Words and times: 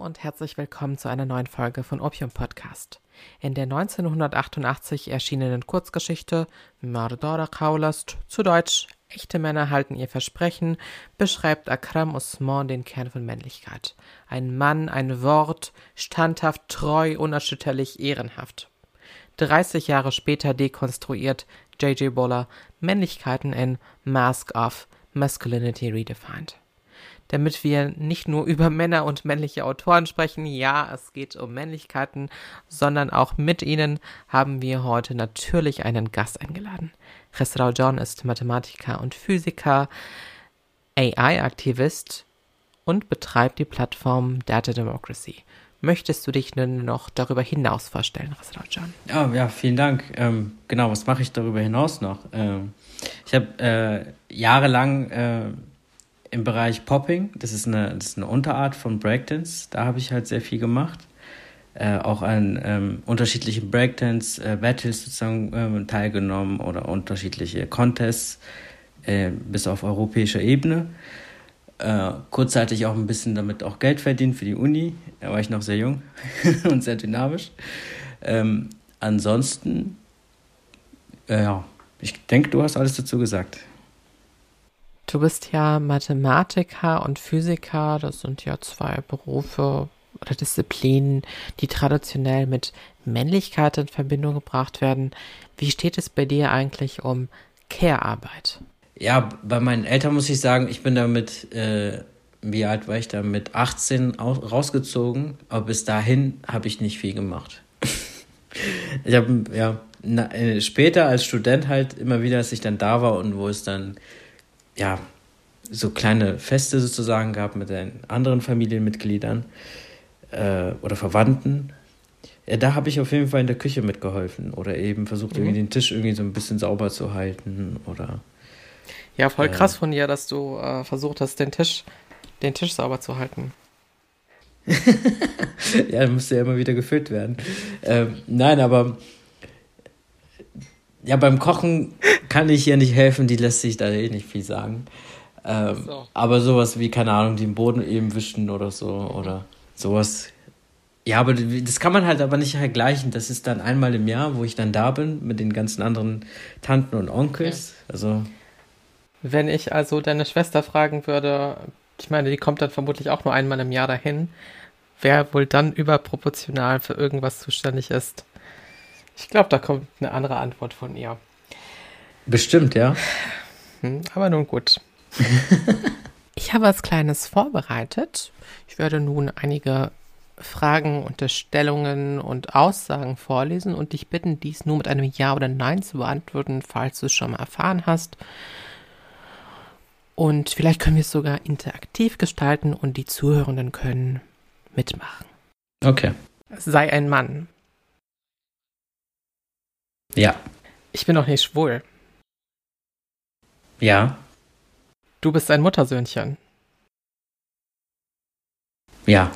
Und 0.00 0.24
herzlich 0.24 0.56
willkommen 0.56 0.96
zu 0.96 1.10
einer 1.10 1.26
neuen 1.26 1.46
Folge 1.46 1.82
von 1.82 2.00
Opium 2.00 2.30
Podcast. 2.30 3.02
In 3.38 3.52
der 3.52 3.64
1988 3.64 5.10
erschienenen 5.10 5.66
Kurzgeschichte 5.66 6.46
Mardora 6.80 7.46
Kaulast, 7.46 8.16
zu 8.26 8.42
Deutsch 8.42 8.86
Echte 9.10 9.38
Männer 9.38 9.68
halten 9.68 9.96
ihr 9.96 10.08
Versprechen, 10.08 10.78
beschreibt 11.18 11.68
Akram 11.68 12.14
Osman 12.14 12.66
den 12.66 12.84
Kern 12.84 13.10
von 13.10 13.26
Männlichkeit. 13.26 13.94
Ein 14.26 14.56
Mann, 14.56 14.88
ein 14.88 15.20
Wort, 15.20 15.74
standhaft, 15.94 16.62
treu, 16.68 17.18
unerschütterlich, 17.18 18.00
ehrenhaft. 18.00 18.70
30 19.36 19.86
Jahre 19.86 20.12
später 20.12 20.54
dekonstruiert 20.54 21.46
J.J. 21.78 22.14
Boller 22.14 22.48
Männlichkeiten 22.80 23.52
in 23.52 23.76
Mask 24.04 24.54
of 24.54 24.88
Masculinity 25.12 25.90
Redefined 25.90 26.56
damit 27.30 27.62
wir 27.62 27.90
nicht 27.96 28.26
nur 28.26 28.44
über 28.44 28.70
Männer 28.70 29.04
und 29.04 29.24
männliche 29.24 29.64
Autoren 29.64 30.06
sprechen, 30.06 30.46
ja, 30.46 30.90
es 30.92 31.12
geht 31.12 31.36
um 31.36 31.54
Männlichkeiten, 31.54 32.28
sondern 32.68 33.10
auch 33.10 33.38
mit 33.38 33.62
ihnen 33.62 34.00
haben 34.28 34.62
wir 34.62 34.82
heute 34.82 35.14
natürlich 35.14 35.84
einen 35.84 36.10
Gast 36.10 36.40
eingeladen. 36.40 36.92
Khesrau 37.32 37.70
John 37.70 37.98
ist 37.98 38.24
Mathematiker 38.24 39.00
und 39.00 39.14
Physiker, 39.14 39.88
AI-Aktivist 40.96 42.26
und 42.84 43.08
betreibt 43.08 43.60
die 43.60 43.64
Plattform 43.64 44.44
Data 44.44 44.72
Democracy. 44.72 45.36
Möchtest 45.82 46.26
du 46.26 46.32
dich 46.32 46.56
nun 46.56 46.84
noch 46.84 47.08
darüber 47.08 47.40
hinaus 47.40 47.88
vorstellen, 47.88 48.36
Khesrau 48.38 48.64
John? 48.68 48.92
Ja, 49.08 49.32
ja, 49.32 49.48
vielen 49.48 49.76
Dank. 49.76 50.04
Ähm, 50.16 50.58
genau, 50.68 50.90
was 50.90 51.06
mache 51.06 51.22
ich 51.22 51.32
darüber 51.32 51.60
hinaus 51.60 52.00
noch? 52.00 52.18
Ähm, 52.32 52.74
ich 53.24 53.34
habe 53.34 53.46
äh, 53.58 54.34
jahrelang 54.34 55.10
äh, 55.10 55.42
im 56.30 56.44
Bereich 56.44 56.84
Popping, 56.84 57.30
das 57.34 57.52
ist 57.52 57.66
eine, 57.66 57.94
das 57.94 58.08
ist 58.08 58.16
eine 58.16 58.26
Unterart 58.26 58.74
von 58.74 58.98
Breakdance, 58.98 59.68
da 59.70 59.84
habe 59.84 59.98
ich 59.98 60.12
halt 60.12 60.26
sehr 60.26 60.40
viel 60.40 60.58
gemacht. 60.58 61.00
Äh, 61.74 61.98
auch 61.98 62.22
an 62.22 62.60
ähm, 62.64 63.02
unterschiedlichen 63.06 63.70
Breakdance-Battles 63.70 65.00
äh, 65.00 65.04
sozusagen 65.04 65.52
ähm, 65.54 65.86
teilgenommen 65.86 66.58
oder 66.58 66.88
unterschiedliche 66.88 67.66
Contests 67.66 68.40
äh, 69.04 69.30
bis 69.30 69.68
auf 69.68 69.84
europäischer 69.84 70.40
Ebene. 70.40 70.86
Äh, 71.78 72.10
kurzzeitig 72.30 72.86
auch 72.86 72.94
ein 72.94 73.06
bisschen 73.06 73.34
damit 73.34 73.62
auch 73.62 73.78
Geld 73.78 74.00
verdient 74.00 74.36
für 74.36 74.44
die 74.44 74.54
Uni. 74.54 74.94
Da 75.20 75.30
war 75.30 75.40
ich 75.40 75.48
noch 75.48 75.62
sehr 75.62 75.76
jung 75.76 76.02
und 76.68 76.82
sehr 76.82 76.96
dynamisch. 76.96 77.52
Ähm, 78.20 78.68
ansonsten, 78.98 79.96
äh, 81.28 81.44
ja, 81.44 81.64
ich 82.00 82.26
denke, 82.26 82.50
du 82.50 82.62
hast 82.62 82.76
alles 82.76 82.96
dazu 82.96 83.18
gesagt. 83.18 83.60
Du 85.10 85.18
bist 85.18 85.50
ja 85.52 85.80
Mathematiker 85.80 87.04
und 87.04 87.18
Physiker, 87.18 87.98
das 88.00 88.20
sind 88.20 88.44
ja 88.44 88.60
zwei 88.60 88.98
Berufe 89.08 89.88
oder 90.20 90.34
Disziplinen, 90.36 91.22
die 91.58 91.66
traditionell 91.66 92.46
mit 92.46 92.72
Männlichkeit 93.04 93.76
in 93.78 93.88
Verbindung 93.88 94.34
gebracht 94.34 94.80
werden. 94.80 95.10
Wie 95.56 95.72
steht 95.72 95.98
es 95.98 96.08
bei 96.08 96.26
dir 96.26 96.52
eigentlich 96.52 97.02
um 97.02 97.28
Care-Arbeit? 97.68 98.60
Ja, 98.96 99.30
bei 99.42 99.58
meinen 99.58 99.84
Eltern 99.84 100.14
muss 100.14 100.30
ich 100.30 100.40
sagen, 100.40 100.68
ich 100.68 100.84
bin 100.84 100.94
damit, 100.94 101.52
äh, 101.52 102.04
wie 102.42 102.64
alt 102.64 102.86
war 102.86 102.96
ich 102.96 103.08
da, 103.08 103.22
mit 103.22 103.56
18 103.56 104.20
rausgezogen, 104.20 105.38
aber 105.48 105.66
bis 105.66 105.84
dahin 105.84 106.38
habe 106.46 106.68
ich 106.68 106.80
nicht 106.80 106.98
viel 106.98 107.14
gemacht. 107.14 107.62
ich 109.04 109.14
habe, 109.16 109.42
ja, 109.52 109.80
na, 110.02 110.32
äh, 110.32 110.60
später 110.60 111.06
als 111.06 111.24
Student 111.24 111.66
halt 111.66 111.94
immer 111.94 112.22
wieder, 112.22 112.36
als 112.36 112.52
ich 112.52 112.60
dann 112.60 112.78
da 112.78 113.02
war 113.02 113.16
und 113.16 113.36
wo 113.36 113.48
es 113.48 113.64
dann 113.64 113.96
ja, 114.80 114.98
so 115.70 115.90
kleine 115.90 116.38
Feste 116.38 116.80
sozusagen 116.80 117.32
gab 117.34 117.54
mit 117.54 117.68
den 117.68 118.00
anderen 118.08 118.40
Familienmitgliedern 118.40 119.44
äh, 120.30 120.72
oder 120.80 120.96
Verwandten. 120.96 121.72
Ja, 122.46 122.56
da 122.56 122.74
habe 122.74 122.88
ich 122.88 122.98
auf 122.98 123.12
jeden 123.12 123.28
Fall 123.28 123.42
in 123.42 123.46
der 123.46 123.58
Küche 123.58 123.82
mitgeholfen 123.82 124.52
oder 124.54 124.76
eben 124.76 125.06
versucht, 125.06 125.34
mhm. 125.34 125.42
irgendwie 125.42 125.58
den 125.58 125.70
Tisch 125.70 125.92
irgendwie 125.92 126.12
so 126.12 126.22
ein 126.22 126.32
bisschen 126.32 126.58
sauber 126.58 126.88
zu 126.88 127.12
halten 127.12 127.78
oder. 127.84 128.20
Ja, 129.18 129.28
voll 129.28 129.46
äh, 129.46 129.50
krass 129.50 129.76
von 129.76 129.90
dir, 129.90 130.06
dass 130.06 130.26
du 130.26 130.56
äh, 130.56 130.82
versucht 130.82 131.20
hast, 131.20 131.38
den 131.38 131.52
Tisch, 131.52 131.84
den 132.40 132.54
Tisch 132.54 132.72
sauber 132.72 133.00
zu 133.00 133.18
halten. 133.18 133.52
ja, 135.90 136.06
musste 136.08 136.36
ja 136.36 136.42
immer 136.42 136.56
wieder 136.56 136.72
gefüllt 136.72 137.10
werden. 137.10 137.36
Ähm, 137.82 138.16
nein, 138.26 138.60
aber 138.60 138.96
ja, 141.02 141.16
beim 141.16 141.38
Kochen 141.38 141.94
kann 142.28 142.48
ich 142.48 142.66
ihr 142.66 142.76
nicht 142.76 142.94
helfen, 142.94 143.26
die 143.26 143.36
lässt 143.36 143.60
sich 143.60 143.76
da 143.76 143.88
eh 143.88 144.08
nicht 144.08 144.26
viel 144.26 144.42
sagen. 144.42 144.84
Ähm, 145.44 145.84
so. 145.86 146.06
Aber 146.12 146.40
sowas 146.40 146.78
wie, 146.78 146.90
keine 146.90 147.12
Ahnung, 147.12 147.36
den 147.36 147.54
Boden 147.54 147.86
eben 147.86 148.14
wischen 148.14 148.50
oder 148.50 148.70
so 148.70 148.88
oder 148.88 149.44
sowas. 149.74 150.28
Ja, 151.06 151.18
aber 151.18 151.34
das 151.34 151.80
kann 151.80 151.92
man 151.92 152.06
halt 152.06 152.20
aber 152.20 152.36
nicht 152.36 152.56
vergleichen. 152.56 153.10
Das 153.10 153.30
ist 153.30 153.46
dann 153.46 153.60
einmal 153.60 153.94
im 153.94 154.06
Jahr, 154.06 154.36
wo 154.36 154.44
ich 154.44 154.54
dann 154.54 154.72
da 154.72 154.90
bin 154.90 155.26
mit 155.26 155.40
den 155.40 155.52
ganzen 155.52 155.82
anderen 155.82 156.26
Tanten 156.60 156.96
und 156.96 157.08
Onkels. 157.08 157.74
Okay. 157.84 157.92
Also. 157.92 158.22
Wenn 159.22 159.48
ich 159.48 159.72
also 159.72 160.00
deine 160.00 160.26
Schwester 160.26 160.62
fragen 160.62 161.06
würde, 161.06 161.56
ich 161.98 162.10
meine, 162.10 162.30
die 162.30 162.36
kommt 162.36 162.62
dann 162.62 162.70
vermutlich 162.70 163.10
auch 163.10 163.24
nur 163.24 163.32
einmal 163.32 163.60
im 163.60 163.72
Jahr 163.72 163.86
dahin, 163.86 164.28
wer 165.00 165.32
wohl 165.32 165.46
dann 165.46 165.72
überproportional 165.72 166.80
für 166.80 166.94
irgendwas 166.94 167.40
zuständig 167.40 167.90
ist. 167.90 168.24
Ich 169.20 169.28
glaube, 169.28 169.50
da 169.50 169.58
kommt 169.58 169.86
eine 170.00 170.12
andere 170.12 170.36
Antwort 170.36 170.72
von 170.72 170.96
ihr. 170.96 171.18
Bestimmt, 172.24 172.74
ja. 172.74 172.96
Hm, 173.82 174.00
aber 174.14 174.30
nun 174.30 174.46
gut. 174.46 174.80
ich 176.34 176.54
habe 176.54 176.64
was 176.64 176.82
Kleines 176.82 177.26
vorbereitet. 177.26 178.32
Ich 178.66 178.78
werde 178.78 178.98
nun 178.98 179.30
einige 179.30 179.90
Fragen, 180.38 181.02
Unterstellungen 181.02 182.18
und 182.18 182.54
Aussagen 182.54 183.18
vorlesen 183.18 183.74
und 183.74 183.92
dich 183.92 184.08
bitten, 184.08 184.40
dies 184.40 184.64
nur 184.64 184.78
mit 184.78 184.88
einem 184.88 185.04
Ja 185.04 185.34
oder 185.34 185.48
Nein 185.48 185.82
zu 185.82 185.98
beantworten, 185.98 186.62
falls 186.62 187.00
du 187.00 187.06
es 187.06 187.12
schon 187.12 187.32
mal 187.32 187.40
erfahren 187.40 187.84
hast. 187.84 188.16
Und 190.14 190.48
vielleicht 190.48 190.80
können 190.80 190.96
wir 190.96 191.02
es 191.02 191.10
sogar 191.10 191.44
interaktiv 191.44 192.16
gestalten 192.16 192.72
und 192.72 192.96
die 192.96 193.04
Zuhörenden 193.04 193.70
können 193.70 194.22
mitmachen. 194.74 195.26
Okay. 195.84 196.12
Sei 196.56 196.90
ein 196.90 197.08
Mann. 197.10 197.48
Ja. 200.14 200.38
Ich 200.92 201.06
bin 201.06 201.14
doch 201.14 201.26
nicht 201.26 201.42
schwul. 201.42 201.82
Ja. 203.78 204.18
Du 205.20 205.32
bist 205.32 205.50
ein 205.50 205.60
Muttersöhnchen. 205.60 206.36
Ja. 209.06 209.30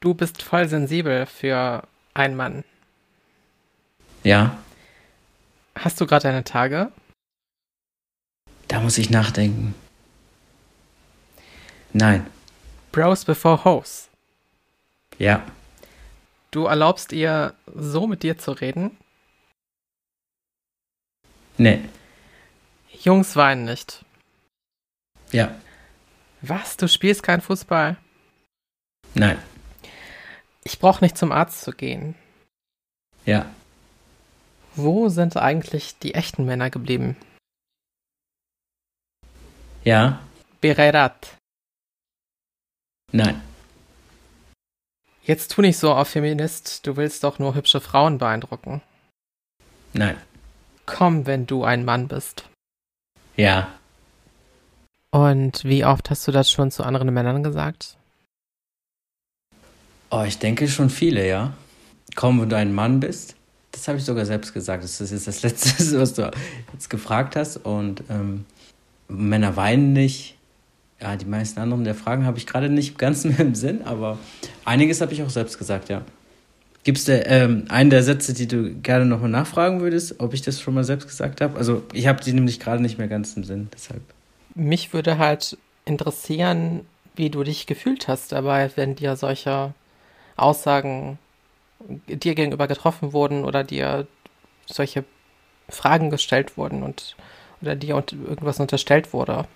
Du 0.00 0.14
bist 0.14 0.42
voll 0.42 0.68
sensibel 0.68 1.26
für 1.26 1.86
einen 2.14 2.36
Mann. 2.36 2.64
Ja. 4.22 4.58
Hast 5.74 6.00
du 6.00 6.06
gerade 6.06 6.24
deine 6.24 6.44
Tage? 6.44 6.92
Da 8.68 8.80
muss 8.80 8.98
ich 8.98 9.10
nachdenken. 9.10 9.74
Nein. 11.92 12.26
Bros 12.92 13.24
before 13.24 13.64
hoes. 13.64 14.08
Ja. 15.18 15.44
Du 16.50 16.66
erlaubst 16.66 17.12
ihr, 17.12 17.54
so 17.74 18.06
mit 18.06 18.22
dir 18.22 18.38
zu 18.38 18.52
reden? 18.52 18.96
Nee. 21.60 21.78
Jungs 23.02 23.36
weinen 23.36 23.66
nicht. 23.66 24.02
Ja. 25.30 25.54
Was? 26.40 26.78
Du 26.78 26.88
spielst 26.88 27.22
kein 27.22 27.42
Fußball? 27.42 27.98
Nein. 29.12 29.36
Ich 30.64 30.78
brauche 30.78 31.04
nicht 31.04 31.18
zum 31.18 31.32
Arzt 31.32 31.60
zu 31.60 31.72
gehen. 31.72 32.14
Ja. 33.26 33.44
Wo 34.74 35.10
sind 35.10 35.36
eigentlich 35.36 35.98
die 35.98 36.14
echten 36.14 36.46
Männer 36.46 36.70
geblieben? 36.70 37.14
Ja. 39.84 40.22
Bererat. 40.62 41.36
Nein. 43.12 43.38
Jetzt 45.24 45.50
tu 45.50 45.60
nicht 45.60 45.76
so 45.76 45.92
auf 45.92 46.08
Feminist, 46.08 46.86
du 46.86 46.96
willst 46.96 47.22
doch 47.22 47.38
nur 47.38 47.54
hübsche 47.54 47.82
Frauen 47.82 48.16
beeindrucken. 48.16 48.80
Nein 49.92 50.16
kommen, 50.90 51.26
wenn 51.26 51.46
du 51.46 51.64
ein 51.64 51.84
Mann 51.84 52.08
bist. 52.08 52.44
Ja. 53.36 53.68
Und 55.10 55.64
wie 55.64 55.84
oft 55.84 56.10
hast 56.10 56.26
du 56.28 56.32
das 56.32 56.50
schon 56.50 56.70
zu 56.70 56.82
anderen 56.82 57.12
Männern 57.12 57.42
gesagt? 57.42 57.96
Oh, 60.10 60.24
ich 60.26 60.38
denke 60.38 60.68
schon 60.68 60.90
viele, 60.90 61.26
ja. 61.26 61.52
Komm, 62.16 62.40
wenn 62.40 62.48
du 62.48 62.56
ein 62.56 62.74
Mann 62.74 63.00
bist. 63.00 63.36
Das 63.72 63.86
habe 63.86 63.98
ich 63.98 64.04
sogar 64.04 64.26
selbst 64.26 64.52
gesagt. 64.52 64.82
Das 64.82 65.00
ist 65.00 65.12
jetzt 65.12 65.28
das 65.28 65.42
Letzte, 65.42 65.98
was 66.00 66.14
du 66.14 66.30
jetzt 66.72 66.90
gefragt 66.90 67.36
hast. 67.36 67.56
Und 67.58 68.02
ähm, 68.10 68.44
Männer 69.08 69.56
weinen 69.56 69.92
nicht. 69.92 70.36
Ja, 71.00 71.16
die 71.16 71.26
meisten 71.26 71.60
anderen 71.60 71.84
der 71.84 71.94
Fragen 71.94 72.26
habe 72.26 72.38
ich 72.38 72.46
gerade 72.46 72.68
nicht 72.68 72.98
ganz 72.98 73.24
mehr 73.24 73.40
im 73.40 73.54
Sinn, 73.54 73.82
aber 73.82 74.18
einiges 74.64 75.00
habe 75.00 75.12
ich 75.12 75.22
auch 75.22 75.30
selbst 75.30 75.58
gesagt, 75.58 75.88
ja. 75.88 76.02
Gibt 76.82 76.98
es 76.98 77.08
ähm, 77.08 77.66
einen 77.68 77.90
der 77.90 78.02
Sätze, 78.02 78.32
die 78.32 78.48
du 78.48 78.74
gerne 78.74 79.04
nochmal 79.04 79.28
nachfragen 79.30 79.80
würdest, 79.80 80.18
ob 80.18 80.32
ich 80.32 80.42
das 80.42 80.60
schon 80.60 80.74
mal 80.74 80.84
selbst 80.84 81.08
gesagt 81.08 81.40
habe? 81.40 81.58
Also 81.58 81.82
ich 81.92 82.06
habe 82.06 82.22
die 82.22 82.32
nämlich 82.32 82.58
gerade 82.58 82.82
nicht 82.82 82.98
mehr 82.98 83.08
ganz 83.08 83.36
im 83.36 83.44
Sinn, 83.44 83.68
deshalb. 83.74 84.02
Mich 84.54 84.92
würde 84.94 85.18
halt 85.18 85.58
interessieren, 85.84 86.86
wie 87.16 87.28
du 87.28 87.44
dich 87.44 87.66
gefühlt 87.66 88.08
hast 88.08 88.32
dabei, 88.32 88.70
wenn 88.76 88.96
dir 88.96 89.16
solche 89.16 89.74
Aussagen 90.36 91.18
dir 92.06 92.34
gegenüber 92.34 92.66
getroffen 92.66 93.12
wurden 93.12 93.44
oder 93.44 93.64
dir 93.64 94.06
solche 94.66 95.04
Fragen 95.68 96.10
gestellt 96.10 96.56
wurden 96.56 96.82
und 96.82 97.16
oder 97.60 97.76
dir 97.76 98.02
irgendwas 98.10 98.58
unterstellt 98.58 99.12
wurde? 99.12 99.46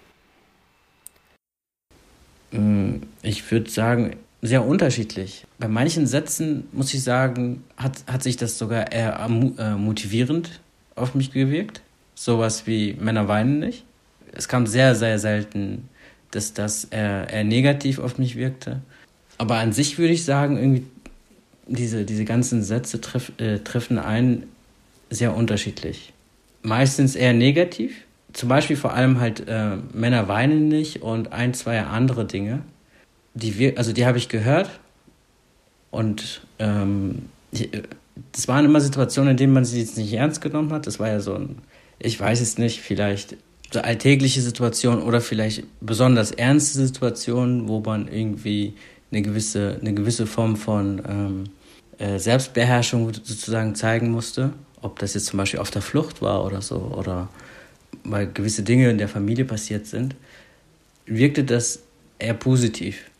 Mm, 2.51 2.97
ich 3.23 3.51
würde 3.51 3.71
sagen, 3.71 4.17
sehr 4.45 4.65
unterschiedlich. 4.65 5.47
Bei 5.59 5.69
manchen 5.69 6.07
Sätzen, 6.07 6.69
muss 6.73 6.93
ich 6.93 7.03
sagen, 7.03 7.65
hat, 7.77 8.05
hat 8.07 8.23
sich 8.23 8.37
das 8.37 8.59
sogar 8.59 8.93
eher 8.93 9.19
äh, 9.59 9.75
motivierend 9.75 10.61
auf 10.97 11.15
mich 11.15 11.33
gewirkt. 11.33 11.81
Sowas 12.15 12.67
wie 12.67 12.95
Männer 13.01 13.27
weinen 13.27 13.59
nicht. 13.59 13.85
Es 14.33 14.47
kam 14.47 14.67
sehr, 14.67 14.95
sehr 14.95 15.19
selten, 15.19 15.89
dass 16.31 16.53
das 16.53 16.85
eher, 16.85 17.29
eher 17.31 17.45
negativ 17.45 17.99
auf 17.99 18.19
mich 18.19 18.37
wirkte. 18.37 18.83
Aber 19.39 19.57
an 19.57 19.73
sich 19.73 19.99
würde 19.99 20.13
ich 20.13 20.25
sagen, 20.25 20.59
irgendwie 20.59 20.85
diese, 21.67 22.05
diese 22.05 22.27
ganzen 22.27 22.63
Sätze 22.63 23.01
treff, 23.01 23.33
äh, 23.39 23.61
treffen 23.61 23.99
einen 23.99 24.45
sehr 25.09 25.35
unterschiedlich. 25.35 26.13
Meistens 26.63 27.17
eher 27.17 27.33
negativ. 27.33 27.95
Zum 28.35 28.51
Beispiel 28.51 28.77
vor 28.77 28.93
allem 28.93 29.21
halt 29.21 29.49
äh, 29.49 29.77
Männer 29.93 30.29
weinen 30.29 30.69
nicht 30.69 31.03
und 31.03 31.33
ein, 31.33 31.55
zwei 31.55 31.81
andere 31.81 32.27
Dinge. 32.27 32.63
Die 33.35 33.77
also 33.77 33.93
die 33.93 34.07
habe 34.07 34.19
ich 34.19 34.29
gehört 34.29 34.71
und 35.91 36.43
ähm, 36.59 37.29
die, 37.53 37.71
das 38.33 38.49
waren 38.49 38.65
immer 38.65 38.81
Situationen, 38.81 39.33
in 39.33 39.37
denen 39.37 39.53
man 39.53 39.65
sie 39.65 39.81
jetzt 39.81 39.97
nicht 39.97 40.13
ernst 40.13 40.41
genommen 40.41 40.73
hat. 40.73 40.87
Das 40.87 40.99
war 40.99 41.09
ja 41.09 41.21
so 41.21 41.35
ein, 41.35 41.59
ich 41.99 42.19
weiß 42.19 42.41
es 42.41 42.59
nicht, 42.59 42.81
vielleicht 42.81 43.37
so 43.73 43.81
alltägliche 43.81 44.41
Situationen 44.41 45.03
oder 45.03 45.21
vielleicht 45.21 45.65
besonders 45.81 46.31
ernste 46.31 46.87
Situationen, 46.87 47.69
wo 47.69 47.81
man 47.81 48.09
irgendwie 48.09 48.75
eine 49.11 49.23
gewisse, 49.23 49.79
eine 49.81 49.95
gewisse 49.95 50.27
Form 50.27 50.57
von 50.57 51.03
ähm, 51.09 51.45
äh, 51.99 52.19
Selbstbeherrschung 52.19 53.13
sozusagen 53.13 53.75
zeigen 53.75 54.11
musste. 54.11 54.53
Ob 54.81 54.99
das 54.99 55.15
jetzt 55.15 55.27
zum 55.27 55.39
Beispiel 55.39 55.61
auf 55.61 55.71
der 55.71 55.83
Flucht 55.83 56.23
war 56.23 56.45
oder 56.45 56.63
so, 56.63 56.77
oder 56.77 57.29
weil 58.05 58.27
gewisse 58.33 58.63
Dinge 58.63 58.91
in 58.91 58.99
der 58.99 59.09
Familie 59.09 59.45
passiert 59.45 59.87
sind, 59.87 60.15
wirkte 61.07 61.45
das 61.45 61.81
eher 62.19 62.35
positiv. 62.35 63.11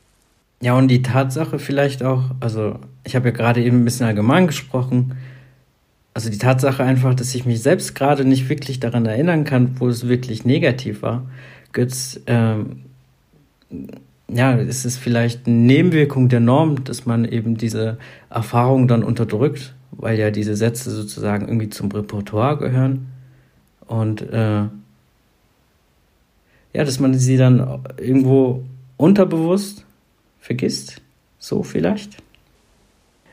Ja, 0.65 0.79
und 0.79 0.89
die 0.89 1.03
Tatsache 1.03 1.59
vielleicht 1.59 2.03
auch, 2.03 2.31
also 2.41 2.79
ich 3.05 3.15
habe 3.15 3.29
ja 3.29 3.35
gerade 3.35 3.63
eben 3.63 3.83
ein 3.83 3.85
bisschen 3.85 4.07
allgemein 4.07 4.47
gesprochen, 4.47 5.15
also 6.15 6.31
die 6.31 6.39
Tatsache 6.39 6.83
einfach, 6.83 7.15
dass 7.15 7.35
ich 7.35 7.45
mich 7.45 7.61
selbst 7.61 7.95
gerade 7.95 8.25
nicht 8.25 8.49
wirklich 8.49 8.81
daran 8.81 9.05
erinnern 9.05 9.45
kann, 9.45 9.79
wo 9.79 9.89
es 9.89 10.09
wirklich 10.09 10.47
negativ 10.47 11.03
war, 11.03 11.27
Götz, 11.75 12.19
ähm, 12.27 12.85
ja, 14.29 14.55
ist 14.55 14.87
es 14.87 14.97
vielleicht 14.97 15.47
eine 15.47 15.55
Nebenwirkung 15.55 16.31
der 16.31 16.41
Norm, 16.41 16.83
dass 16.85 17.05
man 17.05 17.27
eben 17.27 17.59
diese 17.59 17.99
Erfahrung 18.31 18.89
dann 18.89 19.05
unterdrückt, 19.05 19.75
weil 19.91 20.19
ja 20.19 20.31
diese 20.31 20.57
Sätze 20.57 20.91
sozusagen 20.91 21.47
irgendwie 21.47 21.69
zum 21.69 21.93
Repertoire 21.93 22.57
gehören. 22.57 23.09
Und 23.87 24.23
äh, 24.23 24.63
ja, 24.63 24.71
dass 26.73 27.01
man 27.01 27.13
sie 27.13 27.37
dann 27.37 27.83
irgendwo 27.99 28.65
unterbewusst 28.97 29.84
vergisst. 30.45 31.01
So 31.39 31.63
vielleicht. 31.63 32.19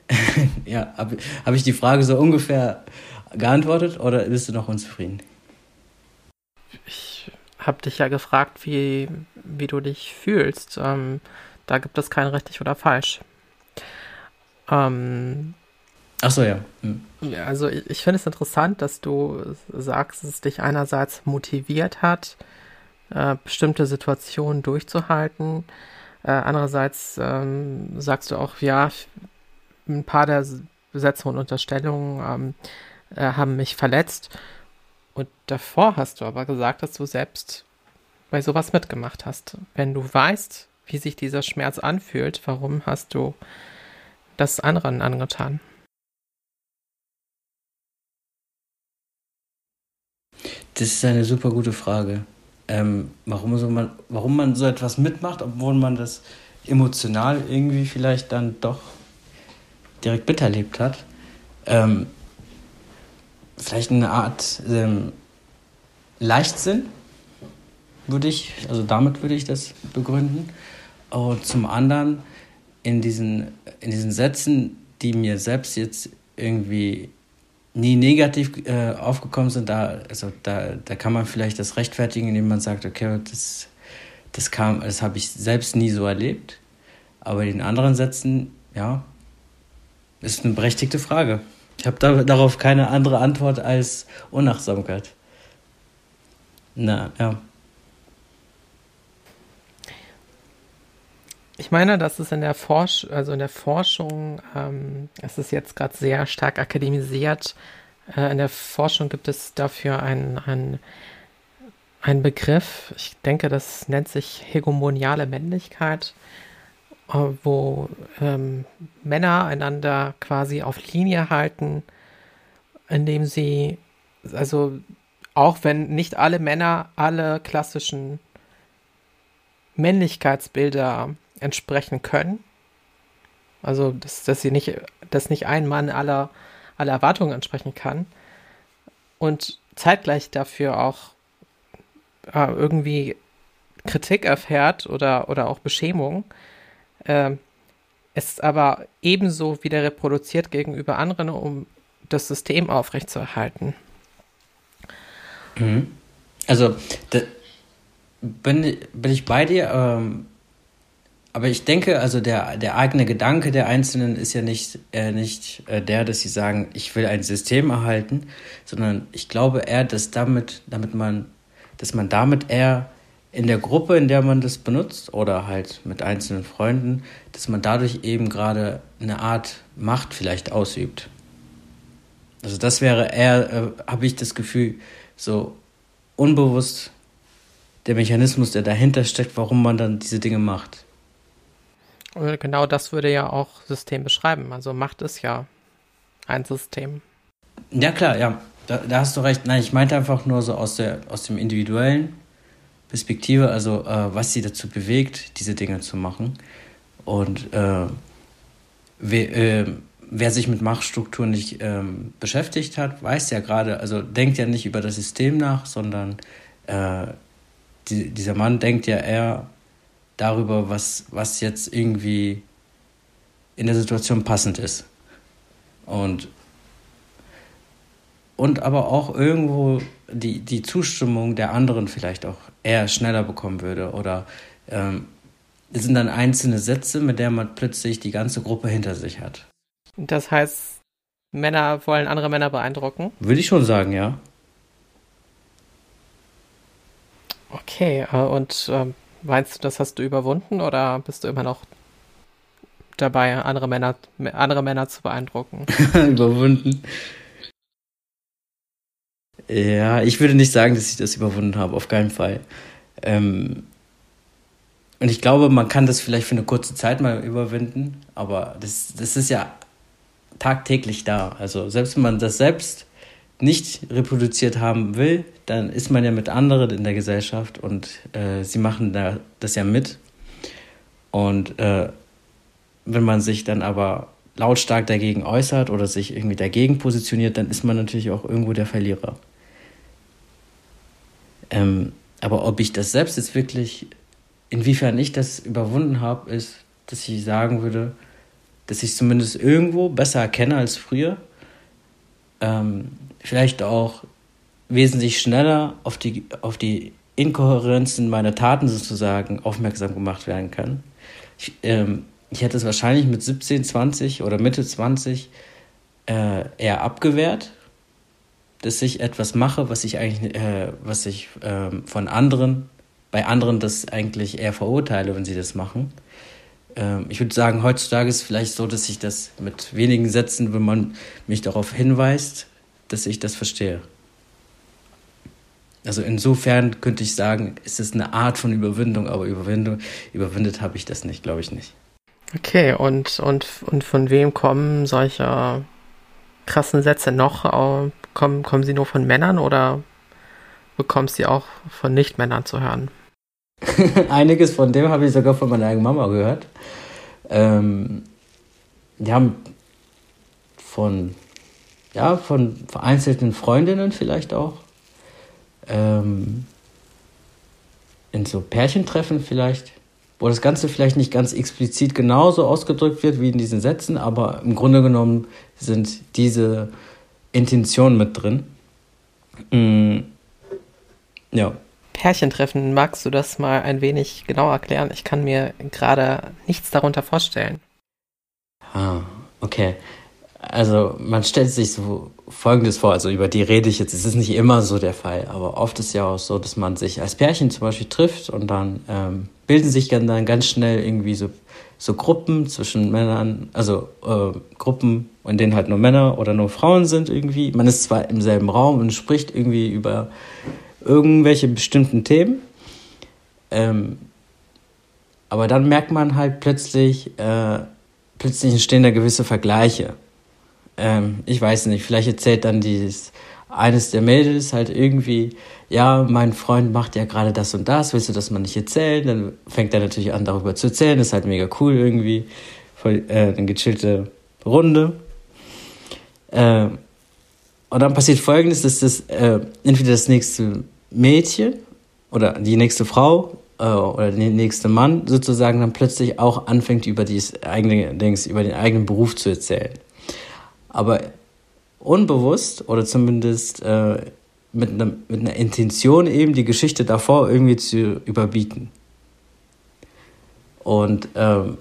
ja, 0.65 0.93
habe 0.97 1.17
hab 1.45 1.53
ich 1.53 1.63
die 1.63 1.73
Frage 1.73 2.03
so 2.03 2.17
ungefähr 2.17 2.83
geantwortet 3.33 3.99
oder 3.99 4.23
bist 4.25 4.47
du 4.47 4.53
noch 4.53 4.69
unzufrieden? 4.69 5.21
Ich 6.85 7.31
habe 7.59 7.81
dich 7.81 7.97
ja 7.97 8.07
gefragt, 8.07 8.65
wie, 8.65 9.09
wie 9.35 9.67
du 9.67 9.81
dich 9.81 10.13
fühlst. 10.13 10.79
Ähm, 10.81 11.19
da 11.67 11.77
gibt 11.79 11.97
es 11.97 12.09
kein 12.09 12.27
richtig 12.27 12.61
oder 12.61 12.75
falsch. 12.75 13.19
Ähm, 14.69 15.53
Ach 16.21 16.31
so, 16.31 16.43
ja. 16.43 16.59
Hm. 16.81 17.03
also 17.45 17.67
ich, 17.67 17.89
ich 17.89 18.03
finde 18.03 18.17
es 18.17 18.25
interessant, 18.25 18.81
dass 18.81 19.01
du 19.01 19.55
sagst, 19.69 20.23
dass 20.23 20.29
es 20.29 20.41
dich 20.41 20.61
einerseits 20.61 21.25
motiviert 21.25 22.01
hat, 22.01 22.37
äh, 23.09 23.35
bestimmte 23.43 23.85
Situationen 23.85 24.63
durchzuhalten. 24.63 25.65
Äh, 26.23 26.31
andererseits 26.31 27.17
ähm, 27.21 27.99
sagst 27.99 28.31
du 28.31 28.37
auch, 28.37 28.57
ja, 28.59 28.91
ein 29.87 30.03
paar 30.03 30.25
der 30.25 30.45
Sätze 30.93 31.27
und 31.27 31.37
Unterstellungen 31.37 32.21
ähm, 32.23 32.53
äh, 33.15 33.33
haben 33.33 33.55
mich 33.55 33.75
verletzt. 33.75 34.29
Und 35.13 35.27
davor 35.47 35.97
hast 35.97 36.21
du 36.21 36.25
aber 36.25 36.45
gesagt, 36.45 36.83
dass 36.83 36.93
du 36.93 37.05
selbst 37.05 37.65
bei 38.29 38.41
sowas 38.41 38.73
mitgemacht 38.73 39.25
hast. 39.25 39.57
Wenn 39.73 39.93
du 39.93 40.13
weißt, 40.13 40.67
wie 40.85 40.97
sich 40.97 41.15
dieser 41.15 41.41
Schmerz 41.41 41.79
anfühlt, 41.79 42.41
warum 42.45 42.85
hast 42.85 43.13
du 43.13 43.33
das 44.37 44.59
anderen 44.59 45.01
angetan? 45.01 45.59
Das 50.73 50.87
ist 50.87 51.05
eine 51.05 51.23
super 51.23 51.49
gute 51.49 51.73
Frage. 51.73 52.25
Ähm, 52.71 53.11
warum, 53.25 53.57
so 53.57 53.69
man, 53.69 53.91
warum 54.07 54.37
man 54.37 54.55
so 54.55 54.65
etwas 54.65 54.97
mitmacht, 54.97 55.41
obwohl 55.41 55.73
man 55.73 55.97
das 55.97 56.21
emotional 56.65 57.41
irgendwie 57.49 57.85
vielleicht 57.85 58.31
dann 58.31 58.55
doch 58.61 58.79
direkt 60.05 60.25
miterlebt 60.25 60.79
hat. 60.79 61.03
Ähm, 61.65 62.07
vielleicht 63.57 63.91
eine 63.91 64.09
Art 64.09 64.63
ähm, 64.69 65.11
Leichtsinn, 66.19 66.85
würde 68.07 68.29
ich, 68.29 68.53
also 68.69 68.83
damit 68.83 69.21
würde 69.21 69.35
ich 69.35 69.43
das 69.43 69.73
begründen. 69.91 70.47
Und 71.09 71.45
zum 71.45 71.65
anderen 71.65 72.19
in 72.83 73.01
diesen, 73.01 73.49
in 73.81 73.91
diesen 73.91 74.13
Sätzen, 74.13 74.77
die 75.01 75.11
mir 75.11 75.39
selbst 75.39 75.75
jetzt 75.75 76.09
irgendwie 76.37 77.09
nie 77.73 77.95
negativ 77.95 78.51
äh, 78.65 78.91
aufgekommen 78.91 79.49
sind, 79.49 79.69
da, 79.69 79.99
also 80.09 80.31
da, 80.43 80.75
da 80.83 80.95
kann 80.95 81.13
man 81.13 81.25
vielleicht 81.25 81.59
das 81.59 81.77
rechtfertigen, 81.77 82.27
indem 82.27 82.47
man 82.47 82.59
sagt, 82.59 82.85
okay, 82.85 83.19
das, 83.29 83.67
das 84.33 84.51
kam, 84.51 84.81
das 84.81 85.01
habe 85.01 85.17
ich 85.17 85.29
selbst 85.29 85.75
nie 85.75 85.89
so 85.89 86.05
erlebt. 86.05 86.59
Aber 87.21 87.43
in 87.43 87.51
den 87.51 87.61
anderen 87.61 87.95
Sätzen, 87.95 88.51
ja, 88.75 89.03
ist 90.21 90.43
eine 90.43 90.53
berechtigte 90.53 90.99
Frage. 90.99 91.41
Ich 91.77 91.87
habe 91.87 91.97
da, 91.99 92.23
darauf 92.23 92.57
keine 92.57 92.89
andere 92.89 93.19
Antwort 93.19 93.59
als 93.59 94.05
Unachtsamkeit. 94.31 95.11
Na, 96.75 97.11
ja. 97.19 97.41
Ich 101.61 101.69
meine, 101.69 101.99
dass 101.99 102.17
es 102.17 102.31
in 102.31 102.41
der 102.41 102.55
Forsch 102.55 103.05
also 103.11 103.33
in 103.33 103.37
der 103.37 103.47
Forschung, 103.47 104.41
ähm, 104.55 105.09
es 105.21 105.37
ist 105.37 105.51
jetzt 105.51 105.75
gerade 105.75 105.95
sehr 105.95 106.25
stark 106.25 106.57
akademisiert. 106.57 107.53
Äh, 108.17 108.31
in 108.31 108.39
der 108.39 108.49
Forschung 108.49 109.09
gibt 109.09 109.27
es 109.27 109.53
dafür 109.53 110.01
einen, 110.01 110.39
einen, 110.39 110.79
einen 112.01 112.23
Begriff. 112.23 112.95
Ich 112.97 113.15
denke, 113.23 113.47
das 113.47 113.87
nennt 113.87 114.07
sich 114.07 114.43
hegemoniale 114.43 115.27
Männlichkeit, 115.27 116.15
äh, 117.09 117.19
wo 117.43 117.89
ähm, 118.19 118.65
Männer 119.03 119.45
einander 119.45 120.15
quasi 120.19 120.63
auf 120.63 120.91
Linie 120.91 121.29
halten, 121.29 121.83
indem 122.89 123.25
sie, 123.25 123.77
also 124.33 124.79
auch 125.35 125.59
wenn 125.61 125.89
nicht 125.89 126.17
alle 126.17 126.39
Männer 126.39 126.89
alle 126.95 127.39
klassischen 127.39 128.17
Männlichkeitsbilder 129.75 131.15
entsprechen 131.41 132.01
können. 132.01 132.43
Also, 133.61 133.91
dass, 133.91 134.23
dass 134.23 134.41
sie 134.41 134.51
nicht, 134.51 134.79
dass 135.09 135.29
nicht 135.29 135.45
ein 135.47 135.67
Mann 135.67 135.89
aller, 135.89 136.29
aller 136.77 136.93
Erwartungen 136.93 137.33
entsprechen 137.33 137.75
kann. 137.75 138.05
Und 139.19 139.59
zeitgleich 139.75 140.31
dafür 140.31 140.79
auch 140.79 141.11
äh, 142.33 142.51
irgendwie 142.51 143.15
Kritik 143.85 144.25
erfährt 144.25 144.87
oder, 144.87 145.29
oder 145.29 145.47
auch 145.47 145.59
Beschämung, 145.59 146.23
äh, 147.05 147.31
es 148.13 148.39
aber 148.39 148.87
ebenso 149.01 149.63
wieder 149.63 149.83
reproduziert 149.83 150.51
gegenüber 150.51 150.97
anderen, 150.97 151.29
um 151.29 151.65
das 152.09 152.27
System 152.27 152.69
aufrechtzuerhalten. 152.69 153.73
Mhm. 155.57 155.91
Also, 156.47 156.75
bin, 158.21 158.77
bin 158.93 159.11
ich 159.11 159.25
bei 159.25 159.45
dir, 159.45 159.71
ähm, 159.73 160.25
aber 161.33 161.47
ich 161.47 161.63
denke, 161.63 161.99
also 161.99 162.19
der, 162.19 162.57
der 162.57 162.77
eigene 162.77 163.05
Gedanke 163.05 163.51
der 163.51 163.67
Einzelnen 163.67 164.17
ist 164.17 164.33
ja 164.33 164.41
nicht, 164.41 164.79
äh, 164.91 165.11
nicht 165.11 165.63
äh, 165.67 165.81
der, 165.81 166.03
dass 166.03 166.19
sie 166.19 166.27
sagen, 166.27 166.69
ich 166.73 166.93
will 166.95 167.05
ein 167.05 167.23
System 167.23 167.69
erhalten, 167.69 168.27
sondern 168.65 169.07
ich 169.13 169.29
glaube 169.29 169.59
eher, 169.59 169.85
dass 169.85 170.11
damit, 170.11 170.61
damit 170.67 170.93
man, 170.93 171.25
dass 171.77 171.93
man 171.93 172.09
damit 172.09 172.49
eher 172.49 172.89
in 173.31 173.47
der 173.47 173.59
Gruppe, 173.59 173.95
in 173.95 174.09
der 174.09 174.21
man 174.21 174.41
das 174.41 174.57
benutzt, 174.57 175.13
oder 175.13 175.47
halt 175.47 175.79
mit 175.85 176.01
einzelnen 176.01 176.43
Freunden, 176.43 177.03
dass 177.31 177.47
man 177.47 177.61
dadurch 177.61 177.99
eben 178.03 178.27
gerade 178.27 178.81
eine 178.99 179.19
Art 179.19 179.61
Macht 179.77 180.13
vielleicht 180.13 180.51
ausübt. 180.51 181.07
Also 182.43 182.57
das 182.57 182.81
wäre 182.81 183.13
eher, 183.13 183.53
äh, 183.53 183.67
habe 183.87 184.05
ich 184.05 184.17
das 184.17 184.35
Gefühl, 184.35 184.75
so 185.15 185.55
unbewusst 186.17 186.91
der 187.85 187.95
Mechanismus, 187.95 188.51
der 188.51 188.63
dahinter 188.63 189.05
steckt, 189.05 189.37
warum 189.37 189.63
man 189.63 189.77
dann 189.77 189.99
diese 189.99 190.19
Dinge 190.19 190.37
macht. 190.37 190.83
Genau 192.15 192.65
das 192.65 192.91
würde 192.91 193.11
ja 193.11 193.29
auch 193.29 193.61
System 193.67 194.03
beschreiben. 194.03 194.51
Also 194.51 194.73
Macht 194.73 195.01
ist 195.01 195.21
ja 195.21 195.45
ein 196.27 196.43
System. 196.45 197.01
Ja, 197.71 197.91
klar, 197.91 198.17
ja. 198.17 198.41
Da, 198.67 198.77
da 198.77 198.99
hast 198.99 199.17
du 199.17 199.21
recht. 199.21 199.45
Nein, 199.45 199.61
ich 199.61 199.73
meinte 199.73 199.95
einfach 199.95 200.25
nur 200.25 200.41
so 200.41 200.55
aus, 200.55 200.75
der, 200.75 200.99
aus 201.09 201.23
dem 201.23 201.37
individuellen 201.37 202.15
Perspektive, 202.89 203.49
also 203.49 203.85
äh, 203.85 204.13
was 204.13 204.33
sie 204.33 204.41
dazu 204.41 204.67
bewegt, 204.67 205.39
diese 205.39 205.55
Dinge 205.55 205.79
zu 205.79 205.97
machen. 205.97 206.33
Und 207.05 207.53
äh, 207.53 207.87
wer, 208.99 209.37
äh, 209.37 209.65
wer, 210.09 210.31
sich 210.31 210.47
mit 210.47 210.61
Machtstrukturen 210.61 211.31
nicht 211.31 211.57
ähm, 211.61 212.13
beschäftigt 212.19 212.77
hat, 212.77 213.01
weiß 213.01 213.29
ja 213.31 213.39
gerade, 213.39 213.79
also 213.79 214.01
denkt 214.01 214.37
ja 214.37 214.45
nicht 214.45 214.65
über 214.65 214.81
das 214.81 214.95
System 214.95 215.37
nach, 215.37 215.65
sondern 215.65 216.17
äh, 216.67 217.07
die, 217.87 218.09
dieser 218.09 218.35
Mann 218.35 218.59
denkt 218.59 218.87
ja 218.87 218.97
eher 218.97 219.47
darüber, 220.21 220.69
was, 220.69 221.05
was 221.09 221.41
jetzt 221.41 221.73
irgendwie 221.73 222.43
in 223.55 223.65
der 223.65 223.75
Situation 223.75 224.23
passend 224.23 224.59
ist. 224.59 224.85
Und, 225.85 226.27
und 228.37 228.61
aber 228.61 228.87
auch 228.87 229.15
irgendwo 229.15 229.81
die, 230.11 230.39
die 230.39 230.61
Zustimmung 230.61 231.35
der 231.35 231.53
anderen 231.53 231.87
vielleicht 231.87 232.25
auch 232.25 232.37
eher 232.63 232.87
schneller 232.87 233.23
bekommen 233.23 233.61
würde. 233.61 233.91
Oder 233.91 234.27
ähm, 234.69 235.07
es 235.73 235.83
sind 235.83 235.95
dann 235.95 236.07
einzelne 236.07 236.59
Sätze, 236.59 236.99
mit 236.99 237.17
der 237.17 237.31
man 237.31 237.55
plötzlich 237.55 237.99
die 237.99 238.11
ganze 238.11 238.41
Gruppe 238.41 238.69
hinter 238.69 238.93
sich 238.93 239.19
hat. 239.19 239.47
Das 239.97 240.29
heißt, 240.29 240.81
Männer 241.31 241.85
wollen 241.87 242.07
andere 242.07 242.29
Männer 242.29 242.49
beeindrucken? 242.49 243.11
Würde 243.19 243.39
ich 243.39 243.47
schon 243.47 243.65
sagen, 243.65 243.91
ja. 243.91 244.17
Okay, 247.49 248.05
äh, 248.11 248.17
und 248.17 248.69
ähm, 248.71 248.93
Meinst 249.23 249.55
du, 249.55 249.59
das 249.59 249.79
hast 249.79 249.99
du 249.99 250.03
überwunden 250.03 250.61
oder 250.61 250.99
bist 250.99 251.23
du 251.23 251.27
immer 251.27 251.43
noch 251.43 251.59
dabei, 252.97 253.35
andere 253.37 253.67
Männer, 253.67 253.95
andere 254.33 254.63
Männer 254.63 254.87
zu 254.87 255.01
beeindrucken? 255.01 255.65
überwunden. 255.93 256.83
Ja, 259.47 260.01
ich 260.01 260.19
würde 260.19 260.33
nicht 260.33 260.51
sagen, 260.51 260.75
dass 260.75 260.89
ich 260.91 260.97
das 260.97 261.15
überwunden 261.15 261.55
habe, 261.55 261.75
auf 261.75 261.87
keinen 261.87 262.09
Fall. 262.09 262.39
Ähm, 263.01 263.63
und 264.99 265.09
ich 265.09 265.21
glaube, 265.21 265.49
man 265.49 265.67
kann 265.67 265.87
das 265.87 265.99
vielleicht 265.99 266.27
für 266.27 266.35
eine 266.35 266.43
kurze 266.43 266.75
Zeit 266.75 267.01
mal 267.01 267.23
überwinden, 267.23 268.01
aber 268.13 268.55
das, 268.59 268.93
das 268.95 269.17
ist 269.17 269.29
ja 269.29 269.51
tagtäglich 270.39 271.03
da. 271.03 271.35
Also 271.39 271.69
selbst 271.69 271.95
wenn 271.95 272.03
man 272.03 272.19
das 272.19 272.37
selbst 272.37 272.85
nicht 273.41 273.87
reproduziert 273.89 274.59
haben 274.59 274.95
will, 274.95 275.25
dann 275.45 275.69
ist 275.69 275.89
man 275.89 276.03
ja 276.03 276.11
mit 276.11 276.29
anderen 276.29 276.69
in 276.69 276.83
der 276.83 276.93
Gesellschaft 276.93 277.59
und 277.59 277.89
äh, 278.13 278.43
sie 278.43 278.59
machen 278.59 278.93
da 278.93 279.17
das 279.39 279.55
ja 279.55 279.63
mit. 279.63 279.97
Und 281.11 281.59
äh, 281.59 281.89
wenn 282.85 283.03
man 283.03 283.21
sich 283.21 283.43
dann 283.43 283.61
aber 283.61 284.07
lautstark 284.37 284.87
dagegen 284.87 285.23
äußert 285.23 285.69
oder 285.69 285.87
sich 285.87 286.15
irgendwie 286.15 286.35
dagegen 286.35 286.77
positioniert, 286.77 287.37
dann 287.37 287.49
ist 287.49 287.63
man 287.63 287.75
natürlich 287.75 288.11
auch 288.11 288.23
irgendwo 288.23 288.53
der 288.53 288.65
Verlierer. 288.65 289.17
Ähm, 291.49 291.91
aber 292.21 292.45
ob 292.45 292.59
ich 292.59 292.71
das 292.71 292.91
selbst 292.91 293.17
jetzt 293.17 293.35
wirklich, 293.35 293.87
inwiefern 294.49 294.97
ich 294.97 295.11
das 295.11 295.39
überwunden 295.39 295.99
habe, 295.99 296.31
ist, 296.31 296.55
dass 296.85 297.07
ich 297.07 297.23
sagen 297.23 297.61
würde, 297.61 297.93
dass 298.67 298.83
ich 298.83 298.91
es 298.91 298.97
zumindest 298.97 299.35
irgendwo 299.35 299.89
besser 299.89 300.21
erkenne 300.21 300.55
als 300.55 300.77
früher. 300.77 301.17
Ähm, 302.39 302.89
vielleicht 303.23 303.63
auch 303.63 304.03
wesentlich 304.69 305.19
schneller 305.19 305.75
auf 305.83 305.97
die, 305.97 306.25
auf 306.41 306.57
die 306.57 306.93
Inkohärenzen 307.15 308.09
meiner 308.09 308.35
Taten 308.35 308.67
sozusagen 308.67 309.41
aufmerksam 309.43 309.93
gemacht 309.93 310.27
werden 310.27 310.49
kann. 310.49 310.83
Ich, 311.37 311.53
ähm, 311.63 312.05
ich 312.29 312.41
hätte 312.41 312.57
es 312.57 312.65
wahrscheinlich 312.65 313.05
mit 313.05 313.21
17, 313.21 313.63
20 313.63 314.23
oder 314.23 314.39
Mitte 314.39 314.65
20 314.65 315.29
äh, 316.05 316.45
eher 316.57 316.81
abgewehrt, 316.81 317.51
dass 318.61 318.81
ich 318.81 319.01
etwas 319.01 319.35
mache, 319.35 319.69
was 319.69 319.83
ich 319.83 319.97
eigentlich, 319.97 320.35
äh, 320.35 320.71
was 320.83 321.05
ich 321.05 321.29
äh, 321.41 321.69
von 321.85 322.07
anderen, 322.07 322.69
bei 323.11 323.25
anderen 323.25 323.59
das 323.59 323.87
eigentlich 323.89 324.39
eher 324.39 324.53
verurteile, 324.53 325.15
wenn 325.15 325.25
sie 325.25 325.35
das 325.35 325.53
machen. 325.53 325.91
Ähm, 326.75 327.05
ich 327.09 327.19
würde 327.19 327.35
sagen, 327.35 327.63
heutzutage 327.63 328.09
ist 328.09 328.17
es 328.17 328.21
vielleicht 328.21 328.53
so, 328.53 328.67
dass 328.67 328.87
ich 328.87 328.99
das 328.99 329.31
mit 329.39 329.75
wenigen 329.75 330.09
Sätzen, 330.09 330.53
wenn 330.53 330.61
man 330.61 330.95
mich 331.27 331.41
darauf 331.41 331.73
hinweist, 331.73 332.47
dass 332.91 333.05
ich 333.05 333.19
das 333.19 333.35
verstehe. 333.35 333.81
Also 335.85 336.01
insofern 336.01 336.79
könnte 336.79 337.03
ich 337.03 337.15
sagen, 337.15 337.55
ist 337.63 337.79
es 337.79 337.93
eine 337.93 338.13
Art 338.13 338.37
von 338.37 338.53
Überwindung, 338.53 339.07
aber 339.07 339.25
Überwindung, 339.25 339.79
überwindet 340.13 340.61
habe 340.61 340.77
ich 340.77 340.85
das 340.85 341.03
nicht, 341.05 341.23
glaube 341.23 341.39
ich 341.39 341.51
nicht. 341.51 341.73
Okay, 342.35 342.73
und, 342.73 343.19
und, 343.19 343.47
und 343.65 343.83
von 343.83 344.09
wem 344.09 344.33
kommen 344.33 344.85
solche 344.85 345.65
krassen 346.45 346.83
Sätze 346.83 347.11
noch? 347.11 347.91
Kommen, 348.13 348.43
kommen 348.43 348.63
sie 348.63 348.73
nur 348.73 348.85
von 348.85 349.05
Männern 349.05 349.39
oder 349.39 349.81
bekommst 350.77 351.15
du 351.15 351.23
sie 351.23 351.25
auch 351.25 351.45
von 351.69 351.93
Nicht-Männern 351.93 352.45
zu 352.45 352.61
hören? 352.61 352.89
Einiges 354.09 354.53
von 354.53 354.71
dem 354.71 354.89
habe 354.89 355.05
ich 355.05 355.11
sogar 355.11 355.33
von 355.33 355.49
meiner 355.49 355.67
eigenen 355.67 355.83
Mama 355.83 356.07
gehört. 356.07 356.47
Ähm, 357.29 358.03
die 358.97 359.13
haben 359.13 359.35
von 360.57 361.15
ja, 361.93 362.17
von 362.17 362.55
vereinzelten 362.67 363.33
Freundinnen 363.33 363.91
vielleicht 363.91 364.33
auch. 364.33 364.53
Ähm, 365.67 366.45
in 368.11 368.25
so 368.25 368.41
Pärchentreffen 368.41 369.21
vielleicht, 369.21 369.71
wo 370.19 370.27
das 370.27 370.41
Ganze 370.41 370.69
vielleicht 370.69 370.97
nicht 370.97 371.11
ganz 371.11 371.33
explizit 371.33 371.95
genauso 371.95 372.45
ausgedrückt 372.45 373.03
wird 373.03 373.19
wie 373.21 373.29
in 373.29 373.37
diesen 373.37 373.61
Sätzen, 373.61 373.97
aber 373.97 374.41
im 374.43 374.55
Grunde 374.55 374.81
genommen 374.81 375.27
sind 375.57 375.89
diese 376.15 376.69
Intentionen 377.31 377.97
mit 377.97 378.21
drin. 378.21 378.43
Mhm. 379.51 380.05
Ja. 381.31 381.53
Pärchentreffen, 381.93 382.73
magst 382.73 383.05
du 383.05 383.09
das 383.09 383.37
mal 383.37 383.61
ein 383.61 383.81
wenig 383.81 384.25
genauer 384.27 384.53
erklären? 384.53 384.89
Ich 384.91 385.03
kann 385.03 385.23
mir 385.23 385.53
gerade 385.71 386.31
nichts 386.47 386.71
darunter 386.71 387.03
vorstellen. 387.03 387.59
Ah, 388.73 389.01
okay. 389.39 389.75
Also 390.41 390.95
man 390.97 391.23
stellt 391.23 391.51
sich 391.51 391.73
so 391.73 392.09
Folgendes 392.27 392.79
vor, 392.79 392.93
also 392.93 393.11
über 393.11 393.27
die 393.27 393.43
rede 393.43 393.69
ich 393.69 393.77
jetzt, 393.77 393.93
es 393.93 394.05
ist 394.05 394.15
nicht 394.15 394.33
immer 394.33 394.63
so 394.63 394.79
der 394.79 394.95
Fall, 394.95 395.27
aber 395.31 395.55
oft 395.57 395.77
ist 395.77 395.93
ja 395.93 396.05
auch 396.05 396.17
so, 396.17 396.39
dass 396.39 396.57
man 396.57 396.77
sich 396.77 396.99
als 396.99 397.13
Pärchen 397.13 397.51
zum 397.51 397.61
Beispiel 397.61 397.87
trifft 397.87 398.31
und 398.31 398.47
dann 398.47 398.79
ähm, 398.89 399.29
bilden 399.45 399.69
sich 399.69 399.87
dann 399.87 400.25
ganz 400.25 400.47
schnell 400.47 400.83
irgendwie 400.83 401.13
so, 401.13 401.29
so 401.77 401.93
Gruppen 401.93 402.47
zwischen 402.47 402.89
Männern, 402.89 403.49
also 403.53 403.89
äh, 404.03 404.35
Gruppen, 404.57 405.09
in 405.25 405.37
denen 405.37 405.53
halt 405.53 405.69
nur 405.69 405.77
Männer 405.77 406.17
oder 406.17 406.33
nur 406.33 406.49
Frauen 406.49 406.85
sind 406.85 407.09
irgendwie. 407.09 407.51
Man 407.51 407.67
ist 407.67 407.83
zwar 407.83 408.09
im 408.09 408.21
selben 408.21 408.49
Raum 408.49 408.79
und 408.79 408.91
spricht 408.91 409.35
irgendwie 409.35 409.69
über 409.69 410.09
irgendwelche 410.83 411.49
bestimmten 411.49 412.03
Themen, 412.03 412.39
ähm, 413.51 413.99
aber 415.29 415.47
dann 415.47 415.69
merkt 415.69 415.91
man 415.91 416.15
halt 416.15 416.39
plötzlich, 416.39 417.19
äh, 417.19 417.59
plötzlich 418.17 418.53
entstehen 418.53 418.81
da 418.81 418.89
gewisse 418.89 419.23
Vergleiche 419.23 419.93
ähm, 420.77 421.19
ich 421.25 421.41
weiß 421.41 421.67
nicht, 421.67 421.83
vielleicht 421.83 422.07
erzählt 422.07 422.45
dann 422.45 422.61
dieses 422.61 423.11
eines 423.51 423.91
der 423.91 424.01
Mädels 424.01 424.53
halt 424.53 424.69
irgendwie, 424.69 425.35
ja, 425.69 426.05
mein 426.09 426.33
Freund 426.33 426.71
macht 426.71 426.95
ja 426.95 427.05
gerade 427.05 427.33
das 427.33 427.53
und 427.53 427.67
das, 427.67 427.93
willst 427.93 428.09
du 428.09 428.13
das 428.13 428.31
mal 428.31 428.39
nicht 428.39 428.55
erzählen? 428.55 429.05
Dann 429.05 429.33
fängt 429.47 429.73
er 429.73 429.81
natürlich 429.81 430.13
an, 430.13 430.25
darüber 430.25 430.55
zu 430.55 430.67
erzählen, 430.67 430.99
ist 430.99 431.13
halt 431.13 431.25
mega 431.25 431.49
cool 431.59 431.75
irgendwie, 431.75 432.25
voll 432.75 433.03
äh, 433.09 433.33
eine 433.33 433.45
gechillte 433.45 434.09
Runde. 434.45 434.93
Äh, 436.31 436.67
und 437.69 437.79
dann 437.79 437.93
passiert 437.93 438.19
folgendes, 438.19 438.61
dass 438.61 438.79
das 438.79 439.01
äh, 439.01 439.39
entweder 439.63 439.91
das 439.91 440.07
nächste 440.07 440.63
Mädchen 440.89 441.55
oder 442.09 442.33
die 442.39 442.57
nächste 442.57 442.85
Frau 442.85 443.37
äh, 443.59 443.65
oder 443.65 444.11
der 444.11 444.29
nächste 444.29 444.67
Mann 444.67 445.07
sozusagen 445.07 445.61
dann 445.61 445.73
plötzlich 445.73 446.19
auch 446.19 446.47
anfängt, 446.47 446.85
über, 446.85 447.05
dieses 447.05 447.41
eigene, 447.43 447.93
Dings, 447.93 448.27
über 448.27 448.43
den 448.43 448.53
eigenen 448.53 448.85
Beruf 448.85 449.15
zu 449.15 449.29
erzählen 449.29 449.71
aber 450.71 451.01
unbewusst 451.79 452.67
oder 452.67 452.85
zumindest 452.85 453.61
äh, 453.63 454.05
mit, 454.53 454.69
einer, 454.69 454.91
mit 455.07 455.21
einer 455.21 455.35
Intention 455.35 456.07
eben 456.07 456.33
die 456.33 456.45
Geschichte 456.45 456.85
davor 456.85 457.29
irgendwie 457.29 457.55
zu 457.55 458.01
überbieten. 458.05 458.69
Und 460.63 461.09
ähm, 461.15 461.57